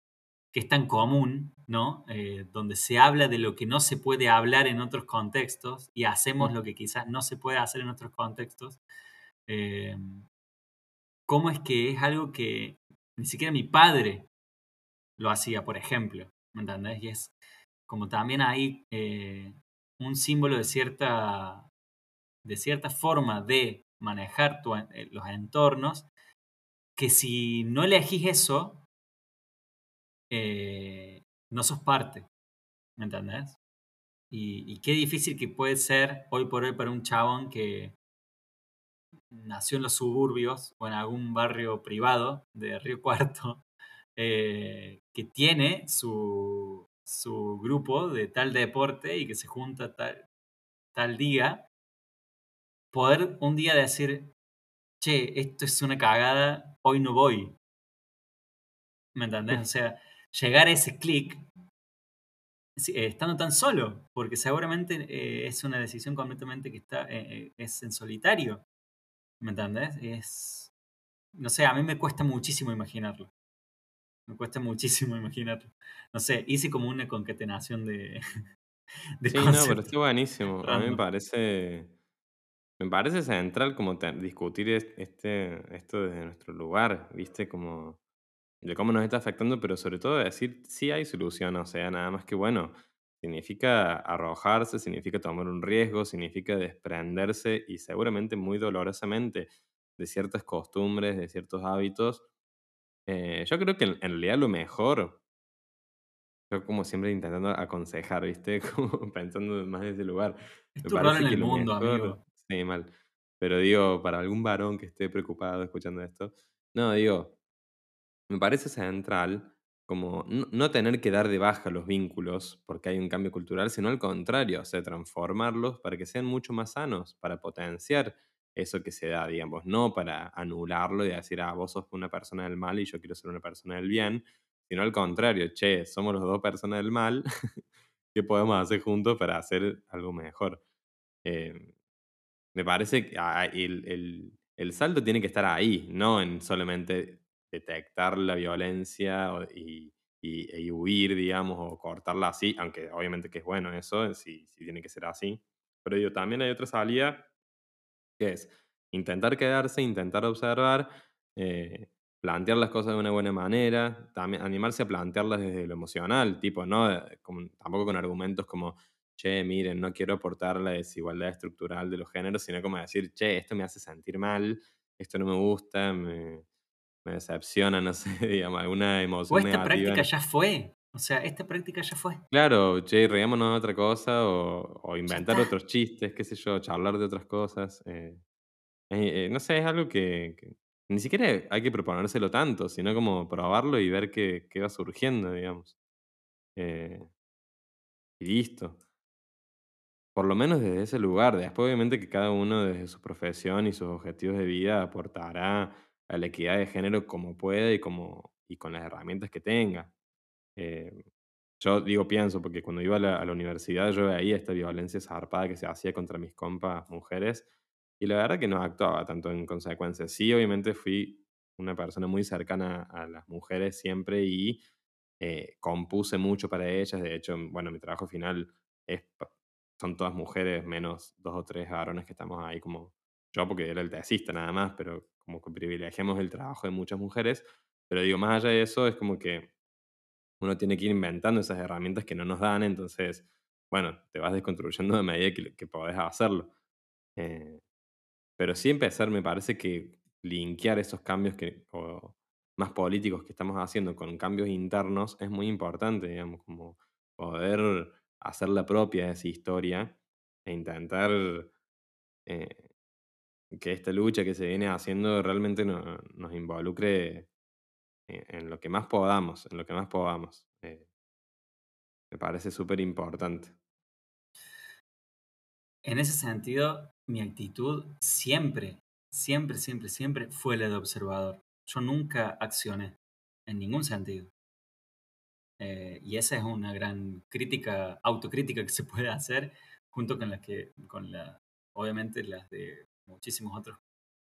que 0.54 0.62
es 0.62 0.70
tan 0.70 0.88
común, 0.88 1.56
¿no? 1.68 2.06
Eh, 2.10 2.46
donde 2.52 2.76
se 2.78 3.00
habla 3.00 3.28
de 3.30 3.40
lo 3.40 3.56
que 3.56 3.66
no 3.68 3.80
se 3.82 3.98
puede 3.98 4.30
hablar 4.30 4.68
en 4.68 4.82
otros 4.82 5.06
contextos 5.06 5.92
y 5.94 6.06
hacemos 6.06 6.52
Mm, 6.52 6.54
lo 6.54 6.64
que 6.64 6.76
quizás 6.76 7.08
no 7.08 7.22
se 7.24 7.38
puede 7.38 7.58
hacer 7.60 7.82
en 7.82 7.90
otros 7.90 8.12
contextos. 8.12 8.80
Eh, 9.48 9.98
¿Cómo 11.26 11.50
es 11.50 11.60
que 11.60 11.92
es 11.92 12.02
algo 12.04 12.32
que 12.32 12.80
ni 13.18 13.26
siquiera 13.26 13.52
mi 13.52 13.64
padre 13.64 14.28
lo 15.18 15.30
hacía, 15.30 15.66
por 15.66 15.78
ejemplo? 15.78 16.32
¿Me 16.54 16.62
entendés? 16.62 17.04
Y 17.04 17.10
es 17.10 17.32
como 17.88 18.10
también 18.10 18.42
hay 18.42 18.86
eh, 18.92 19.54
un 20.02 20.16
símbolo 20.16 20.58
de 20.58 20.64
cierta, 20.64 21.70
de 22.46 22.58
cierta 22.58 22.90
forma 22.90 23.42
de 23.42 23.86
manejar 24.02 24.62
eh, 24.94 25.08
los 25.12 25.28
entornos 25.28 26.08
que 26.98 27.10
si 27.10 27.64
no 27.64 27.84
elegís 27.84 28.26
eso, 28.28 28.84
eh, 30.32 31.24
no 31.52 31.64
sos 31.64 31.80
parte, 31.80 32.28
¿me 32.98 33.06
entendés? 33.06 33.58
Y, 34.32 34.72
y 34.72 34.82
qué 34.82 34.94
difícil 34.94 35.38
que 35.38 35.48
puede 35.48 35.76
ser 35.78 36.26
hoy 36.32 36.46
por 36.46 36.64
hoy 36.64 36.74
para 36.74 36.92
un 36.92 37.04
chabón 37.04 37.50
que 37.50 37.96
nació 39.30 39.78
en 39.78 39.84
los 39.84 39.94
suburbios 39.94 40.76
o 40.78 40.88
en 40.88 40.94
algún 40.94 41.34
barrio 41.34 41.82
privado 41.84 42.46
de 42.54 42.80
Río 42.80 43.02
Cuarto, 43.02 43.64
eh, 44.16 45.02
que 45.14 45.24
tiene 45.24 45.88
su, 45.88 46.88
su 47.12 47.60
grupo 47.60 48.08
de 48.10 48.28
tal 48.28 48.54
deporte 48.54 49.18
y 49.18 49.28
que 49.28 49.36
se 49.36 49.48
junta 49.48 49.96
tal, 49.96 50.30
tal 50.94 51.18
día, 51.18 51.68
poder 52.92 53.38
un 53.42 53.56
día 53.56 53.76
decir, 53.76 54.34
che, 55.02 55.40
esto 55.40 55.66
es 55.66 55.82
una 55.82 55.98
cagada, 55.98 56.78
hoy 56.84 57.00
no 57.00 57.14
voy. 57.14 57.58
¿Me 59.14 59.26
entendés? 59.26 59.60
O 59.60 59.66
sea, 59.66 60.00
llegar 60.32 60.68
a 60.68 60.72
ese 60.72 60.98
clic 60.98 61.38
eh, 62.88 63.08
estando 63.08 63.36
tan 63.36 63.52
solo, 63.52 64.10
porque 64.14 64.38
seguramente 64.38 64.96
eh, 65.10 65.48
es 65.48 65.64
una 65.66 65.80
decisión 65.80 66.16
completamente 66.16 66.72
que 66.72 66.78
está, 66.78 67.08
eh, 67.10 67.54
es 67.58 67.84
en 67.84 67.92
solitario. 67.92 68.66
¿Me 69.42 69.52
entendés? 69.52 69.98
Es, 70.02 70.74
no 71.34 71.50
sé, 71.50 71.66
a 71.66 71.74
mí 71.74 71.84
me 71.84 71.98
cuesta 71.98 72.24
muchísimo 72.24 72.72
imaginarlo. 72.72 73.34
Me 74.32 74.38
cuesta 74.38 74.60
muchísimo 74.60 75.16
imaginarlo. 75.18 75.72
No 76.14 76.20
sé, 76.20 76.44
hice 76.48 76.70
como 76.70 76.90
una 76.90 77.08
concatenación 77.08 77.86
de, 77.86 78.22
de 79.22 79.32
Sí, 79.32 79.48
no, 79.48 79.68
pero 79.68 79.82
está 79.82 79.98
buenísimo. 79.98 80.66
A 80.68 80.80
mí 80.80 80.88
me 80.90 80.98
parece, 80.98 81.88
me 82.80 82.90
parece 82.90 83.22
central 83.24 83.76
como 83.76 83.96
discutir 83.96 84.70
es- 84.70 84.88
este, 84.98 85.76
esto 85.76 86.04
desde 86.04 86.26
nuestro 86.26 86.54
lugar, 86.54 87.10
¿viste? 87.16 87.50
Como 87.50 88.02
de 88.62 88.76
cómo 88.76 88.92
nos 88.94 89.04
está 89.04 89.18
afectando, 89.18 89.60
pero 89.60 89.78
sobre 89.78 90.00
todo 90.00 90.18
de 90.20 90.26
decir 90.26 90.64
sí 90.68 90.92
hay 90.92 91.06
solución, 91.06 91.56
o 91.58 91.66
sea, 91.68 91.92
nada 91.92 92.12
más 92.12 92.26
que 92.26 92.36
bueno, 92.36 92.74
significa 93.22 93.96
arrojarse, 93.98 94.80
significa 94.80 95.20
tomar 95.22 95.48
un 95.48 95.62
riesgo, 95.64 96.06
significa 96.06 96.58
desprenderse 96.58 97.64
y 97.68 97.80
seguramente 97.80 98.36
muy 98.38 98.58
dolorosamente 98.60 99.50
de 99.98 100.08
ciertas 100.08 100.44
costumbres, 100.46 101.18
de 101.18 101.30
ciertos 101.30 101.64
hábitos. 101.66 102.24
Eh, 103.12 103.44
yo 103.46 103.60
creo 103.60 103.78
que 103.78 103.84
en, 103.86 103.92
en 104.02 104.12
realidad 104.12 104.38
lo 104.38 104.48
mejor, 104.48 105.22
yo 106.52 106.66
como 106.66 106.84
siempre 106.84 107.12
intentando 107.12 107.50
aconsejar, 107.50 108.26
¿viste? 108.26 108.60
Como 108.76 109.12
pensando 109.14 109.66
más 109.66 109.82
desde 109.82 109.94
ese 109.96 110.04
lugar, 110.06 110.36
Es 110.76 110.84
tu 110.86 110.98
rol 111.00 111.16
en 111.18 111.28
el 111.28 111.38
mundo, 111.38 111.74
mejor, 111.78 111.78
amigo. 111.78 112.26
sí, 112.50 112.64
mal, 112.64 112.92
pero 113.40 113.58
digo, 113.60 114.02
para 114.02 114.20
algún 114.20 114.44
varón 114.44 114.78
que 114.78 114.88
esté 114.88 115.10
preocupado 115.10 115.64
escuchando 115.64 116.02
esto, 116.04 116.34
no, 116.74 116.94
digo, 116.94 117.38
me 118.30 118.40
parece 118.40 118.70
central 118.70 119.56
como 119.86 120.26
no, 120.28 120.72
tener 120.72 121.02
que 121.02 121.12
dar 121.12 121.28
de 121.30 121.38
baja 121.38 121.70
los 121.70 121.86
vínculos 121.88 122.64
porque 122.66 122.90
hay 122.90 123.00
un 123.00 123.10
cambio 123.10 123.32
cultural, 123.32 123.70
sino 123.72 123.90
al 123.90 124.00
contrario, 124.00 124.62
o 124.62 124.66
sea, 124.66 124.84
transformarlos 124.84 125.80
para 125.82 125.98
que 125.98 126.06
sean 126.06 126.26
mucho 126.26 126.54
más 126.54 126.74
sanos, 126.74 127.16
para 127.22 127.42
potenciar 127.42 128.16
eso 128.56 128.84
que 128.84 128.92
se 128.92 129.08
da, 129.08 129.28
digamos, 129.28 129.66
no 129.66 129.94
para 129.94 130.30
anularlo 130.36 131.06
y 131.06 131.10
decir, 131.10 131.42
ah, 131.42 131.54
vos 131.54 131.72
sos 131.72 131.86
una 131.92 132.10
persona 132.10 132.44
del 132.44 132.58
mal 132.58 132.80
y 132.80 132.86
yo 132.86 133.00
quiero 133.00 133.16
ser 133.16 133.30
una 133.30 133.40
persona 133.40 133.76
del 133.76 133.88
bien, 133.88 134.24
sino 134.70 134.82
al 134.82 134.92
contrario, 134.92 135.54
che, 135.54 135.86
somos 135.86 136.14
los 136.14 136.24
dos 136.24 136.42
personas 136.42 136.80
del 136.80 136.92
mal, 136.92 137.24
¿qué 138.14 138.24
podemos 138.24 138.62
hacer 138.62 138.82
juntos 138.82 139.18
para 139.18 139.38
hacer 139.38 139.84
algo 139.90 140.14
mejor? 140.14 140.64
Eh, 141.26 141.74
me 142.54 142.66
parece 142.66 143.10
que 143.10 143.18
ah, 143.18 143.46
el, 143.46 144.34
el 144.58 144.74
saldo 144.74 145.04
tiene 145.04 145.22
que 145.22 145.28
estar 145.28 145.46
ahí, 145.46 145.88
no 145.92 146.22
en 146.22 146.42
solamente 146.42 147.20
detectar 147.52 148.18
la 148.18 148.36
violencia 148.36 149.32
y, 149.56 149.92
y, 150.22 150.72
huir, 150.72 151.16
digamos, 151.16 151.58
o 151.60 151.78
cortarla 151.80 152.30
así, 152.30 152.56
aunque 152.60 152.92
obviamente 152.92 153.30
que 153.30 153.40
es 153.40 153.44
bueno 153.44 153.74
eso, 153.74 154.14
si, 154.14 154.48
si 154.52 154.64
tiene 154.64 154.82
que 154.82 154.90
ser 154.90 155.06
así. 155.06 155.42
Pero 155.84 155.98
yo 155.98 156.14
también 156.14 156.42
hay 156.44 156.52
otra 156.52 156.68
salida 156.68 157.28
que 158.22 158.34
es 158.34 158.50
intentar 158.92 159.36
quedarse, 159.36 159.82
intentar 159.82 160.24
observar, 160.26 160.90
eh, 161.36 161.90
plantear 162.22 162.58
las 162.60 162.70
cosas 162.70 162.94
de 162.94 163.00
una 163.00 163.10
buena 163.10 163.32
manera, 163.32 164.12
también 164.14 164.44
animarse 164.44 164.84
a 164.84 164.88
plantearlas 164.88 165.40
desde 165.40 165.66
lo 165.66 165.74
emocional, 165.74 166.40
tipo, 166.40 166.64
no 166.68 167.04
tampoco 167.58 167.86
con 167.86 167.96
argumentos 167.96 168.46
como, 168.46 168.76
che, 169.18 169.44
miren, 169.44 169.82
no 169.82 169.92
quiero 169.92 170.14
aportar 170.14 170.62
la 170.62 170.72
desigualdad 170.72 171.30
estructural 171.30 171.90
de 171.90 171.98
los 171.98 172.12
géneros, 172.12 172.44
sino 172.44 172.62
como 172.62 172.78
decir, 172.78 173.12
che, 173.16 173.38
esto 173.38 173.56
me 173.56 173.64
hace 173.64 173.80
sentir 173.80 174.20
mal, 174.20 174.62
esto 175.00 175.18
no 175.18 175.26
me 175.26 175.36
gusta, 175.36 175.94
me, 175.94 176.44
me 177.04 177.14
decepciona, 177.14 177.82
no 177.82 177.94
sé, 177.96 178.28
digamos, 178.28 178.62
alguna 178.62 179.02
emoción. 179.02 179.44
O 179.44 179.48
esta 179.48 179.64
práctica 179.64 180.04
ya 180.04 180.22
fue. 180.22 180.76
O 180.94 181.00
sea, 181.00 181.20
esta 181.20 181.48
práctica 181.48 181.82
ya 181.82 181.96
fue. 181.96 182.18
Claro, 182.30 182.82
che, 182.82 183.08
reímonos 183.08 183.52
de 183.52 183.58
otra 183.58 183.74
cosa 183.74 184.28
o, 184.28 184.98
inventar 184.98 185.40
otros 185.40 185.66
chistes, 185.66 186.14
qué 186.14 186.24
sé 186.24 186.36
yo, 186.36 186.60
charlar 186.60 186.98
de 186.98 187.06
otras 187.06 187.26
cosas. 187.26 187.82
Eh, 187.86 188.18
eh, 188.90 189.30
no 189.32 189.40
sé, 189.40 189.60
es 189.60 189.66
algo 189.66 189.88
que, 189.88 190.36
ni 190.90 191.00
siquiera 191.00 191.48
hay 191.50 191.62
que 191.64 191.72
proponérselo 191.72 192.30
tanto, 192.30 192.68
sino 192.68 192.94
como 192.94 193.30
probarlo 193.30 193.80
y 193.80 193.90
ver 193.90 194.12
qué, 194.12 194.48
qué 194.50 194.60
va 194.60 194.70
surgiendo, 194.70 195.32
digamos. 195.32 195.78
Eh, 196.58 197.00
y 198.20 198.26
listo. 198.26 198.78
Por 200.14 200.26
lo 200.26 200.36
menos 200.36 200.60
desde 200.60 200.84
ese 200.84 201.00
lugar. 201.00 201.38
Después, 201.38 201.68
obviamente, 201.68 202.00
que 202.00 202.10
cada 202.10 202.32
uno 202.32 202.66
desde 202.66 202.88
su 202.88 203.00
profesión 203.02 203.66
y 203.68 203.74
sus 203.74 203.88
objetivos 203.88 204.38
de 204.38 204.46
vida 204.46 204.82
aportará 204.82 205.74
a 206.10 206.18
la 206.18 206.26
equidad 206.26 206.58
de 206.58 206.68
género 206.68 207.08
como 207.08 207.38
puede 207.38 207.76
y, 207.76 207.80
como, 207.80 208.34
y 208.50 208.58
con 208.58 208.74
las 208.74 208.84
herramientas 208.84 209.32
que 209.32 209.40
tenga. 209.40 209.90
Eh, 210.56 211.04
yo 211.60 211.82
digo, 211.82 212.08
pienso, 212.08 212.42
porque 212.42 212.64
cuando 212.64 212.82
iba 212.82 212.96
a 212.96 213.00
la, 213.00 213.32
universidad 213.32 213.92
yo 213.92 214.08
veía 214.08 214.36
esta 214.36 214.54
violencia 214.54 215.00
zarpada 215.00 215.48
que 215.48 215.56
se 215.56 215.68
hacía 215.68 215.94
contra 215.94 216.18
mis 216.18 216.34
compas 216.34 216.90
mujeres 216.90 217.48
y 218.00 218.08
la 218.08 218.18
verdad 218.18 218.40
que 218.40 218.48
no 218.48 218.62
actuaba 218.64 219.06
tanto 219.06 219.32
en 219.32 219.46
consecuencia. 219.46 220.08
Sí, 220.08 220.34
obviamente 220.34 220.74
fui 220.74 221.24
una 221.58 221.76
persona 221.76 222.08
muy 222.08 222.24
cercana 222.24 222.88
a 222.92 223.08
las 223.08 223.30
mujeres 223.30 223.80
siempre 223.80 224.24
y 224.24 224.60
eh, 225.20 225.58
compuse 225.60 226.18
mucho 226.18 226.50
para 226.50 226.68
ellas. 226.68 227.00
De 227.00 227.16
hecho, 227.16 227.38
bueno, 227.52 227.70
mi 227.70 227.80
trabajo 227.80 228.08
final 228.08 228.52
es, 228.88 229.04
son 229.80 229.96
todas 229.96 230.16
mujeres, 230.16 230.66
menos 230.66 231.14
dos 231.20 231.36
o 231.36 231.46
tres 231.46 231.70
varones 231.70 232.06
que 232.06 232.14
estamos 232.14 232.44
ahí 232.44 232.60
como 232.60 232.94
yo, 233.34 233.48
porque 233.48 233.70
era 233.70 233.82
el 233.82 233.90
tesista 233.92 234.34
nada 234.34 234.52
más, 234.52 234.74
pero 234.76 235.08
como 235.20 235.40
que 235.42 235.52
privilegiamos 235.52 236.20
el 236.20 236.30
trabajo 236.32 236.68
de 236.68 236.72
muchas 236.72 237.00
mujeres, 237.00 237.46
pero 237.88 238.02
digo, 238.02 238.18
más 238.18 238.44
allá 238.44 238.50
de 238.50 238.64
eso, 238.64 238.88
es 238.88 238.96
como 238.96 239.20
que 239.20 239.52
uno 240.42 240.58
tiene 240.58 240.78
que 240.78 240.86
ir 240.86 240.92
inventando 240.92 241.42
esas 241.42 241.60
herramientas 241.60 242.06
que 242.06 242.16
no 242.16 242.26
nos 242.26 242.40
dan, 242.40 242.64
entonces, 242.64 243.26
bueno, 243.72 244.00
te 244.12 244.20
vas 244.20 244.34
desconstruyendo 244.34 244.98
de 244.98 245.04
medida 245.04 245.34
que, 245.34 245.56
que 245.56 245.68
podés 245.68 245.98
hacerlo. 245.98 246.52
Eh, 247.18 247.60
pero 248.38 248.56
sí 248.56 248.70
empezar, 248.70 249.10
me 249.12 249.22
parece 249.22 249.58
que 249.58 250.00
linkear 250.24 250.80
esos 250.80 251.02
cambios 251.02 251.36
que, 251.36 251.68
más 252.58 252.72
políticos 252.72 253.24
que 253.24 253.34
estamos 253.34 253.58
haciendo 253.58 253.96
con 253.96 254.18
cambios 254.18 254.48
internos 254.48 255.18
es 255.20 255.30
muy 255.30 255.48
importante, 255.48 256.08
digamos, 256.08 256.44
como 256.44 256.78
poder 257.16 257.92
hacer 258.20 258.50
la 258.50 258.66
propia 258.66 259.12
esa 259.12 259.28
historia 259.28 259.98
e 260.46 260.54
intentar 260.54 261.12
eh, 262.26 262.70
que 263.60 263.74
esta 263.74 263.92
lucha 263.92 264.24
que 264.24 264.34
se 264.34 264.48
viene 264.48 264.68
haciendo 264.68 265.22
realmente 265.22 265.66
nos 265.66 266.34
involucre 266.34 267.30
en, 268.08 268.50
lo 268.50 268.60
que 268.60 268.70
más 268.70 268.88
podamos, 268.88 269.48
en 269.52 269.58
lo 269.58 269.66
que 269.66 269.74
más 269.74 269.88
podamos. 269.88 270.46
Eh, 270.64 270.88
me 272.12 272.18
parece 272.18 272.52
súper 272.52 272.80
importante. 272.80 273.54
En 275.84 275.98
ese 275.98 276.14
sentido, 276.14 276.94
mi 277.08 277.22
actitud 277.22 277.96
siempre, 278.00 278.80
siempre, 279.12 279.58
siempre, 279.58 279.90
siempre 279.90 280.30
fue 280.30 280.58
la 280.58 280.70
de 280.70 280.76
observador. 280.76 281.42
Yo 281.66 281.82
nunca 281.82 282.38
accioné, 282.40 282.98
en 283.48 283.60
ningún 283.60 283.84
sentido. 283.84 284.30
Eh, 285.60 286.00
y 286.04 286.18
esa 286.18 286.38
es 286.38 286.44
una 286.44 286.74
gran 286.74 287.24
crítica, 287.30 288.00
autocrítica 288.04 288.64
que 288.64 288.70
se 288.70 288.84
puede 288.84 289.10
hacer, 289.10 289.54
junto 289.90 290.18
con 290.18 290.30
la 290.30 290.42
que, 290.42 290.74
con 290.88 291.12
la, 291.12 291.42
obviamente 291.74 292.24
las 292.24 292.50
de 292.50 292.88
muchísimos 293.06 293.58
otros 293.58 293.78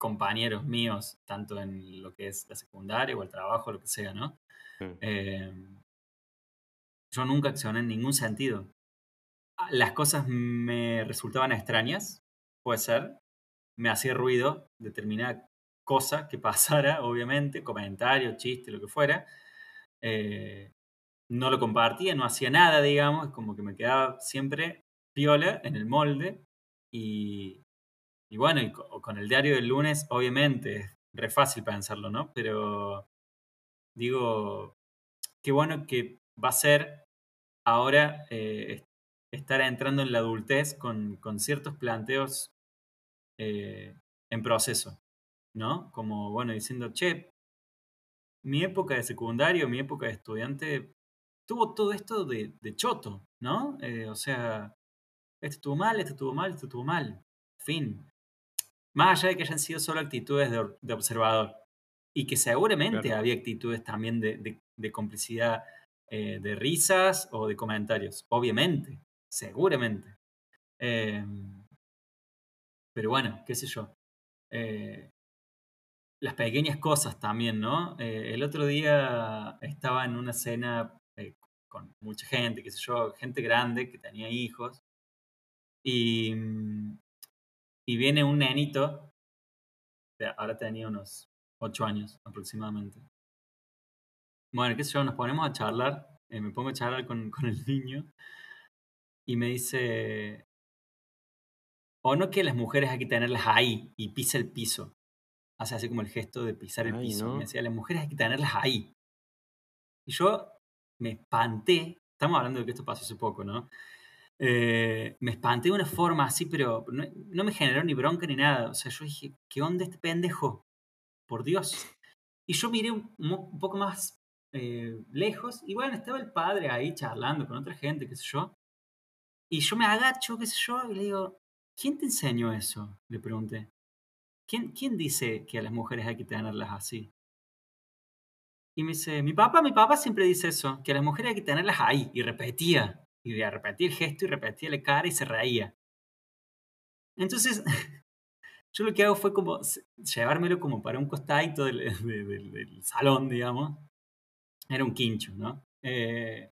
compañeros 0.05 0.63
míos, 0.65 1.17
tanto 1.25 1.59
en 1.59 2.03
lo 2.03 2.13
que 2.13 2.27
es 2.27 2.47
la 2.47 2.55
secundaria 2.55 3.17
o 3.17 3.23
el 3.23 3.29
trabajo, 3.29 3.71
lo 3.71 3.79
que 3.79 3.87
sea, 3.87 4.13
¿no? 4.13 4.37
Em, 5.01 5.81
yo 7.11 7.25
nunca 7.25 7.49
accioné 7.49 7.79
en 7.79 7.87
ningún 7.87 8.13
sentido. 8.13 8.67
Las 9.71 9.93
cosas 9.93 10.27
me 10.27 11.03
resultaban 11.05 11.51
extrañas, 11.51 12.21
puede 12.63 12.77
ser. 12.77 13.17
Me 13.79 13.89
hacía 13.89 14.13
ruido 14.13 14.69
determinada 14.79 15.49
cosa 15.83 16.27
que 16.27 16.37
pasara, 16.49 17.01
obviamente, 17.01 17.63
comentario, 17.63 18.37
chiste, 18.37 18.71
lo 18.71 18.79
que 18.79 18.87
fuera. 18.87 19.25
Eh, 20.03 20.71
no 21.31 21.49
lo 21.49 21.57
compartía, 21.59 22.13
no 22.13 22.25
hacía 22.25 22.51
nada, 22.51 22.79
digamos, 22.83 23.31
como 23.31 23.55
que 23.55 23.63
me 23.63 23.75
quedaba 23.75 24.19
siempre 24.19 24.85
piola 25.15 25.61
en 25.63 25.75
el 25.75 25.87
molde 25.87 26.45
y, 26.91 27.64
y 28.29 28.37
bueno, 28.37 28.61
con 29.01 29.17
el 29.17 29.29
diario 29.29 29.55
del 29.55 29.67
lunes, 29.67 30.07
obviamente, 30.09 30.77
es 30.77 30.97
re 31.13 31.29
fácil 31.29 31.63
pensarlo, 31.63 32.09
¿no? 32.09 32.33
Pero 32.33 33.07
digo, 33.95 34.75
qué 35.43 35.51
bueno 35.51 35.85
que 35.87 36.19
va 36.43 36.49
a 36.49 36.53
ser 36.53 37.05
ahora 37.65 38.25
eh, 38.29 38.83
estar 39.31 39.61
entrando 39.61 40.01
en 40.01 40.11
la 40.11 40.19
adultez 40.19 40.75
con, 40.75 41.19
ciertos 41.39 41.77
planteos 41.77 42.51
eh, 43.37 43.95
en 44.31 44.43
proceso, 44.43 44.99
¿no? 45.55 45.91
Como, 45.91 46.31
bueno, 46.31 46.53
diciendo, 46.53 46.91
che, 46.93 47.31
mi 48.43 48.63
época 48.63 48.95
de 48.95 49.03
secundario, 49.03 49.69
mi 49.69 49.79
época 49.79 50.07
de 50.07 50.13
estudiante, 50.13 50.93
tuvo 51.47 51.73
todo 51.73 51.93
esto 51.93 52.25
de, 52.25 52.53
choto, 52.75 53.25
¿no? 53.41 53.77
Eh, 53.81 54.07
o 54.07 54.15
sea, 54.15 54.75
esto 55.41 55.55
estuvo 55.57 55.75
mal, 55.75 55.99
esto 55.99 56.13
estuvo 56.13 56.33
mal, 56.33 56.51
esto 56.53 56.65
estuvo 56.67 56.83
mal. 56.83 57.23
Fin. 57.59 58.05
Más 58.95 59.19
allá 59.19 59.29
de 59.29 59.37
que 59.37 59.43
hayan 59.43 59.59
sido 59.59 59.79
solo 59.79 59.99
actitudes 59.99 60.49
de, 60.49 60.93
observador. 60.93 61.55
Y 62.15 62.25
que 62.25 62.37
seguramente 62.37 63.13
había 63.13 63.33
actitudes 63.33 63.83
también 63.83 64.21
de, 64.21 64.91
complicidad, 64.91 65.63
eh, 66.09 66.39
de 66.41 66.55
risas 66.55 67.27
o 67.31 67.47
de 67.47 67.57
comentarios. 67.57 68.25
Obviamente, 68.29 69.01
seguramente. 69.29 70.15
Em, 70.79 71.65
pero 72.93 73.09
bueno, 73.09 73.43
qué 73.45 73.53
sé 73.53 73.67
yo. 73.67 73.93
Eh, 74.49 75.11
las 76.21 76.35
pequeñas 76.35 76.77
cosas 76.77 77.19
también, 77.19 77.59
¿no? 77.59 77.97
Eh, 77.99 78.33
el 78.33 78.43
otro 78.43 78.65
día 78.65 79.57
estaba 79.61 80.05
en 80.05 80.15
una 80.15 80.31
cena 80.31 80.97
con 81.67 81.93
mucha 81.99 82.25
gente, 82.27 82.63
qué 82.63 82.71
sé 82.71 82.79
yo, 82.81 83.11
gente 83.15 83.41
grande 83.41 83.89
que 83.89 83.97
tenía 83.97 84.29
hijos. 84.29 84.81
Y 85.83 86.33
mm, 86.33 86.97
y 87.87 87.97
viene 87.97 88.23
un 88.23 88.39
nenito, 88.39 89.13
ahora 90.37 90.57
tenía 90.57 90.87
unos 90.87 91.29
8 91.59 91.85
años 91.85 92.19
aproximadamente. 92.23 92.99
Bueno, 94.53 94.75
qué 94.75 94.83
sé 94.83 94.93
yo, 94.93 95.03
nos 95.03 95.15
ponemos 95.15 95.47
a 95.47 95.51
charlar, 95.51 96.07
eh, 96.29 96.41
me 96.41 96.51
pongo 96.51 96.69
a 96.69 96.73
charlar 96.73 97.05
con, 97.05 97.29
con 97.31 97.45
el 97.45 97.65
niño 97.65 98.05
y 99.27 99.35
me 99.35 99.47
dice, 99.47 100.47
o 102.03 102.15
no 102.15 102.29
que 102.29 102.43
las 102.43 102.55
mujeres 102.55 102.91
hay 102.91 102.99
que 102.99 103.05
tenerlas 103.07 103.47
ahí 103.47 103.91
y 103.97 104.09
pisa 104.09 104.37
el 104.37 104.51
piso. 104.51 104.95
Hace 105.57 105.75
así 105.75 105.89
como 105.89 106.01
el 106.01 106.07
gesto 106.07 106.43
de 106.43 106.53
pisar 106.53 106.85
el 106.85 106.99
piso. 106.99 107.33
Me 107.33 107.45
decía, 107.45 107.61
las 107.61 107.73
mujeres 107.73 108.03
hay 108.03 108.09
que 108.09 108.15
tenerlas 108.15 108.53
ahí. 108.55 108.93
Y 110.05 110.11
yo 110.11 110.51
me 110.99 111.11
espanté, 111.11 111.97
estamos 112.11 112.37
hablando 112.37 112.59
de 112.59 112.65
que 112.65 112.71
esto 112.71 112.85
pasó 112.85 113.03
hace 113.03 113.15
poco, 113.15 113.43
¿no? 113.43 113.69
Eh, 114.39 115.15
me 115.21 115.31
espanté 115.31 115.69
de 115.69 115.75
una 115.75 115.85
forma 115.85 116.25
así, 116.25 116.45
pero 116.45 116.85
no, 116.89 117.43
me 117.43 117.53
generó 117.53 117.83
ni 117.83 117.93
bronca 117.93 118.27
ni 118.27 118.35
nada. 118.35 118.69
O 118.69 118.73
sea, 118.73 118.91
yo 118.91 119.05
dije, 119.05 119.35
¿qué 119.49 119.61
onda 119.61 119.83
este 119.85 119.97
pendejo? 119.97 120.65
Por 121.27 121.43
Dios. 121.43 121.87
Y 122.47 122.53
yo 122.53 122.69
miré 122.69 122.91
un, 122.91 123.15
poco 123.59 123.77
más 123.77 124.19
eh, 124.53 124.95
lejos, 125.11 125.61
y 125.65 125.73
bueno, 125.73 125.95
estaba 125.95 126.19
el 126.19 126.31
padre 126.31 126.69
ahí 126.69 126.93
charlando 126.93 127.47
con 127.47 127.57
otra 127.57 127.73
gente, 127.73 128.07
qué 128.07 128.15
sé 128.15 128.23
yo. 128.27 128.53
Y 129.49 129.61
yo 129.61 129.75
me 129.75 129.85
agacho, 129.85 130.37
qué 130.37 130.45
sé 130.45 130.55
yo, 130.67 130.91
y 130.91 130.93
le 130.95 131.03
digo, 131.03 131.39
¿quién 131.75 131.97
te 131.97 132.05
enseñó 132.05 132.53
eso? 132.53 132.99
Le 133.09 133.19
pregunté. 133.19 133.71
¿Quién, 134.47 134.71
¿Quién 134.73 134.97
dice 134.97 135.45
que 135.45 135.57
a 135.59 135.63
las 135.63 135.71
mujeres 135.71 136.05
hay 136.05 136.17
que 136.17 136.25
tenerlas 136.25 136.71
así? 136.71 137.11
Y 138.77 138.83
me 138.83 138.91
dice, 138.91 139.23
mi 139.23 139.33
papá, 139.33 139.61
mi 139.61 139.71
papá 139.71 139.97
siempre 139.97 140.25
dice 140.25 140.49
eso, 140.49 140.81
que 140.83 140.91
a 140.91 140.95
las 140.95 141.03
mujeres 141.03 141.29
hay 141.29 141.35
que 141.35 141.41
tenerlas 141.41 141.77
ahí. 141.79 142.11
Y 142.13 142.21
repetía, 142.21 143.04
y 143.25 143.43
repetía 143.43 143.87
el 143.87 143.93
gesto 143.93 144.25
y 144.25 144.27
repetía 144.27 144.69
la 144.69 144.83
cara 144.83 145.07
y 145.07 145.11
se 145.11 145.25
reía. 145.25 145.75
Entonces, 147.17 147.63
yo 148.71 148.83
lo 148.83 148.93
que 148.93 149.03
hago 149.03 149.15
fue 149.15 149.33
como 149.33 149.59
llevármelo 149.97 150.59
como 150.59 150.81
para 150.83 150.99
un 150.99 151.07
costadito 151.07 151.65
del, 151.65 151.79
del, 152.51 152.83
salón, 152.83 153.27
digamos. 153.27 153.79
Era 154.69 154.83
un 154.83 154.93
quincho, 154.93 155.33
¿no? 155.35 155.65
Eh, 155.81 156.51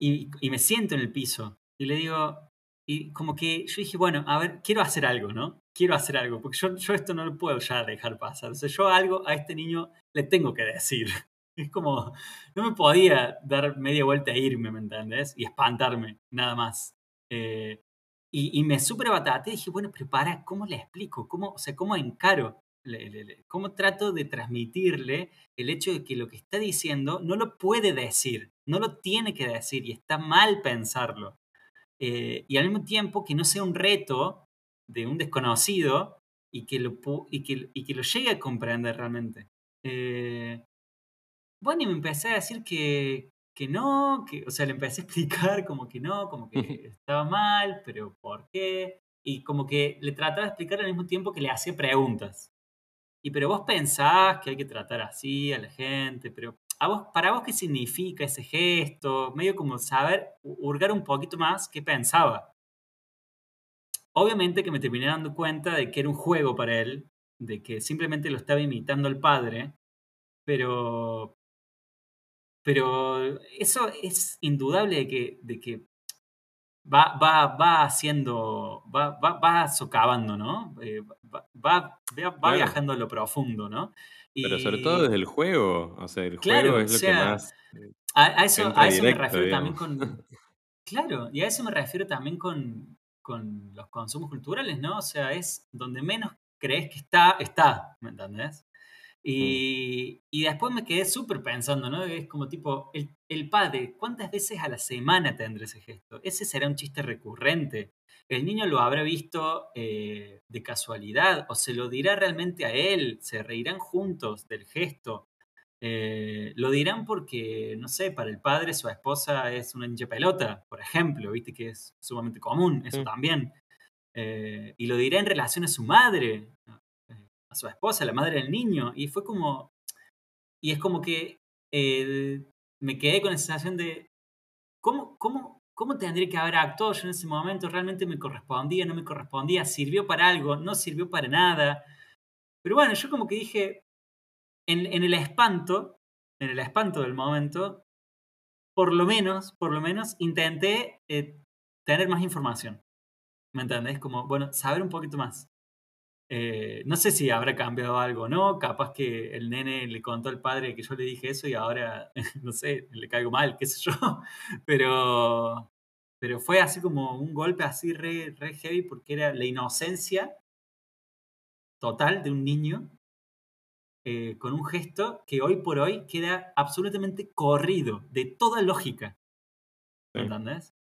y, 0.00 0.30
y, 0.40 0.50
me 0.50 0.58
siento 0.58 0.94
en 0.94 1.00
el 1.00 1.12
piso 1.12 1.58
y 1.78 1.86
le 1.86 1.96
digo, 1.96 2.38
y 2.86 3.12
como 3.12 3.36
que 3.36 3.66
yo 3.66 3.82
dije, 3.82 3.96
bueno, 3.96 4.24
a 4.26 4.38
ver, 4.38 4.60
quiero 4.62 4.80
hacer 4.80 5.06
algo, 5.06 5.32
¿no? 5.32 5.62
Quiero 5.72 5.94
hacer 5.94 6.16
algo, 6.16 6.40
porque 6.40 6.58
yo, 6.58 6.76
yo 6.76 6.94
esto 6.94 7.14
no 7.14 7.24
lo 7.24 7.36
puedo 7.36 7.58
ya 7.58 7.84
dejar 7.84 8.18
pasar. 8.18 8.50
O 8.50 8.54
sea, 8.54 8.68
yo 8.68 8.88
algo 8.88 9.26
a 9.28 9.34
este 9.34 9.54
niño 9.54 9.92
le 10.12 10.24
tengo 10.24 10.54
que 10.54 10.64
decir. 10.64 11.08
Es 11.66 11.70
como, 11.70 12.12
no 12.54 12.70
me 12.70 12.76
podía 12.76 13.38
dar 13.44 13.76
media 13.78 14.04
vuelta 14.04 14.30
e 14.30 14.38
irme, 14.38 14.70
¿me 14.70 14.78
entiendes? 14.78 15.34
Y 15.36 15.44
espantarme, 15.44 16.20
nada 16.30 16.54
más. 16.54 16.94
Eh, 17.30 17.82
y, 18.32 18.58
y, 18.58 18.64
me 18.64 18.78
súper 18.78 19.08
y 19.08 19.50
dije, 19.50 19.70
bueno, 19.70 19.90
pero 19.90 20.08
para, 20.08 20.44
¿cómo 20.44 20.66
le 20.66 20.76
explico? 20.76 21.26
¿Cómo, 21.28 21.50
o 21.50 21.58
sea, 21.58 21.74
cómo 21.74 21.96
encaro? 21.96 22.62
¿Cómo 23.48 23.72
trato 23.72 24.12
de 24.12 24.24
transmitirle 24.24 25.30
el 25.56 25.68
hecho 25.68 25.92
de 25.92 26.04
que 26.04 26.16
lo 26.16 26.28
que 26.28 26.36
está 26.36 26.58
diciendo 26.58 27.20
no 27.22 27.36
lo 27.36 27.58
puede 27.58 27.92
decir, 27.92 28.52
no 28.66 28.78
lo 28.78 28.98
tiene 28.98 29.34
que 29.34 29.48
decir 29.48 29.84
y 29.84 29.92
está 29.92 30.16
mal 30.16 30.62
pensarlo? 30.62 31.36
Eh, 32.00 32.44
y 32.48 32.56
al 32.56 32.70
mismo 32.70 32.84
tiempo 32.84 33.24
que 33.24 33.34
no 33.34 33.44
sea 33.44 33.62
un 33.62 33.74
reto 33.74 34.46
de 34.88 35.06
un 35.06 35.18
desconocido 35.18 36.18
y 36.52 36.66
que 36.66 36.78
lo, 36.78 36.98
y 37.30 37.42
que, 37.42 37.70
y 37.74 37.84
que 37.84 37.94
lo 37.94 38.02
llegue 38.02 38.30
a 38.30 38.38
comprender 38.38 38.96
realmente. 38.96 39.48
Eh, 39.84 40.62
bueno, 41.60 41.82
y 41.82 41.86
me 41.86 41.92
empecé 41.92 42.28
a 42.28 42.34
decir 42.34 42.62
que, 42.64 43.32
que 43.54 43.68
no, 43.68 44.24
que, 44.30 44.44
o 44.46 44.50
sea, 44.50 44.66
le 44.66 44.72
empecé 44.72 45.02
a 45.02 45.04
explicar 45.04 45.64
como 45.64 45.88
que 45.88 46.00
no, 46.00 46.28
como 46.28 46.48
que 46.50 46.58
estaba 46.86 47.24
mal, 47.24 47.82
pero 47.84 48.16
¿por 48.20 48.48
qué? 48.50 49.00
Y 49.24 49.42
como 49.42 49.66
que 49.66 49.98
le 50.00 50.12
trataba 50.12 50.42
de 50.42 50.48
explicar 50.48 50.80
al 50.80 50.86
mismo 50.86 51.06
tiempo 51.06 51.32
que 51.32 51.40
le 51.40 51.50
hacía 51.50 51.76
preguntas. 51.76 52.52
Y 53.22 53.30
pero 53.30 53.48
vos 53.48 53.62
pensás 53.66 54.38
que 54.40 54.50
hay 54.50 54.56
que 54.56 54.64
tratar 54.64 55.00
así 55.02 55.52
a 55.52 55.58
la 55.58 55.70
gente, 55.70 56.30
pero 56.30 56.56
¿para 57.12 57.32
vos 57.32 57.42
qué 57.42 57.52
significa 57.52 58.24
ese 58.24 58.42
gesto? 58.44 59.32
Medio 59.34 59.56
como 59.56 59.78
saber, 59.78 60.28
hurgar 60.42 60.92
un 60.92 61.04
poquito 61.04 61.36
más 61.36 61.68
qué 61.68 61.82
pensaba. 61.82 62.54
Obviamente 64.12 64.62
que 64.62 64.70
me 64.70 64.80
terminé 64.80 65.06
dando 65.06 65.34
cuenta 65.34 65.74
de 65.74 65.90
que 65.90 66.00
era 66.00 66.08
un 66.08 66.14
juego 66.14 66.56
para 66.56 66.80
él, 66.80 67.10
de 67.38 67.62
que 67.62 67.80
simplemente 67.80 68.30
lo 68.30 68.36
estaba 68.36 68.60
imitando 68.60 69.08
al 69.08 69.20
padre, 69.20 69.74
pero, 70.44 71.37
pero 72.68 73.40
eso 73.58 73.90
es 74.02 74.36
indudable 74.42 74.96
de 74.96 75.08
que, 75.08 75.40
de 75.42 75.58
que 75.58 75.86
va, 76.84 77.16
va, 77.16 77.56
va 77.56 77.82
haciendo, 77.82 78.84
va, 78.94 79.18
va, 79.18 79.40
va 79.40 79.68
socavando, 79.68 80.36
¿no? 80.36 80.74
Eh, 80.82 81.00
va, 81.34 81.48
va, 81.56 81.98
va 82.44 82.52
viajando 82.52 82.92
a 82.92 82.96
lo 82.96 83.08
profundo, 83.08 83.70
¿no? 83.70 83.94
Pero 84.34 84.58
sobre 84.58 84.82
todo 84.82 85.04
desde 85.04 85.14
el 85.14 85.24
juego, 85.24 85.96
o 85.98 86.08
sea, 86.08 86.24
el 86.24 86.36
juego 86.36 86.78
es 86.80 86.92
lo 86.92 87.08
que 87.08 87.14
más... 87.14 87.54
Eh, 87.72 87.90
a, 88.14 88.44
eso, 88.44 88.70
a 88.76 88.88
eso 88.88 89.02
me 89.02 89.14
refiero 89.14 89.48
también 89.48 89.74
con... 89.74 90.26
Claro, 90.84 91.30
y 91.32 91.40
a 91.40 91.46
eso 91.46 91.64
me 91.64 91.70
refiero 91.70 92.06
también 92.06 92.36
con, 92.36 92.98
con 93.22 93.72
los 93.72 93.88
consumos 93.88 94.28
culturales, 94.28 94.78
¿no? 94.78 94.98
O 94.98 95.02
sea, 95.02 95.32
es 95.32 95.66
donde 95.72 96.02
menos 96.02 96.32
crees 96.58 96.90
que 96.90 96.98
está, 96.98 97.36
está, 97.40 97.96
¿me 98.00 98.10
entendés? 98.10 98.67
Mm. 99.28 99.30
Y, 99.30 100.22
y 100.30 100.42
después 100.44 100.72
me 100.72 100.84
quedé 100.84 101.04
súper 101.04 101.42
pensando, 101.42 101.90
¿no? 101.90 102.02
Es 102.04 102.26
como 102.26 102.48
tipo, 102.48 102.90
el, 102.94 103.10
el, 103.28 103.50
padre, 103.50 103.94
¿cuántas 103.98 104.30
veces 104.30 104.58
a 104.60 104.68
la 104.68 104.78
semana 104.78 105.36
tendrá 105.36 105.66
ese 105.66 105.82
gesto? 105.82 106.18
Ese 106.22 106.46
será 106.46 106.66
un 106.66 106.76
chiste 106.76 107.02
recurrente. 107.02 107.92
El 108.28 108.46
niño 108.46 108.66
lo 108.66 108.78
habrá 108.80 109.02
visto 109.02 109.66
eh, 109.74 110.40
de 110.48 110.62
casualidad 110.62 111.46
o 111.50 111.54
se 111.54 111.74
lo 111.74 111.90
dirá 111.90 112.16
realmente 112.16 112.64
a 112.64 112.72
él, 112.72 113.18
se 113.20 113.42
reirán 113.42 113.78
juntos 113.78 114.48
del 114.48 114.64
gesto. 114.64 115.28
Eh, 115.80 116.54
lo 116.56 116.70
dirán 116.70 117.04
porque, 117.04 117.76
no 117.78 117.88
sé, 117.88 118.10
para 118.10 118.30
el 118.30 118.40
padre 118.40 118.72
su 118.72 118.88
esposa 118.88 119.52
es 119.52 119.74
una 119.74 119.86
hincha 119.86 120.06
pelota, 120.06 120.64
por 120.70 120.80
ejemplo, 120.80 121.30
viste 121.32 121.52
que 121.52 121.68
es 121.68 121.94
sumamente 122.00 122.40
común, 122.40 122.82
eso 122.86 123.04
también. 123.04 123.52
Eh, 124.14 124.74
y 124.78 124.86
lo 124.86 124.96
dirá 124.96 125.20
en 125.20 125.26
relación 125.26 125.64
a 125.64 125.68
su 125.68 125.84
madre, 125.84 126.48
a 127.50 127.54
su 127.54 127.68
esposa, 127.68 128.04
la 128.04 128.12
madre 128.12 128.40
del 128.40 128.50
niño. 128.50 128.92
Y 128.94 129.08
fue 129.08 129.24
como. 129.24 129.72
Y 130.62 130.72
es 130.72 130.78
como 130.78 131.00
que 131.00 131.38
me 132.80 132.98
quedé 132.98 133.20
con 133.22 133.32
la 133.32 133.38
sensación 133.38 133.76
de. 133.76 134.10
¿Cómo, 134.80 135.18
cómo, 135.18 135.58
¿Cómo 135.78 135.96
tendría 135.96 136.28
que 136.28 136.36
haber 136.36 136.56
actuado 136.56 136.92
yo 136.92 137.04
en 137.04 137.10
ese 137.10 137.28
momento? 137.28 137.68
¿Realmente 137.68 138.04
me 138.04 138.18
correspondía? 138.18 138.84
¿No 138.84 138.96
me 138.96 139.04
correspondía? 139.04 139.64
¿Sirvió 139.64 140.08
para 140.08 140.26
algo? 140.26 140.56
¿No 140.56 140.74
sirvió 140.74 141.08
para 141.08 141.28
nada? 141.28 141.84
Pero 142.64 142.74
bueno, 142.74 142.94
yo 142.94 143.08
como 143.08 143.28
que 143.28 143.36
dije, 143.36 143.84
en, 144.66 145.04
el 145.04 145.14
espanto, 145.14 146.00
en 146.40 146.50
el 146.50 146.58
espanto 146.58 147.02
del 147.02 147.14
momento, 147.14 147.84
por 148.74 148.92
lo 148.92 149.06
menos, 149.06 149.52
por 149.52 149.72
lo 149.72 149.80
menos 149.80 150.16
intenté 150.18 151.00
eh, 151.08 151.40
tener 151.86 152.08
más 152.08 152.22
información. 152.22 152.82
¿Me 153.54 153.62
entendés? 153.62 154.00
Como, 154.00 154.26
bueno, 154.26 154.52
saber 154.52 154.82
un 154.82 154.88
poquito 154.88 155.16
más. 155.16 155.48
Eh, 156.30 156.82
no 156.84 156.96
sé 156.96 157.10
si 157.10 157.30
habrá 157.30 157.54
cambiado 157.56 157.98
algo 157.98 158.24
o 158.24 158.28
no, 158.28 158.58
capaz 158.58 158.92
que 158.92 159.34
el 159.34 159.48
nene 159.48 159.86
le 159.86 160.02
contó 160.02 160.28
al 160.28 160.42
padre 160.42 160.74
que 160.74 160.82
yo 160.82 160.94
le 160.94 161.04
dije 161.04 161.30
eso 161.30 161.48
y 161.48 161.54
ahora, 161.54 162.12
no 162.42 162.52
sé, 162.52 162.88
le 162.92 163.08
caigo 163.08 163.30
mal, 163.30 163.56
qué 163.56 163.64
sé 163.64 163.80
yo, 163.80 163.92
pero, 164.66 165.70
pero 166.18 166.38
fue 166.38 166.60
así 166.60 166.82
como 166.82 167.18
un 167.18 167.32
golpe 167.32 167.64
así 167.64 167.94
re, 167.94 168.34
re 168.38 168.54
heavy 168.54 168.82
porque 168.82 169.14
era 169.14 169.32
la 169.32 169.46
inocencia 169.46 170.36
total 171.78 172.22
de 172.22 172.30
un 172.30 172.44
niño 172.44 172.90
eh, 174.04 174.36
con 174.38 174.52
un 174.52 174.64
gesto 174.64 175.22
que 175.26 175.42
hoy 175.42 175.56
por 175.56 175.78
hoy 175.78 176.06
queda 176.06 176.52
absolutamente 176.56 177.30
corrido 177.32 178.04
de 178.10 178.24
toda 178.24 178.62
lógica. 178.62 179.18
¿Me 180.14 180.22
entendés? 180.22 180.74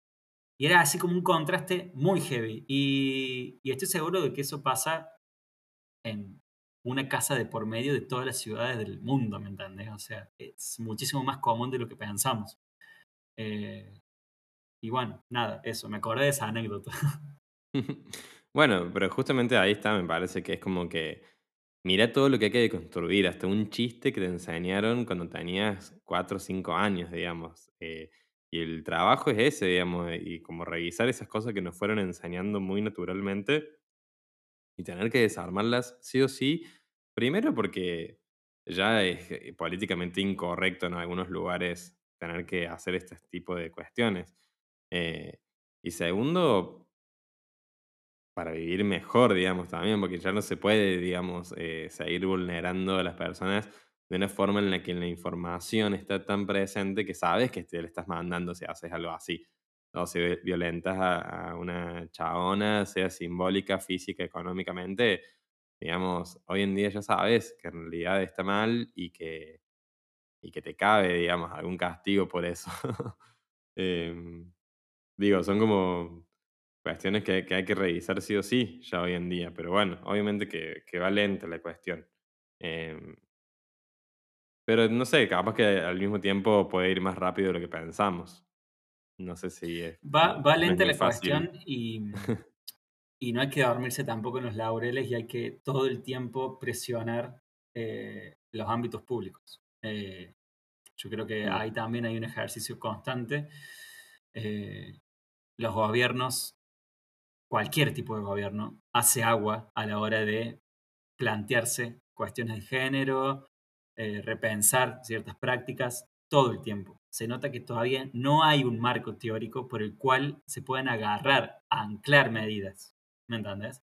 Y 0.58 0.66
era 0.66 0.82
así 0.82 0.98
como 0.98 1.14
un 1.14 1.24
contraste 1.24 1.91
muy 1.93 2.22
heavy. 2.22 2.66
Y, 2.68 3.60
y, 3.64 3.72
estoy 3.72 3.88
seguro 3.88 4.22
de 4.22 4.34
que 4.34 4.41
eso 4.41 4.64
pasa 4.64 5.16
en 6.10 6.41
una 6.84 7.10
casa 7.10 7.36
de 7.36 7.45
por 7.45 7.66
medio 7.66 7.93
de 7.93 8.01
todas 8.01 8.26
las 8.26 8.39
ciudades 8.39 8.78
del 8.78 9.01
mundo, 9.01 9.39
¿me 9.39 9.49
entiendes? 9.49 9.89
O 9.89 9.99
sea, 9.99 10.30
es 10.38 10.80
muchísimo 10.80 11.24
más 11.24 11.39
común 11.39 11.70
de 11.70 11.80
lo 11.80 11.88
que 11.88 11.95
pensamos. 11.95 12.58
Eh, 13.38 13.99
y 14.82 14.89
bueno, 14.89 15.24
nada, 15.30 15.62
eso, 15.64 15.89
me 15.89 15.97
acordé 15.97 16.24
de 16.26 16.30
esa 16.30 16.47
anécdota. 16.47 16.91
bueno, 18.53 18.89
pero 18.93 19.10
justamente 19.10 19.58
ahí 19.58 19.72
está, 19.72 19.99
me 19.99 20.08
parece 20.08 20.41
que 20.43 20.53
es 20.53 20.60
como 20.60 20.88
que 20.88 21.24
mira 21.86 22.12
todo 22.12 22.30
lo 22.30 22.39
que 22.39 22.45
hay 22.45 22.51
que 22.51 22.70
construir, 22.70 23.28
hasta 23.28 23.47
un 23.47 23.70
chiste 23.70 24.14
que 24.14 24.22
te 24.22 24.28
enseñaron 24.28 25.05
cuando 25.05 25.28
tenías 25.28 25.99
4 26.05 26.38
o 26.38 26.39
5 26.39 26.74
años, 26.74 27.12
digamos. 27.12 27.72
Eh, 27.80 28.12
y 28.51 28.60
el 28.60 28.84
trabajo 28.84 29.30
es 29.32 29.39
ese, 29.39 29.66
digamos, 29.66 30.10
y 30.14 30.41
como 30.41 30.64
revisar 30.64 31.10
esas 31.10 31.28
cosas 31.28 31.53
que 31.53 31.62
nos 31.62 31.78
fueron 31.78 31.99
enseñando 31.99 32.62
muy 32.62 32.82
naturalmente 32.82 33.77
y 34.78 34.84
tener 34.84 35.10
que 35.12 35.22
desarmarlas 35.22 35.98
sí 36.02 36.22
o 36.22 36.28
sí, 36.28 36.66
primero 37.16 37.54
porque 37.54 38.20
ya 38.66 39.04
es 39.04 39.32
eh, 39.32 39.54
políticamente 39.58 40.22
incorrecto 40.22 40.86
en 40.88 40.94
algunos 40.96 41.30
lugares 41.30 41.98
tener 42.20 42.46
que 42.46 42.68
hacer 42.68 42.96
este 42.96 43.16
tipo 43.30 43.56
de 43.56 43.72
cuestiones. 43.72 44.38
Eh, 44.92 45.40
y 45.84 45.92
segundo, 45.92 46.88
para 48.34 48.52
vivir 48.52 48.84
mejor, 48.84 49.34
digamos, 49.34 49.68
también, 49.70 50.00
porque 50.00 50.20
ya 50.20 50.32
no 50.32 50.42
se 50.42 50.58
puede, 50.58 50.98
digamos, 50.98 51.54
eh, 51.58 51.88
seguir 51.90 52.26
vulnerando 52.28 52.98
a 52.98 53.04
las 53.04 53.16
personas 53.16 53.68
de 54.10 54.16
una 54.18 54.30
forma 54.30 54.60
en 54.60 54.70
la 54.72 54.84
que 54.84 54.94
la 54.94 55.08
información 55.08 55.94
está 55.96 56.24
tan 56.24 56.46
presente 56.46 57.06
que 57.06 57.14
sabes 57.16 57.52
que 57.52 57.64
te 57.64 57.82
le 57.82 57.88
estás 57.88 58.08
mandando 58.08 58.54
si 58.56 58.64
haces 58.66 58.92
algo 58.92 59.10
así 59.12 59.44
o 59.98 60.08
si 60.08 60.20
violentas 60.43 60.98
a, 61.00 61.56
una 61.56 62.10
chabona, 62.12 62.86
sea 62.86 63.10
simbólica, 63.10 63.80
física, 63.80 64.24
económicamente, 64.24 65.22
digamos, 65.80 66.39
hoy 66.48 66.64
en 66.64 66.76
día 66.76 66.89
ya 66.89 67.02
sabes 67.02 67.56
que 67.60 67.68
en 67.70 67.74
realidad 67.89 68.24
está 68.24 68.43
mal 68.43 68.91
y 68.95 69.12
que, 69.12 69.62
y 70.41 70.52
que 70.52 70.62
te 70.62 70.76
cabe, 70.76 71.14
digamos, 71.16 71.52
algún 71.52 71.78
castigo 71.78 72.28
por 72.28 72.45
eso. 72.45 72.70
Em, 73.80 74.52
digo, 75.18 75.43
son 75.43 75.60
como 75.60 76.28
cuestiones 76.84 77.24
que, 77.24 77.45
hay 77.52 77.66
que 77.66 77.76
revisar 77.76 78.22
sí 78.22 78.36
o 78.36 78.43
sí 78.43 78.82
ya 78.84 79.02
hoy 79.04 79.14
en 79.14 79.30
día, 79.30 79.54
pero 79.54 79.72
bueno, 79.72 80.00
obviamente 80.06 80.48
que, 80.48 81.00
va 81.00 81.10
lenta 81.12 81.48
la 81.48 81.62
cuestión. 81.62 82.08
Em, 82.60 83.16
Pero 84.66 84.88
no 84.89 85.06
sé, 85.06 85.28
capaz 85.30 85.54
que 85.56 85.66
al 85.66 85.98
mismo 85.98 86.20
tiempo 86.20 86.68
puede 86.68 86.91
ir 86.91 87.02
más 87.02 87.16
rápido 87.18 87.48
de 87.48 87.54
lo 87.54 87.60
que 87.60 87.70
pensamos. 87.70 88.47
No 89.18 89.36
sé 89.36 89.49
si 89.49 89.82
es 89.82 89.99
Va, 90.15 90.24
va 90.47 90.55
lenta 90.57 90.86
la 90.86 90.97
cuestión 90.97 91.51
y, 91.65 92.01
y 93.20 93.34
no 93.34 93.41
hay 93.41 93.49
que 93.49 93.63
dormirse 93.63 94.03
tampoco 94.03 94.38
en 94.38 94.45
los 94.45 94.55
laureles 94.55 95.09
y 95.09 95.15
hay 95.15 95.28
que 95.28 95.51
todo 95.63 95.88
el 95.88 96.03
tiempo 96.03 96.59
presionar 96.59 97.41
eh, 97.74 98.38
los 98.51 98.70
ámbitos 98.70 99.01
públicos. 99.03 99.61
Eh, 99.82 100.36
yo 100.95 101.09
creo 101.09 101.28
que 101.28 101.47
Mm, 101.47 101.49
ahí 101.49 101.72
también 101.72 102.05
hay 102.05 102.18
un 102.18 102.24
ejercicio 102.24 102.80
constante. 102.80 103.49
Eh, 104.34 104.99
los 105.57 105.74
gobiernos, 105.74 106.57
cualquier 107.49 107.93
tipo 107.93 108.15
de 108.18 108.24
gobierno, 108.24 108.82
hace 108.93 109.24
agua 109.24 109.72
a 109.76 109.86
la 109.86 109.99
hora 109.99 110.22
de 110.26 110.61
plantearse 111.18 112.01
cuestiones 112.13 112.57
de 112.57 112.61
género, 112.63 113.47
repensar 113.95 114.99
ciertas 115.03 115.36
prácticas 115.38 116.05
todo 116.30 116.51
el 116.51 116.61
tiempo. 116.61 116.97
Se 117.10 117.28
nota 117.28 117.51
que 117.51 117.60
todavía 117.60 118.10
no 118.14 118.43
hay 118.43 118.64
un 118.64 118.80
marco 118.80 119.18
teórico 119.18 119.68
por 119.68 119.82
el 119.82 119.97
cual 119.97 120.41
se 120.45 120.62
puedan 120.62 120.88
agarrar, 120.89 121.64
anclar 121.70 122.32
medidas. 122.32 122.95
¿Me 123.28 123.38
entendés? 123.38 123.82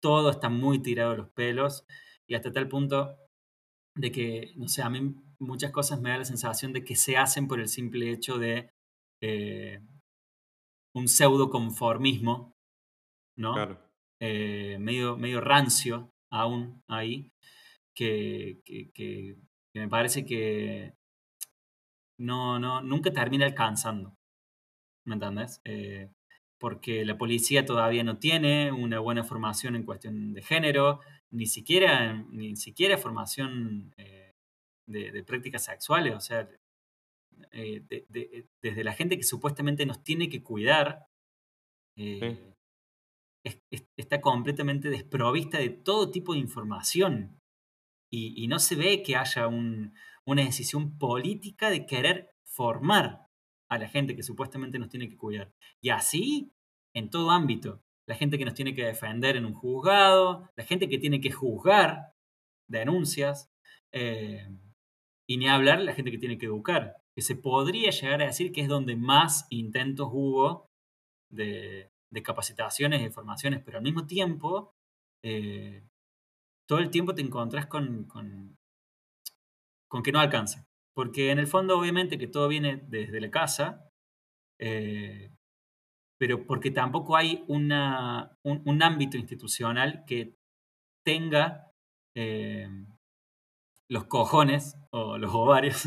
Todo 0.00 0.30
está 0.30 0.48
muy 0.48 0.80
tirado 0.80 1.12
de 1.12 1.16
los 1.18 1.30
pelos 1.30 1.86
y 2.26 2.34
hasta 2.34 2.52
tal 2.52 2.68
punto 2.68 3.16
de 3.96 4.12
que, 4.12 4.52
no 4.56 4.68
sé, 4.68 4.82
a 4.82 4.90
mí 4.90 5.14
muchas 5.38 5.72
cosas 5.72 6.00
me 6.00 6.10
da 6.10 6.18
la 6.18 6.24
sensación 6.24 6.72
de 6.72 6.84
que 6.84 6.96
se 6.96 7.16
hacen 7.16 7.48
por 7.48 7.60
el 7.60 7.68
simple 7.68 8.10
hecho 8.10 8.38
de 8.38 8.70
eh, 9.22 9.80
un 10.94 11.08
pseudo 11.08 11.50
conformismo, 11.50 12.52
¿no? 13.36 13.54
claro. 13.54 13.78
Eh, 14.20 14.78
medio, 14.80 15.16
medio 15.16 15.40
rancio 15.40 16.10
aún 16.30 16.82
ahí, 16.88 17.30
que, 17.94 18.60
que- 18.64 18.90
que- 18.92 19.36
que 19.72 19.80
me 19.80 19.88
parece 19.88 20.24
que 20.26 20.94
no, 22.18 22.58
no, 22.58 22.80
nunca 22.82 23.12
termina 23.12 23.46
alcanzando, 23.46 24.14
¿me 25.06 25.14
entendés? 25.14 25.60
Eh, 25.64 26.10
porque 26.58 27.04
la 27.04 27.18
policía 27.18 27.64
todavía 27.66 28.04
no 28.04 28.18
tiene 28.18 28.72
una 28.72 28.98
buena 29.00 29.24
formación 29.24 29.76
en 29.76 29.84
cuestión 29.84 30.32
de 30.32 30.42
género, 30.42 31.00
ni 31.30 31.46
siquiera, 31.46 32.24
ni 32.30 32.56
siquiera 32.56 32.98
formación 32.98 33.92
eh, 33.98 34.32
de, 34.88 35.12
de 35.12 35.24
prácticas 35.24 35.64
sexuales, 35.64 36.14
o 36.14 36.20
sea, 36.20 36.48
eh, 37.52 37.82
de- 37.88 38.06
de- 38.08 38.48
desde 38.62 38.84
la 38.84 38.92
gente 38.92 39.16
que 39.16 39.22
supuestamente 39.22 39.84
nos 39.86 40.02
tiene 40.02 40.28
que 40.28 40.42
cuidar, 40.42 41.06
Sí, 41.96 42.18
eh, 42.20 42.54
es- 43.44 43.60
es- 43.70 43.86
está 43.96 44.20
completamente 44.20 44.90
desprovista 44.90 45.58
de 45.58 45.70
todo 45.70 46.10
tipo 46.10 46.32
de 46.34 46.40
información 46.40 47.38
y, 48.10 48.42
y 48.42 48.48
no 48.48 48.58
se 48.58 48.76
ve 48.76 49.02
que 49.02 49.16
haya 49.16 49.48
un- 49.48 49.94
una 50.26 50.42
decisión 50.42 50.98
política 50.98 51.70
de 51.70 51.86
querer 51.86 52.30
formar 52.44 53.26
a 53.68 53.78
la 53.78 53.88
gente 53.88 54.14
que 54.14 54.22
supuestamente 54.22 54.78
nos 54.78 54.88
tiene 54.88 55.08
que 55.08 55.16
cuidar. 55.16 55.52
Y 55.80 55.90
así 55.90 56.52
en 56.96 57.10
todo 57.10 57.30
ámbito. 57.30 57.82
La 58.06 58.14
gente 58.14 58.38
que 58.38 58.44
nos 58.44 58.54
tiene 58.54 58.74
que 58.74 58.84
defender 58.84 59.36
en 59.36 59.44
un 59.44 59.54
juzgado, 59.54 60.48
la 60.56 60.64
gente 60.64 60.88
que 60.88 60.98
tiene 60.98 61.20
que 61.20 61.30
juzgar 61.30 62.14
denuncias, 62.68 63.50
eh, 63.92 64.48
y 65.28 65.36
ni 65.36 65.48
hablar 65.48 65.80
la 65.80 65.92
gente 65.92 66.10
que 66.10 66.18
tiene 66.18 66.38
que 66.38 66.46
educar, 66.46 66.96
que 67.14 67.22
se 67.22 67.36
podría 67.36 67.90
llegar 67.90 68.22
a 68.22 68.26
decir 68.26 68.52
que 68.52 68.62
es 68.62 68.68
donde 68.68 68.96
más 68.96 69.46
intentos 69.50 70.08
hubo 70.10 70.70
de, 71.30 71.90
capacitaciones 72.24 73.02
y 73.02 73.10
formaciones, 73.10 73.62
pero 73.62 73.76
al 73.76 73.84
mismo 73.84 74.06
tiempo, 74.06 74.72
eh, 75.22 75.82
todo 76.66 76.78
el 76.78 76.88
tiempo 76.88 77.14
te 77.14 77.20
encontrás 77.20 77.66
con, 77.66 78.04
con, 78.04 78.56
con 79.88 80.02
que 80.02 80.12
no 80.12 80.20
alcanza. 80.20 80.66
Porque 80.94 81.30
en 81.30 81.38
el 81.38 81.46
fondo, 81.46 81.78
obviamente, 81.78 82.18
que 82.18 82.26
todo 82.26 82.48
viene 82.48 82.82
desde 82.88 83.20
la 83.20 83.30
casa, 83.30 83.90
eh, 84.58 85.30
pero 86.18 86.46
porque 86.46 86.70
tampoco 86.70 87.16
hay 87.16 87.44
una, 87.48 88.36
un, 88.42 88.62
un 88.64 88.82
ámbito 88.82 89.18
institucional 89.18 90.04
que 90.06 90.34
tenga 91.04 91.70
eh, 92.16 92.68
los 93.90 94.04
cojones 94.06 94.76
o 94.90 95.18
los 95.18 95.34
ovarios. 95.34 95.84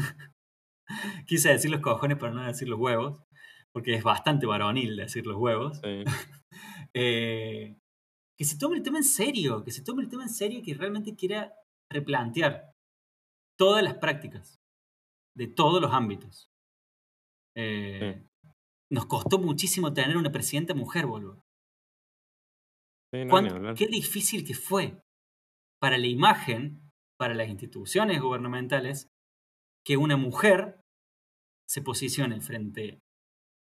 Quise 1.27 1.49
decir 1.49 1.71
los 1.71 1.81
cojones 1.81 2.17
para 2.17 2.33
no 2.33 2.45
decir 2.45 2.69
los 2.69 2.79
huevos, 2.79 3.23
porque 3.73 3.95
es 3.95 4.03
bastante 4.03 4.45
varonil 4.45 4.95
decir 4.95 5.25
los 5.25 5.37
huevos. 5.37 5.79
sí. 5.83 6.03
Eh, 6.95 7.77
que 8.35 8.45
se 8.45 8.57
tome 8.57 8.77
el 8.77 8.83
tema 8.83 8.97
en 8.97 9.03
serio, 9.03 9.63
que 9.63 9.69
se 9.69 9.83
tome 9.83 10.01
el 10.01 10.09
tema 10.09 10.23
en 10.23 10.29
serio 10.29 10.57
y 10.57 10.61
que 10.63 10.73
realmente 10.73 11.15
quiera 11.15 11.53
replantear 11.87 12.68
todas 13.59 13.83
las 13.83 13.95
prácticas 13.95 14.59
de 15.35 15.47
todos 15.47 15.81
los 15.81 15.91
ámbitos. 15.93 16.49
Eh, 17.55 18.25
nos 18.89 19.05
costó 19.05 19.37
muchísimo 19.37 19.93
tener 19.93 20.17
una 20.17 20.31
presidenta 20.31 20.73
mujer, 20.73 21.05
boludo. 21.05 21.43
Sí, 23.13 23.25
no, 23.25 23.75
qué 23.75 23.87
difícil 23.87 24.45
que 24.45 24.53
fue 24.53 25.01
para 25.79 25.97
la 25.97 26.07
imagen, 26.07 26.89
para 27.17 27.33
las 27.33 27.49
instituciones 27.49 28.21
gubernamentales, 28.21 29.09
que 29.85 29.97
una 29.97 30.15
mujer 30.15 30.81
se 31.67 31.81
posicione 31.81 32.39
frente 32.41 33.01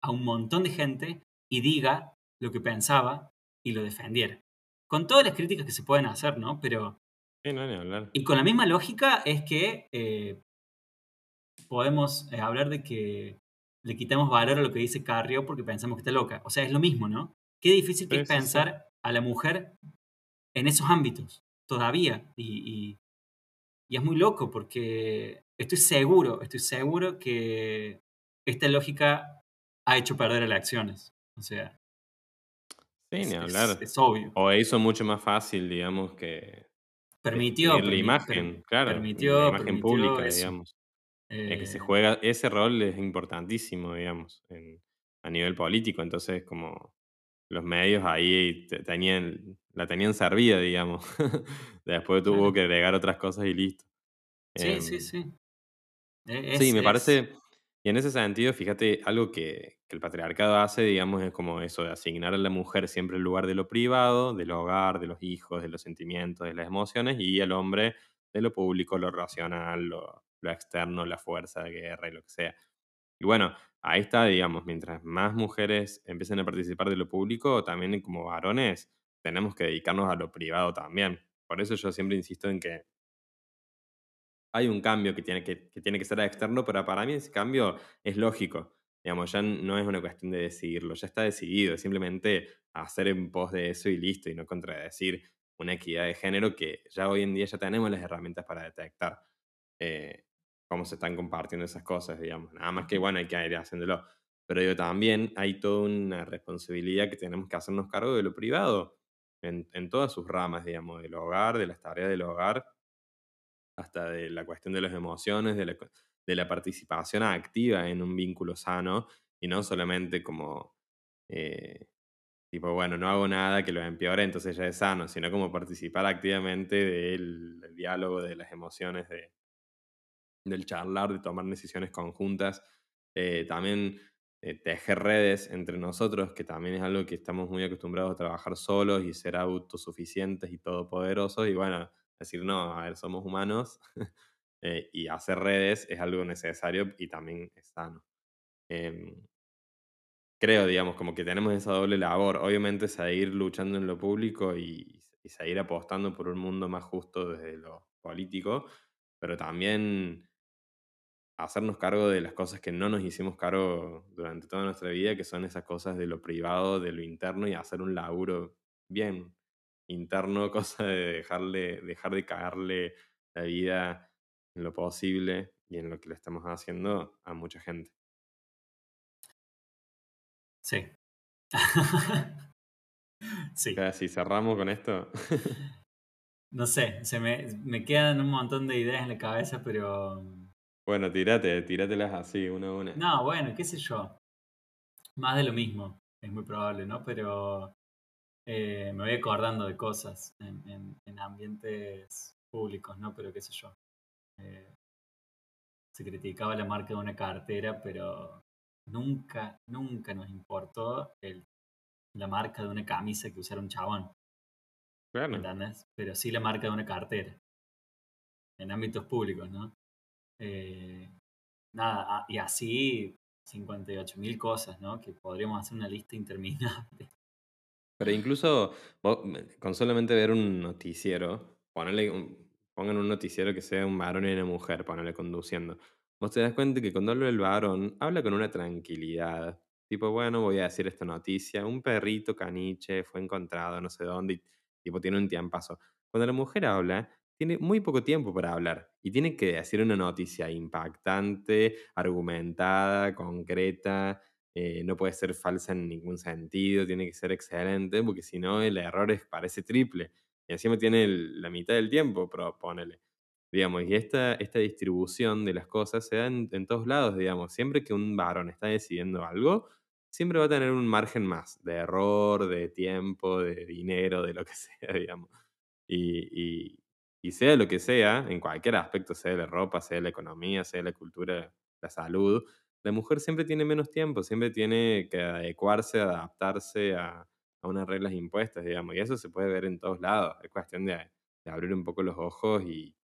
a 0.03 0.11
un 0.11 0.25
montón 0.25 0.65
de 0.65 0.71
gente 0.71 1.23
y 1.51 1.61
diga 1.61 2.15
lo 2.41 2.51
que 2.51 2.61
pensaba 2.61 3.31
y 3.65 3.73
lo 3.73 3.83
defendiera. 3.83 4.41
Con 4.89 5.07
todas 5.07 5.25
las 5.25 5.35
críticas 5.35 5.67
que 5.67 5.73
se 5.73 5.83
pueden 5.83 6.07
hacer, 6.07 6.39
¿no? 6.39 6.61
Pero 6.61 6.99
Sí, 7.45 7.53
no, 7.53 7.67
ni 7.67 7.75
hablar. 7.75 8.11
Y 8.13 8.25
con 8.25 8.37
la 8.39 8.43
misma 8.45 8.65
lógica 8.67 9.23
es 9.25 9.43
que 9.45 9.89
eh, 9.93 10.41
podemos 11.69 12.31
eh, 12.33 12.41
hablar 12.41 12.69
de 12.69 12.83
que 12.83 13.39
le 13.85 13.97
quitamos 13.97 14.31
valor 14.31 14.59
a 14.59 14.63
lo 14.63 14.73
que 14.73 14.79
dice 14.79 15.05
Carrió 15.05 15.45
porque 15.45 15.65
pensamos 15.65 15.97
que 15.97 16.01
está 16.01 16.13
loca. 16.13 16.41
O 16.45 16.51
sea, 16.51 16.65
es 16.65 16.73
lo 16.73 16.81
mismo, 16.81 17.09
¿no? 17.09 17.35
Qué 17.63 17.71
difícil 17.73 18.09
que 18.09 18.21
es 18.21 18.29
pensar 18.29 18.87
a 19.03 19.13
la 19.13 19.21
mujer 19.21 19.75
en 20.55 20.69
esos 20.69 20.89
ámbitos 20.89 21.43
todavía. 21.69 22.33
Y, 22.37 22.93
y- 22.93 22.99
y 23.91 23.97
es 23.99 24.03
muy 24.03 24.17
loco 24.17 24.51
porque 24.51 25.45
estoy 25.61 25.77
seguro, 25.79 26.41
estoy 26.41 26.61
seguro 26.61 27.19
que 27.19 28.01
esta 28.47 28.69
lógica 28.69 29.43
ha 29.87 29.99
hecho 29.99 30.17
perder 30.17 30.43
elecciones. 30.43 31.13
O 31.37 31.43
sea, 31.43 31.79
Sí, 33.13 33.19
ni 33.19 33.23
es- 33.23 33.35
hablar. 33.35 33.79
es 33.83 33.99
obvio. 33.99 34.33
O 34.35 34.51
hizo 34.53 34.79
mucho 34.79 35.05
más 35.05 35.23
fácil, 35.23 35.69
digamos, 35.69 36.15
que 36.15 36.67
Permitió, 37.25 37.73
destruir 37.73 37.85
la 37.85 37.97
imagen, 37.97 38.47
per- 38.57 38.63
claro, 38.67 38.93
la 38.93 38.95
permitió, 38.95 39.37
imagen 39.43 39.67
permitió 39.67 39.81
pública, 39.81 40.23
eso. 40.27 40.37
digamos. 40.37 40.77
Es 41.47 41.59
que 41.59 41.67
se 41.67 41.79
Eh, 41.79 41.81
juega, 41.81 42.15
ese 42.23 42.49
rol 42.51 42.83
es 42.83 42.99
importantísimo, 42.99 43.95
digamos, 43.95 44.45
en- 44.51 44.83
a 45.25 45.31
nivel 45.31 45.55
político. 45.57 46.03
Entonces, 46.03 46.45
como 46.45 46.95
los 47.51 47.65
medios 47.65 48.05
ahí 48.05 48.67
te- 48.69 48.83
tenían, 48.85 49.59
la 49.75 49.87
tenían 49.87 50.15
servida, 50.15 50.61
digamos. 50.61 51.05
Después 51.87 52.23
tuvo 52.25 52.53
que 52.53 52.63
agregar 52.63 52.95
otras 52.95 53.19
cosas 53.19 53.47
y 53.47 53.55
listo. 53.55 53.85
Sí, 54.57 54.81
sí, 54.81 55.01
Em, 55.01 55.01
sí. 55.01 55.25
E- 56.27 56.57
Sí, 56.59 56.73
me 56.73 56.81
es, 56.81 56.85
parece, 56.85 57.31
y 57.85 57.91
en 57.91 57.99
ese 57.99 58.11
sentido, 58.11 58.55
fíjate, 58.55 59.03
algo 59.05 59.31
que, 59.31 59.79
que 59.87 59.97
el 59.97 60.01
patriarcado 60.01 60.57
hace, 60.57 60.81
digamos, 60.83 61.23
es 61.23 61.33
como 61.33 61.61
eso 61.61 61.85
de 61.85 61.91
asignar 61.91 62.33
a 62.33 62.39
la 62.39 62.49
mujer 62.49 62.89
siempre 62.89 63.19
el 63.19 63.23
lugar 63.23 63.47
de 63.47 63.55
lo 63.55 63.69
privado, 63.69 64.33
del 64.33 64.53
hogar, 64.53 65.01
de 65.01 65.07
los 65.07 65.23
hijos, 65.23 65.61
de 65.61 65.69
los 65.69 65.83
sentimientos, 65.83 66.47
de 66.47 66.55
las 66.55 66.67
emociones, 66.67 67.19
y 67.21 67.43
al 67.43 67.53
hombre 67.53 67.95
de 68.33 68.41
lo 68.41 68.55
público, 68.55 68.97
lo 68.97 69.11
racional, 69.11 69.85
lo, 69.85 70.25
externo, 70.43 71.05
la 71.05 71.19
fuerza 71.19 71.63
de 71.63 71.73
guerra 71.73 72.09
y 72.09 72.13
lo 72.13 72.23
que 72.23 72.31
sea. 72.31 72.55
Y 73.21 73.27
bueno, 73.27 73.55
ahí 73.83 74.01
está, 74.01 74.25
digamos, 74.25 74.65
mientras 74.65 75.05
más 75.05 75.35
mujeres 75.35 76.03
empiecen 76.07 76.41
a 76.41 76.45
participar 76.47 76.89
de 76.91 76.97
lo 76.97 77.09
público, 77.09 77.65
también 77.65 78.01
como 78.01 78.25
varones, 78.25 78.91
tenemos 79.23 79.55
que 79.55 79.65
dedicarnos 79.65 80.11
a 80.11 80.17
lo 80.17 80.33
privado 80.33 80.73
también. 80.73 81.21
Por 81.47 81.61
eso 81.61 81.75
yo 81.75 81.93
siempre 81.93 82.17
insisto 82.17 82.49
en 82.49 82.61
que 82.61 82.87
hay 84.55 84.69
un 84.69 84.81
cambio 84.81 85.15
que 85.17 85.23
tiene 85.23 85.43
que, 85.43 85.69
que 85.69 85.81
tiene 85.81 85.99
que 85.99 86.05
ser 86.05 86.21
externo, 86.21 86.65
pero 86.65 86.85
para 86.87 87.05
mí 87.05 87.15
ese 87.15 87.33
cambio 87.33 87.77
es 88.05 88.17
lógico. 88.17 88.77
Digamos, 89.03 89.33
ya 89.33 89.43
no 89.43 89.77
es 89.79 89.85
una 89.87 90.01
cuestión 90.01 90.31
de 90.31 90.39
decidirlo, 90.39 90.95
ya 90.95 91.09
está 91.09 91.23
decidido, 91.23 91.77
simplemente 91.77 92.49
hacer 92.73 93.09
en 93.09 93.33
pos 93.33 93.51
de 93.51 93.71
eso 93.71 93.89
y 93.89 93.97
listo, 93.97 94.31
y 94.31 94.35
no 94.35 94.47
contradecir 94.47 95.25
una 95.59 95.73
equidad 95.75 96.05
de 96.07 96.15
género 96.15 96.55
que 96.55 96.85
ya 96.89 97.09
hoy 97.09 97.23
en 97.23 97.35
día 97.35 97.47
ya 97.47 97.59
tenemos 97.59 97.91
las 97.91 98.01
herramientas 98.01 98.45
para 98.45 98.63
detectar 98.63 99.19
eh, 99.81 100.25
cómo 100.69 100.85
se 100.85 100.95
están 100.95 101.17
compartiendo 101.17 101.65
esas 101.65 101.83
cosas, 101.83 102.21
digamos. 102.21 102.53
Nada 102.55 102.71
más 102.71 102.87
que, 102.87 102.97
bueno, 102.99 103.19
hay 103.19 103.27
que 103.27 103.45
ir 103.45 103.57
haciéndolo. 103.57 104.05
Pero 104.47 104.61
digo, 104.61 104.77
también 104.77 105.33
hay 105.37 105.59
toda 105.59 105.83
una 105.87 106.25
responsabilidad 106.25 107.11
que 107.11 107.17
tenemos 107.17 107.49
que 107.49 107.57
hacernos 107.57 107.89
cargo 107.89 108.15
de 108.15 108.23
lo 108.23 108.35
privado, 108.35 108.99
en, 109.43 109.69
en 109.73 109.91
todas 109.91 110.13
sus 110.13 110.29
ramas, 110.29 110.65
digamos, 110.65 111.03
del 111.03 111.15
hogar, 111.15 111.59
de 111.59 111.67
las 111.67 111.81
tareas 111.81 112.09
del 112.09 112.23
hogar, 112.23 112.65
hasta 113.77 114.11
de 114.11 114.31
la 114.31 114.45
cuestión 114.45 114.75
de 114.75 114.81
las 114.81 114.93
emociones, 114.93 115.57
de 115.57 116.35
la, 116.37 116.49
participación 116.49 117.23
activa 117.23 117.89
en 117.89 118.03
un 118.03 118.15
vínculo 118.17 118.57
sano 118.57 119.09
y 119.41 119.49
no 119.49 119.63
solamente 119.63 120.23
como, 120.23 120.77
eh, 121.29 121.87
tipo, 122.51 122.73
bueno, 122.75 122.97
no 122.97 123.09
hago 123.09 123.29
nada 123.29 123.65
que 123.65 123.73
lo 123.73 123.83
empeore, 123.83 124.25
entonces 124.25 124.57
ya 124.57 124.67
es 124.67 124.79
sano, 124.79 125.09
sino 125.09 125.31
como 125.31 125.53
participar 125.53 126.07
activamente 126.07 126.77
del, 126.77 127.61
del 127.61 127.77
diálogo, 127.77 128.23
de 128.23 128.37
las 128.37 128.53
emociones 128.53 129.09
de, 129.09 129.33
del 130.45 130.67
charlar, 130.67 131.13
de 131.13 131.19
tomar 131.19 131.45
decisiones 131.47 131.91
conjuntas. 131.91 132.63
Eh, 133.15 133.45
también 133.49 134.01
eh, 134.43 134.55
tejer 134.55 134.99
redes 135.01 135.51
entre 135.51 135.79
nosotros, 135.79 136.33
que 136.33 136.45
también 136.45 136.77
es 136.77 136.83
algo 136.83 137.07
que 137.07 137.15
estamos 137.17 137.49
muy 137.49 137.65
acostumbrados 137.65 138.13
a 138.13 138.17
trabajar 138.17 138.57
solos 138.57 139.05
y 139.05 139.15
ser 139.15 139.37
autosuficientes 139.37 140.53
y 140.53 140.59
todopoderosos. 140.59 141.49
Y 141.49 141.55
bueno, 141.55 141.91
decir, 142.19 142.45
no, 142.45 142.75
a 142.75 142.85
ver, 142.85 142.97
somos 142.97 143.25
humanos 143.25 143.81
eh, 144.63 144.91
y 144.93 145.09
hacer 145.09 145.39
redes 145.39 145.87
es 145.91 146.01
algo 146.01 146.25
necesario 146.25 146.95
y 146.99 147.09
también 147.09 147.51
es 147.55 147.69
sano. 147.69 148.05
Em, 148.71 149.27
creo, 150.41 150.67
digamos, 150.67 150.95
como 150.97 151.15
que 151.15 151.25
tenemos 151.25 151.53
esa 151.55 151.73
doble 151.73 151.99
labor. 151.99 152.37
Obviamente 152.39 152.89
seguir 152.89 153.29
luchando 153.35 153.79
en 153.79 153.87
lo 153.87 153.99
público 153.99 154.57
y, 154.57 155.05
y 155.23 155.29
seguir 155.29 155.59
apostando 155.59 156.15
por 156.15 156.29
un 156.29 156.39
mundo 156.39 156.69
más 156.69 156.85
justo 156.85 157.31
desde 157.31 157.57
lo 157.57 157.89
político, 158.03 158.67
pero 159.19 159.37
también 159.37 160.29
hacernos 161.37 161.79
cargo 161.79 162.09
de 162.09 162.21
las 162.21 162.33
cosas 162.33 162.61
que 162.61 162.73
no 162.73 162.89
nos 162.89 163.03
hicimos 163.03 163.37
cargo 163.37 164.07
durante 164.11 164.47
toda 164.47 164.65
nuestra 164.65 164.91
vida, 164.91 165.17
que 165.17 165.25
son 165.25 165.45
esas 165.45 165.65
cosas 165.65 165.97
de 165.97 166.07
lo 166.07 166.21
privado, 166.23 166.81
de 166.81 166.93
lo 166.93 167.03
interno 167.03 167.49
y 167.49 167.55
hacer 167.55 167.83
un 167.83 167.95
laburo 167.95 168.57
bien 168.89 169.35
interno, 169.89 170.51
cosa 170.51 170.85
de 170.85 171.15
dejarle, 171.15 171.81
dejar 171.83 172.15
de 172.15 172.25
cagarle 172.25 172.95
la 173.37 173.43
vida 173.43 174.11
en 174.57 174.65
lo 174.65 174.73
posible 174.73 175.53
y 175.71 175.79
en 175.79 175.91
lo 175.91 176.01
que 176.01 176.09
le 176.09 176.15
estamos 176.15 176.45
haciendo 176.45 177.19
a 177.25 177.35
mucha 177.35 177.61
gente. 177.61 177.91
Sí. 180.63 180.87
sí. 183.55 183.77
Si 183.93 184.09
cerramos 184.09 184.57
con 184.57 184.69
esto. 184.69 185.11
no 186.53 186.67
sé, 186.67 187.05
se 187.05 187.21
me, 187.21 187.49
me 187.65 187.85
quedan 187.85 188.21
un 188.21 188.31
montón 188.31 188.67
de 188.67 188.79
ideas 188.79 189.03
en 189.03 189.11
la 189.11 189.19
cabeza, 189.19 189.63
pero 189.63 190.25
bueno, 190.87 191.11
tírate, 191.11 191.63
tíratelas 191.63 192.13
así, 192.13 192.49
una 192.49 192.69
a 192.69 192.73
una. 192.73 192.95
No, 192.95 193.25
bueno, 193.25 193.55
qué 193.57 193.65
sé 193.65 193.79
yo. 193.79 194.19
Más 195.17 195.37
de 195.37 195.45
lo 195.45 195.53
mismo, 195.53 196.03
es 196.23 196.31
muy 196.31 196.45
probable, 196.45 196.85
¿no? 196.85 197.05
Pero 197.05 197.75
eh, 198.47 198.93
me 198.93 199.05
voy 199.05 199.15
acordando 199.15 199.67
de 199.67 199.77
cosas 199.77 200.37
en, 200.39 201.19
ambientes 201.19 202.37
públicos, 202.51 202.99
¿no? 202.99 203.15
Pero 203.15 203.33
qué 203.33 203.41
sé 203.41 203.53
yo. 203.53 203.75
Eh, 204.39 204.75
se 205.95 206.05
criticaba 206.05 206.57
la 206.57 206.65
marca 206.65 206.89
de 206.89 206.97
una 206.97 207.15
cartera, 207.15 207.81
pero 207.83 208.45
nunca, 208.87 209.61
nunca 209.69 210.13
nos 210.13 210.29
importó 210.29 211.15
el, 211.23 211.47
la 212.17 212.27
marca 212.27 212.63
de 212.63 212.69
una 212.69 212.85
camisa 212.85 213.31
que 213.31 213.41
usara 213.41 213.61
un 213.61 213.69
chabón. 213.69 214.11
Claro. 215.13 215.37
¿Entendés? 215.37 215.87
Pero 215.95 216.15
sí 216.15 216.31
la 216.31 216.41
marca 216.41 216.67
de 216.67 216.73
una 216.73 216.85
cartera. 216.85 217.39
En 218.59 218.71
ámbitos 218.71 219.05
públicos, 219.07 219.49
¿no? 219.51 219.75
Eh, 220.41 221.09
nada, 221.73 222.07
ah, 222.09 222.27
y 222.29 222.39
así 222.39 223.17
58 223.47 224.19
mil 224.19 224.37
cosas, 224.37 224.81
¿no? 224.81 225.01
Que 225.01 225.13
podríamos 225.13 225.61
hacer 225.61 225.77
una 225.77 225.89
lista 225.89 226.17
interminable. 226.17 227.09
Pero 227.97 228.11
incluso 228.11 228.73
con 229.59 229.75
solamente 229.75 230.15
ver 230.15 230.31
un 230.31 230.61
noticiero, 230.61 231.59
ponerle 231.73 232.11
pongan 232.75 232.97
un 232.97 233.09
noticiero 233.09 233.55
que 233.55 233.61
sea 233.63 233.87
un 233.87 233.97
varón 233.99 234.27
y 234.29 234.33
una 234.33 234.45
mujer, 234.45 234.85
ponerle 234.85 235.15
conduciendo. 235.15 235.79
Vos 236.21 236.31
te 236.33 236.41
das 236.41 236.55
cuenta 236.55 236.81
que 236.81 236.93
cuando 236.93 237.13
habla 237.13 237.29
el 237.29 237.39
varón, 237.39 237.97
habla 238.01 238.23
con 238.23 238.35
una 238.35 238.51
tranquilidad. 238.51 239.61
Tipo, 239.89 240.11
bueno, 240.11 240.41
voy 240.41 240.59
a 240.59 240.65
decir 240.65 240.87
esta 240.87 241.05
noticia. 241.05 241.67
Un 241.67 241.83
perrito 241.83 242.35
caniche 242.35 243.05
fue 243.05 243.21
encontrado 243.21 243.81
no 243.81 243.91
sé 243.91 244.05
dónde 244.05 244.35
y 244.35 244.43
tipo 244.83 245.01
tiene 245.01 245.19
un 245.19 245.29
tiampazo. 245.29 245.79
Cuando 246.11 246.27
la 246.27 246.33
mujer 246.33 246.67
habla, 246.67 247.11
tiene 247.37 247.59
muy 247.59 247.81
poco 247.81 248.03
tiempo 248.03 248.33
para 248.33 248.53
hablar 248.53 248.93
y 249.03 249.11
tiene 249.11 249.37
que 249.37 249.53
decir 249.55 249.81
una 249.83 249.97
noticia 249.97 250.51
impactante, 250.51 251.77
argumentada, 251.95 253.15
concreta, 253.15 254.23
eh, 254.55 254.85
no 254.85 254.97
puede 254.97 255.13
ser 255.13 255.35
falsa 255.35 255.73
en 255.73 255.89
ningún 255.89 256.17
sentido, 256.19 256.87
tiene 256.87 257.07
que 257.07 257.15
ser 257.15 257.33
excelente, 257.33 258.03
porque 258.03 258.23
si 258.23 258.39
no 258.39 258.63
el 258.63 258.77
error 258.77 259.11
es, 259.11 259.27
parece 259.27 259.63
triple. 259.63 260.13
Y 260.47 260.53
encima 260.53 260.79
tiene 260.79 261.07
la 261.09 261.51
mitad 261.51 261.75
del 261.75 261.91
tiempo, 261.91 262.31
ponele. 262.59 263.01
Digamos, 263.53 263.85
y 263.85 263.95
esta, 263.95 264.35
esta 264.35 264.59
distribución 264.59 265.45
de 265.45 265.55
las 265.55 265.67
cosas 265.67 266.07
se 266.09 266.17
da 266.17 266.27
en, 266.27 266.67
todos 266.67 266.87
lados, 266.87 267.17
digamos. 267.17 267.53
Siempre 267.53 267.85
que 267.85 267.95
un 267.95 268.17
varón 268.17 268.51
está 268.51 268.69
decidiendo 268.69 269.25
algo, 269.25 269.69
siempre 270.11 270.39
va 270.39 270.47
a 270.47 270.49
tener 270.49 270.71
un 270.73 270.87
margen 270.87 271.27
más 271.27 271.63
de 271.65 271.75
error, 271.75 272.49
de 272.49 272.69
tiempo, 272.69 273.41
de 273.41 273.67
dinero, 273.67 274.23
de 274.23 274.35
lo 274.35 274.45
que 274.45 274.55
sea, 274.55 274.93
digamos. 274.93 275.31
y, 275.89 276.79
y 277.25 277.33
sea 277.33 277.57
lo 277.57 277.67
que 277.67 277.79
sea, 277.79 278.27
en 278.29 278.39
cualquier 278.39 278.77
aspecto, 278.77 279.15
sea 279.15 279.33
la 279.33 279.47
ropa, 279.47 279.81
sea 279.81 279.99
la 279.99 280.11
economía, 280.11 280.63
sea 280.63 280.83
la 280.83 280.93
cultura, 280.93 281.51
la 281.81 281.89
salud, 281.89 282.45
la 282.85 282.93
mujer 282.93 283.19
siempre 283.19 283.45
tiene 283.47 283.65
menos 283.65 283.91
tiempo, 283.91 284.23
siempre 284.23 284.51
tiene 284.51 285.09
que 285.11 285.23
adecuarse, 285.23 286.01
adaptarse 286.01 286.95
a, 286.95 287.27
unas 287.63 287.87
reglas 287.89 288.13
impuestas, 288.13 288.63
digamos, 288.63 288.95
y 288.95 289.01
eso 289.01 289.17
se 289.17 289.31
puede 289.31 289.49
ver 289.49 289.65
en 289.65 289.79
todos 289.79 289.99
lados. 289.99 290.37
Es 290.43 290.51
cuestión 290.51 290.85
de, 290.85 291.11
abrir 291.47 291.73
un 291.73 291.83
poco 291.83 292.03
los 292.03 292.17
ojos 292.19 292.63
y 292.63 292.95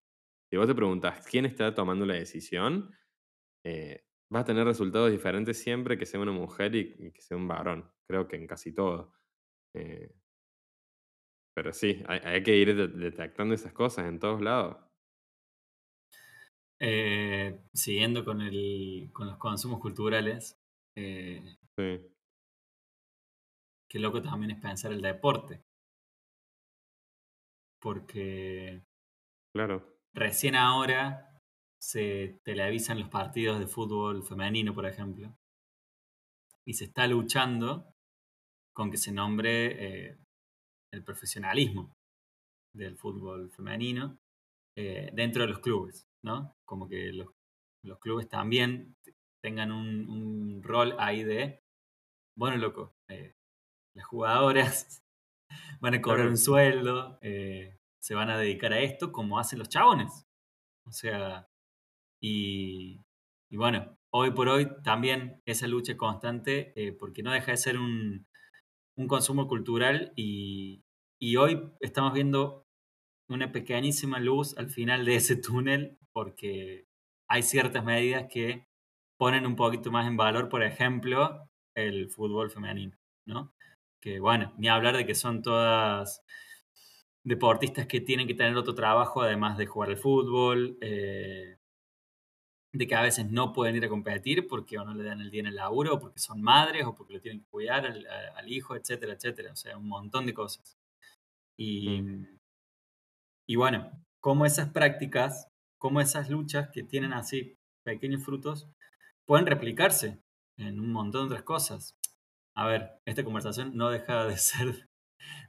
si 0.50 0.56
vos 0.58 0.66
te 0.66 0.74
preguntas 0.74 1.26
quién 1.26 1.46
está 1.46 1.74
tomando 1.74 2.04
la 2.04 2.14
decisión, 2.14 2.94
eh, 3.64 4.04
vas 4.30 4.42
a 4.42 4.46
tener 4.46 4.66
resultados 4.66 5.10
diferentes 5.10 5.58
siempre 5.58 5.96
que 5.96 6.06
sea 6.06 6.20
una 6.20 6.32
mujer 6.32 6.74
y, 6.74 7.10
que 7.12 7.22
sea 7.22 7.38
un 7.38 7.48
varón. 7.48 7.90
Creo 8.06 8.28
que 8.28 8.36
en 8.36 8.46
casi 8.46 8.74
todo. 8.74 9.14
Eh, 9.74 10.12
pero 11.54 11.72
sí, 11.72 12.02
hay, 12.06 12.42
que 12.42 12.56
ir 12.56 12.74
detectando 12.74 13.54
esas 13.54 13.72
cosas 13.72 14.06
en 14.06 14.18
todos 14.18 14.42
lados. 14.42 14.76
Eh, 16.82 17.60
siguiendo 17.74 18.24
con, 18.24 18.40
el, 18.40 19.10
con 19.12 19.26
los 19.26 19.36
consumos 19.36 19.80
culturales, 19.80 20.58
eh, 20.96 21.58
sí. 21.76 22.00
qué 23.86 23.98
loco 23.98 24.22
también 24.22 24.52
es 24.52 24.60
pensar 24.60 24.90
el 24.92 25.02
deporte. 25.02 25.62
Porque 27.82 28.82
claro. 29.52 29.98
recién 30.14 30.56
ahora 30.56 31.38
se 31.78 32.40
televisan 32.44 32.98
los 32.98 33.10
partidos 33.10 33.58
de 33.58 33.66
fútbol 33.66 34.22
femenino, 34.22 34.74
por 34.74 34.86
ejemplo, 34.86 35.36
y 36.66 36.74
se 36.74 36.84
está 36.84 37.06
luchando 37.06 37.94
con 38.74 38.90
que 38.90 38.96
se 38.96 39.12
nombre 39.12 40.08
eh, 40.08 40.18
el 40.92 41.04
profesionalismo 41.04 41.92
del 42.74 42.96
fútbol 42.96 43.50
femenino 43.50 44.18
dentro 45.12 45.42
de 45.42 45.48
los 45.48 45.58
clubes, 45.58 46.09
¿no? 46.22 46.56
Como 46.64 46.88
que 46.88 47.12
los, 47.12 47.28
clubes 47.98 48.28
también 48.28 48.96
tengan 49.42 49.72
un, 49.72 50.62
rol 50.62 50.94
ahí 50.98 51.24
de, 51.24 51.62
bueno, 52.36 52.56
loco, 52.58 52.94
eh, 53.08 53.34
las 53.94 54.06
jugadoras 54.06 55.02
van 55.80 55.94
a 55.94 56.02
cobrar 56.02 56.28
un 56.28 56.36
sueldo, 56.36 57.18
eh, 57.22 57.78
se 58.00 58.14
van 58.14 58.30
a 58.30 58.38
dedicar 58.38 58.72
a 58.72 58.80
esto 58.80 59.12
como 59.12 59.38
hacen 59.38 59.58
los 59.58 59.68
chabones. 59.68 60.26
O 60.86 60.92
sea, 60.92 61.48
y, 62.20 63.00
y 63.50 63.56
bueno, 63.56 63.96
hoy 64.12 64.32
por 64.32 64.48
hoy 64.48 64.68
también 64.82 65.42
esa 65.46 65.66
lucha 65.66 65.96
constante, 65.96 66.74
porque 66.98 67.22
no 67.22 67.32
deja 67.32 67.52
de 67.52 67.56
ser 67.56 67.78
un, 67.78 68.26
un 69.00 69.08
consumo 69.08 69.48
cultural 69.48 70.12
y, 70.14 70.84
hoy 71.38 71.72
estamos 71.80 72.12
viendo 72.12 72.66
una 73.28 73.50
pequeñísima 73.50 74.18
luz 74.20 74.56
al 74.58 74.68
final 74.68 75.04
de 75.04 75.16
ese 75.16 75.36
túnel 75.42 75.98
porque 76.12 76.86
hay 77.28 77.42
ciertas 77.42 77.84
medidas 77.84 78.26
que 78.30 78.66
ponen 79.18 79.46
un 79.46 79.56
poquito 79.56 79.90
más 79.90 80.06
en 80.06 80.16
valor, 80.16 80.48
por 80.48 80.62
ejemplo, 80.62 81.48
el 81.74 82.08
fútbol 82.10 82.50
femenino, 82.50 82.96
¿no? 83.26 83.52
Que 84.00 84.18
bueno, 84.20 84.52
ni 84.58 84.68
hablar 84.68 84.96
de 84.96 85.06
que 85.06 85.14
son 85.14 85.42
todas 85.42 86.22
deportistas 87.24 87.86
que 87.86 88.00
tienen 88.00 88.26
que 88.26 88.34
tener 88.34 88.56
otro 88.56 88.74
trabajo 88.74 89.22
además 89.22 89.58
de 89.58 89.66
jugar 89.66 89.90
al 89.90 89.98
fútbol, 89.98 90.78
eh, 90.80 91.58
de 92.72 92.86
que 92.86 92.94
a 92.94 93.02
veces 93.02 93.30
no 93.30 93.52
pueden 93.52 93.76
ir 93.76 93.84
a 93.84 93.88
competir 93.88 94.46
porque 94.46 94.78
o 94.78 94.84
no 94.84 94.94
le 94.94 95.04
dan 95.04 95.20
el 95.20 95.30
día 95.30 95.40
en 95.40 95.48
el 95.48 95.56
laburo, 95.56 95.94
o 95.94 96.00
porque 96.00 96.20
son 96.20 96.40
madres, 96.40 96.84
o 96.86 96.94
porque 96.94 97.14
lo 97.14 97.20
tienen 97.20 97.40
que 97.40 97.50
cuidar 97.50 97.86
al, 97.86 98.52
hijo, 98.52 98.76
etcétera, 98.76 99.14
etcétera. 99.14 99.52
O 99.52 99.56
sea, 99.56 99.76
un 99.76 99.88
montón 99.88 100.26
de 100.26 100.34
cosas. 100.34 100.78
Y, 101.56 102.02
y 103.46 103.56
bueno, 103.56 103.90
como 104.20 104.46
esas 104.46 104.70
prácticas, 104.70 105.49
como 105.80 106.00
esas 106.00 106.28
luchas 106.28 106.68
que 106.72 106.82
tienen 106.84 107.14
así 107.14 107.58
pequeños 107.84 108.22
frutos, 108.22 108.68
pueden 109.24 109.46
replicarse 109.46 110.22
en 110.58 110.78
un 110.78 110.92
montón 110.92 111.22
de 111.22 111.26
otras 111.34 111.42
cosas. 111.42 111.96
A 112.54 112.66
ver, 112.66 112.90
esta 113.06 113.24
conversación 113.24 113.74
no 113.74 113.88
deja 113.88 114.26
de 114.26 114.36
ser 114.36 114.88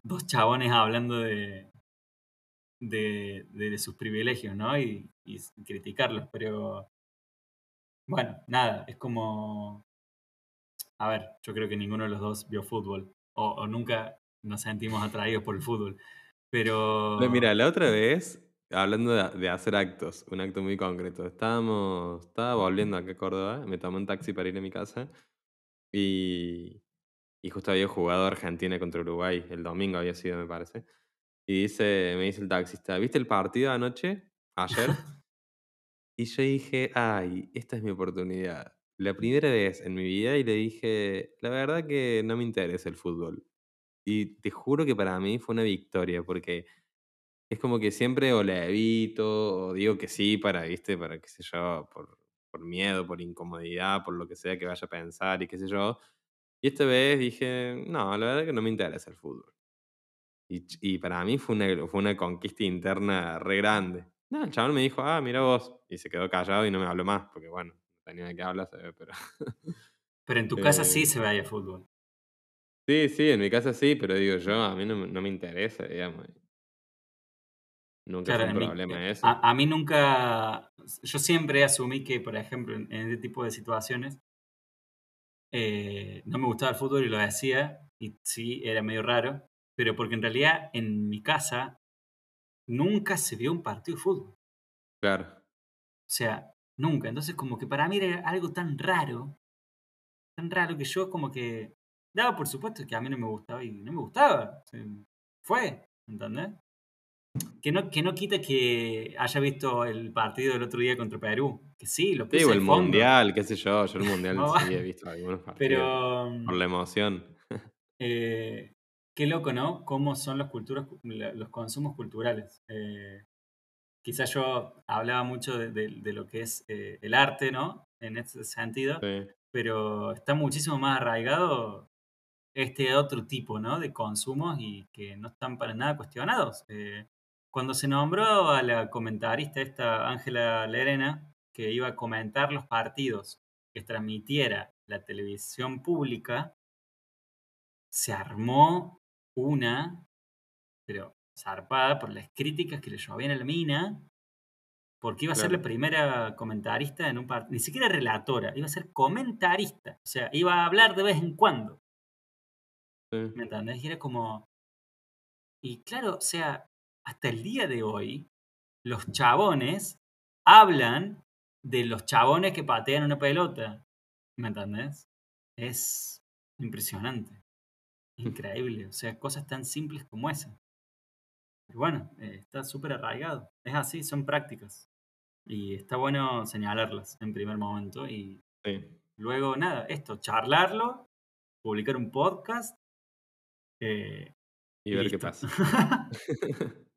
dos 0.04 0.26
chabones 0.26 0.72
hablando 0.72 1.20
de, 1.20 1.70
de, 2.80 3.46
de, 3.50 3.78
sus 3.78 3.96
privilegios, 3.96 4.56
¿no? 4.56 4.78
Y, 4.80 5.12
y 5.26 5.38
criticarlos, 5.66 6.30
pero 6.32 6.90
bueno, 8.08 8.38
nada, 8.48 8.86
es 8.88 8.96
como... 8.96 9.86
A 10.98 11.10
ver, 11.10 11.30
yo 11.44 11.54
creo 11.54 11.68
que 11.68 11.76
ninguno 11.76 12.06
de 12.06 12.10
los 12.10 12.22
dos 12.22 12.48
vio 12.48 12.64
fútbol 12.64 13.14
o, 13.34 13.68
nunca 13.68 14.18
nos 14.44 14.62
sentimos 14.62 15.04
atraídos 15.04 15.44
por 15.44 15.56
el 15.56 15.62
fútbol. 15.62 15.98
Pero... 16.50 17.20
mira, 17.30 17.54
la 17.54 17.68
otra 17.68 17.90
vez 17.90 18.42
hablando 18.74 19.12
de, 19.14 19.40
de 19.40 19.50
hacer 19.50 19.76
actos, 19.76 20.26
un 20.32 20.42
acto 20.42 20.62
muy 20.62 20.78
concreto. 20.78 21.26
Estábamos, 21.26 22.26
estaba 22.28 22.56
volviendo 22.56 22.98
acá 22.98 23.12
a 23.12 23.18
Córdoba, 23.18 23.66
me 23.66 23.78
tomé 23.78 23.98
un 23.98 24.06
taxi 24.06 24.34
para 24.34 24.50
ir 24.50 24.58
a 24.58 24.62
mi 24.62 24.72
casa 24.72 25.10
y, 25.94 26.84
y 27.44 27.50
justo 27.52 27.72
había 27.72 27.88
jugado 27.88 28.26
Argentina 28.28 28.80
contra 28.80 29.02
Uruguay, 29.02 29.46
el 29.50 29.64
domingo 29.64 30.00
había 30.00 30.16
sido, 30.16 30.38
me 30.38 30.48
parece. 30.48 30.86
Y 31.48 31.64
dice, 31.64 32.16
me 32.18 32.26
dice 32.26 32.42
el 32.42 32.50
taxista, 32.50 32.98
¿viste 33.00 33.18
el 33.18 33.28
partido 33.28 33.72
anoche? 33.72 34.32
Ayer. 34.56 34.92
y 36.18 36.26
yo 36.26 36.44
dije, 36.44 36.92
ay, 36.96 37.50
esta 37.54 37.78
es 37.78 37.84
mi 37.84 37.92
oportunidad. 37.92 38.74
La 38.98 39.16
primera 39.16 39.50
vez 39.50 39.82
en 39.82 39.96
mi 39.96 40.04
vida 40.04 40.38
y 40.38 40.44
le 40.44 40.54
dije, 40.54 41.36
la 41.42 41.50
verdad 41.50 41.88
que 41.88 42.22
no 42.24 42.38
me 42.38 42.44
interesa 42.44 42.90
el 42.90 42.96
fútbol. 42.96 43.46
Y 44.06 44.42
te 44.42 44.52
juro 44.52 44.86
que 44.86 44.96
para 44.96 45.20
mí 45.20 45.40
fue 45.40 45.54
una 45.54 45.64
victoria, 45.64 46.24
porque 46.24 46.66
es 47.52 47.60
como 47.60 47.80
que 47.80 47.92
siempre 47.92 48.34
o 48.34 48.44
la 48.44 48.66
evito, 48.68 49.68
o 49.70 49.74
digo 49.74 49.98
que 49.98 50.08
sí 50.08 50.38
para, 50.38 50.64
¿viste? 50.64 50.98
Para, 50.98 51.20
qué 51.22 51.28
sé 51.30 51.44
yo, 51.44 51.90
por, 51.94 52.18
por 52.52 52.62
miedo, 52.66 53.06
por 53.08 53.22
incomodidad, 53.22 54.04
por 54.06 54.16
lo 54.16 54.28
que 54.28 54.36
sea 54.38 54.58
que 54.60 54.66
vaya 54.68 54.86
a 54.86 54.90
pensar 54.90 55.44
y 55.44 55.48
qué 55.48 55.60
sé 55.60 55.68
yo. 55.68 56.00
Y 56.62 56.70
esta 56.70 56.86
vez 56.86 57.20
dije, 57.20 57.84
no, 57.88 58.18
la 58.18 58.28
verdad 58.28 58.46
que 58.46 58.54
no 58.54 58.62
me 58.64 58.70
interesa 58.72 59.10
el 59.12 59.18
fútbol. 59.18 59.54
Y, 60.50 60.66
y 60.82 60.98
para 61.00 61.24
mí 61.26 61.38
fue 61.38 61.56
una, 61.56 61.88
fue 61.88 62.00
una 62.02 62.18
conquista 62.18 62.64
interna 62.64 63.40
re 63.40 63.58
grande. 63.58 64.06
No, 64.30 64.44
el 64.44 64.52
chaval 64.52 64.74
me 64.74 64.82
dijo, 64.82 65.02
ah, 65.02 65.22
mira 65.22 65.42
vos. 65.42 65.76
Y 65.90 65.98
se 65.98 66.10
quedó 66.10 66.30
callado 66.30 66.66
y 66.66 66.72
no 66.72 66.80
me 66.80 66.86
habló 66.88 67.06
más, 67.06 67.26
porque 67.34 67.50
bueno, 67.50 67.74
no 67.76 67.82
tenía 68.06 68.26
de 68.26 68.36
qué 68.36 68.44
hablar, 68.44 68.70
pero... 68.98 69.14
Pero 70.26 70.40
en 70.40 70.48
tu 70.48 70.60
casa 70.60 70.84
sí 70.84 71.06
Eh, 71.06 71.12
se 71.12 71.20
veía 71.20 71.44
fútbol. 71.46 71.88
sí, 72.88 73.10
sí, 73.10 73.30
en 73.32 73.40
mi 73.40 73.50
casa 73.50 73.74
sí, 73.74 73.96
pero 73.96 74.16
digo 74.16 74.38
yo, 74.38 74.62
a 74.64 74.76
mí 74.76 74.86
no, 74.86 74.96
me- 74.96 75.08
no 75.08 75.22
me 75.22 75.30
interesa, 75.30 75.86
digamos. 75.86 76.28
Nunca 78.06 78.36
Claro, 78.36 78.44
fue 78.50 78.50
un 78.50 78.56
problema 78.56 79.08
eh, 79.08 79.12
eso. 79.12 79.28
a, 79.28 79.50
a 79.50 79.54
mí 79.54 79.66
nunca, 79.66 80.72
yo 81.04 81.20
siempre 81.20 81.64
asumí 81.64 82.04
que, 82.04 82.20
por 82.20 82.36
ejemplo, 82.36 82.76
en, 82.76 82.92
en 82.92 83.12
este 83.12 83.18
tipo 83.22 83.44
de 83.44 83.52
situaciones, 83.52 84.20
eh, 85.54 86.24
no 86.26 86.38
me 86.40 86.46
gustaba 86.48 86.72
el 86.72 86.78
fútbol 86.78 87.04
y 87.06 87.10
lo 87.10 87.18
decía, 87.18 87.80
y 88.00 88.18
sí, 88.24 88.62
era 88.64 88.82
medio 88.82 89.04
raro, 89.04 89.46
pero 89.76 89.96
porque 89.96 90.16
en 90.16 90.22
realidad 90.22 90.70
en 90.74 91.10
mi 91.10 91.22
casa 91.22 91.80
nunca 92.68 93.18
se 93.18 93.36
vio 93.36 93.52
un 93.52 93.64
partido 93.64 93.98
de 93.98 94.04
fútbol. 94.04 94.36
Claro, 95.02 95.42
O 96.08 96.14
sea, 96.14 96.52
nunca. 96.78 97.10
Entonces, 97.10 97.36
como 97.36 97.58
que 97.58 97.68
para 97.68 97.88
mí 97.88 97.98
era 97.98 98.22
algo 98.28 98.52
tan 98.54 98.78
raro, 98.78 99.38
tan 100.38 100.50
raro 100.52 100.78
que 100.78 100.86
yo 100.86 101.10
como 101.10 101.32
que 101.32 101.76
daba 102.16 102.36
por 102.36 102.48
supuesto 102.48 102.86
que 102.88 102.96
a 102.96 103.02
mí 103.02 103.10
no 103.10 103.18
me 103.18 103.28
gustaba 103.28 103.64
y 103.64 103.72
no 103.82 103.92
me 103.92 104.00
gustaba. 104.02 104.62
O 104.66 104.68
sea, 104.68 104.86
fue, 105.44 105.86
¿entendés? 106.08 106.50
Que 107.62 107.72
no, 107.72 107.90
que 107.90 108.02
no 108.02 108.14
quita 108.14 108.42
que 108.42 109.16
haya 109.18 109.40
visto 109.40 109.86
el 109.86 110.12
partido 110.12 110.54
del 110.54 110.64
otro 110.64 110.80
día 110.80 110.98
contra 110.98 111.20
Perú. 111.20 111.62
Que 111.78 111.86
sí, 111.86 112.14
lo 112.16 112.26
puse 112.26 112.40
Sí, 112.40 112.44
o 112.46 112.50
de 112.50 112.54
el 112.56 112.60
fondo. 112.66 112.82
mundial, 112.84 113.34
qué 113.34 113.44
sé 113.44 113.56
yo. 113.56 113.86
Yo 113.86 114.00
el 114.00 114.06
mundial 114.10 114.36
No, 114.36 114.54
sí 114.60 114.74
he 114.74 114.82
visto 114.82 115.10
algunos 115.10 115.40
partidos 115.42 115.58
Pero 115.60 116.32
por 116.46 116.56
la 116.56 116.66
emoción. 116.66 117.24
eh, 118.00 118.74
qué 119.16 119.28
loco, 119.28 119.54
¿no? 119.54 119.86
Cómo 119.86 120.16
son 120.16 120.38
los, 120.40 120.50
culturas, 120.50 120.88
los 121.04 121.50
consumos 121.50 121.96
culturales. 121.96 122.64
Eh, 122.68 123.24
quizás 124.04 124.34
yo 124.34 124.84
hablaba 124.88 125.24
mucho 125.24 125.58
de, 125.58 125.72
de- 125.72 126.00
de 126.02 126.14
lo 126.14 126.26
que 126.26 126.42
es 126.42 126.66
eh, 126.68 127.00
el 127.02 127.14
arte, 127.14 127.52
¿no? 127.52 127.88
En 128.02 128.18
ese 128.18 128.44
sentido, 128.44 129.00
Sí, 129.00 129.28
pero 129.52 130.12
está 130.14 130.34
muchísimo 130.34 130.78
más 130.80 131.00
arraigado 131.00 131.90
este 132.56 132.94
otro 132.96 133.26
tipo, 133.28 133.60
¿no? 133.60 133.80
De 133.80 133.94
consumos 133.94 134.58
y 134.60 134.88
que 134.92 135.16
no 135.18 135.30
están 135.30 135.58
para 135.58 135.74
nada 135.76 135.96
cuestionados. 135.96 136.66
Eh, 136.68 137.06
cuando 137.52 137.74
se 137.74 137.88
nombró 137.88 138.50
a 138.50 138.64
la 138.64 138.90
comentarista 138.90 139.62
esta 139.62 140.10
Ángela 140.10 140.66
Lerena, 140.68 141.34
que 141.54 141.72
iba 141.72 141.88
a 141.88 141.96
comentar 141.96 142.52
los 142.52 142.66
partidos 142.66 143.42
que 143.74 143.82
transmitiera 143.82 144.74
la 144.88 145.04
televisión 145.04 145.84
pública, 145.84 146.56
se 147.92 148.14
armó 148.14 149.02
una, 149.36 150.06
pero 150.86 151.16
zarpada 151.38 152.00
por 152.00 152.14
las 152.14 152.30
críticas 152.34 152.80
que 152.80 152.90
le 152.90 152.98
llovían 152.98 153.32
a 153.32 153.36
la 153.36 153.44
mina, 153.44 154.02
porque 155.02 155.26
iba 155.26 155.34
a 155.34 155.36
ser 155.36 155.52
la 155.52 155.62
primera 155.62 156.36
comentarista 156.36 157.10
en 157.10 157.18
un 157.18 157.28
partido, 157.28 157.52
ni 157.52 157.60
siquiera 157.60 157.90
relatora, 157.90 158.54
iba 158.56 158.66
a 158.66 158.70
ser 158.70 158.94
comentarista, 158.94 160.00
o 160.04 160.08
sea, 160.08 160.30
iba 160.32 160.54
a 160.56 160.66
hablar 160.66 160.96
de 160.96 161.04
vez 161.04 161.18
en 161.18 161.36
cuando, 161.36 161.82
sí. 163.12 163.18
¿me 163.36 163.44
entendés? 163.44 163.84
Y 163.84 163.88
era 163.88 164.00
como... 164.00 164.48
Y 165.64 165.84
claro, 165.84 166.16
o 166.18 166.22
sea, 166.22 166.71
hasta 167.06 167.30
el 167.30 167.44
día 167.44 167.68
de 167.68 167.84
hoy, 167.84 168.30
los 168.86 169.12
chabones 169.12 170.00
hablan 170.46 171.24
de 171.64 171.86
los 171.86 172.06
chabones 172.06 172.54
que 172.54 172.64
patean 172.64 173.04
una 173.04 173.20
pelota, 173.20 173.86
¿me 174.38 174.48
entendés? 174.50 175.08
Es 175.58 176.24
impresionante. 176.60 177.44
Increíble, 178.18 178.88
o 178.88 178.92
sea, 178.92 179.18
cosas 179.20 179.48
tan 179.48 179.66
simples 179.66 180.06
como 180.06 180.30
esa. 180.30 180.58
Pero 181.68 181.80
bueno, 181.80 182.12
eh, 182.20 182.36
está 182.40 182.64
súper 182.64 182.94
arraigado. 182.94 183.50
Es 183.66 183.74
así, 183.76 184.04
son 184.04 184.26
prácticas. 184.26 184.90
Y 185.48 185.74
está 185.76 185.96
bueno 185.98 186.46
señalarlas 186.46 187.18
en 187.22 187.34
primer 187.34 187.58
momento 187.58 188.08
y 188.08 188.44
Sí. 188.64 188.86
luego 189.18 189.56
nada, 189.56 189.86
esto, 189.86 190.18
charlarlo, 190.18 191.10
publicar 191.64 191.96
un 191.98 192.12
podcast. 192.12 192.78
eh, 193.82 194.34
Y 194.86 194.96
ver 194.96 195.10
qué 195.10 195.20
pasa. 195.20 195.48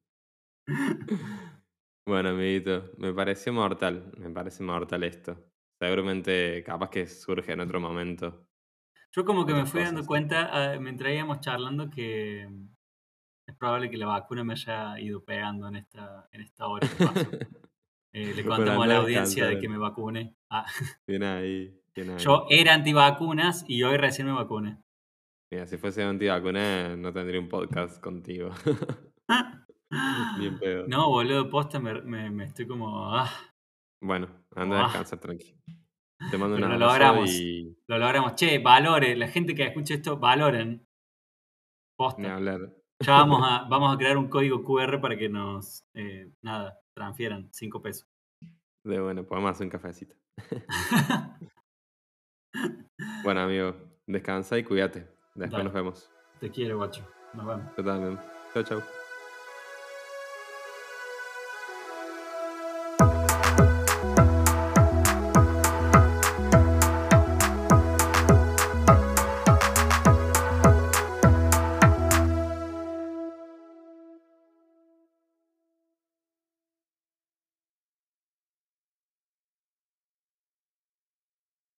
Bueno, 2.07 2.31
amiguito, 2.31 2.91
me 2.99 3.15
pareció 3.15 3.53
mortal. 3.53 4.13
Me 4.19 4.31
parece 4.31 4.63
mortal 4.63 5.05
esto. 5.05 5.43
Seguramente, 5.81 6.63
capaz 6.63 6.91
que 6.91 7.07
surge 7.07 7.53
en 7.53 7.61
otro 7.61 7.81
momento. 7.81 8.47
Yo 9.11 9.25
como 9.25 9.47
que 9.47 9.55
me 9.55 9.65
fui 9.65 9.83
dando 9.83 10.05
cuenta 10.05 10.51
ah, 10.53 10.79
mientras 10.79 11.13
íbamos 11.13 11.41
charlando 11.41 11.89
que 11.89 12.47
mm, 12.49 12.69
es 13.47 13.57
probable 13.57 13.89
que 13.89 13.97
la 13.97 14.07
vacuna 14.07 14.45
me 14.45 14.55
haya 14.55 14.99
ido 14.99 15.25
pegando 15.25 15.69
en 15.69 15.77
esta, 15.77 16.29
en 16.33 16.41
esta 16.43 16.67
hora 16.67 16.89
que 16.89 17.05
pasó. 17.05 17.31
Eh, 18.17 18.33
le 18.33 18.45
contamos 18.45 18.85
a 18.85 18.87
la 18.87 18.99
audiencia 18.99 19.45
de 19.49 19.59
que 19.59 19.69
me 19.69 19.77
vacune. 19.77 20.37
Ah, 20.49 20.65
Bien 21.09 21.25
ahí, 21.25 21.77
bien 21.97 22.11
ahí. 22.11 22.19
yo 22.19 22.47
era 22.49 22.73
antivacunas 22.73 23.65
y 23.67 23.83
hoy 23.83 23.97
recién 23.97 24.29
me 24.29 24.33
vacuné. 24.33 24.79
Mira, 25.51 25.67
si 25.67 25.79
fuese 25.79 26.05
antivacuna, 26.05 26.95
no 26.95 27.13
tendría 27.13 27.41
un 27.41 27.49
podcast 27.49 28.01
contigo. 28.01 28.51
Ni 30.39 30.47
en 30.47 30.59
pedo. 30.59 30.87
No, 30.89 31.09
boludo, 31.11 31.49
posta, 31.51 31.79
me, 31.79 32.01
me- 32.03 32.31
me 32.31 32.45
estoy 32.45 32.67
como... 32.67 33.15
ah, 33.15 33.31
Bueno, 34.03 34.29
anda 34.55 34.79
a 34.79 34.81
Ah. 34.81 34.85
descansar 34.85 35.19
tranqui. 35.21 35.57
Te 36.31 36.39
mando 36.39 36.57
Pero 36.57 36.69
lo 36.69 36.75
abrazo 36.75 36.87
logramos. 37.15 37.31
y 37.31 37.77
lo 37.87 37.99
logramos. 37.99 38.35
Che, 38.35 38.59
valore, 38.59 39.15
la 39.17 39.29
gente 39.29 39.55
que 39.55 39.65
escucha 39.65 39.95
esto, 39.95 40.19
valoren. 40.19 40.87
Posta. 41.99 42.23
Ya 43.01 43.13
vamos 43.13 43.41
a, 43.45 43.65
vamos 43.69 43.95
a 43.95 43.99
crear 43.99 44.17
un 44.17 44.29
código 44.29 44.65
QR 44.65 45.01
para 45.01 45.17
que 45.17 45.29
nos, 45.29 45.85
eh, 45.95 46.33
nada, 46.43 46.81
transfieran 46.97 47.49
5 47.53 47.83
pesos. 47.83 48.09
De 48.85 49.01
bueno, 49.01 49.25
podemos 49.25 49.51
hacer 49.53 49.67
un 49.67 49.71
cafecito. 49.71 50.15
Bueno, 53.25 53.41
amigo, 53.41 53.75
descansa 54.07 54.57
y 54.59 54.65
cuídate. 54.65 55.01
Después 55.35 55.51
Dale. 55.51 55.65
nos 55.65 55.73
vemos. 55.73 56.11
Te 56.41 56.51
quiero, 56.51 56.77
guacho. 56.77 57.05
Nos 57.35 57.45
vemos. 57.47 57.65
Yo 57.77 57.85
también. 57.85 58.19
Chau, 58.53 58.63
chau. 58.63 58.83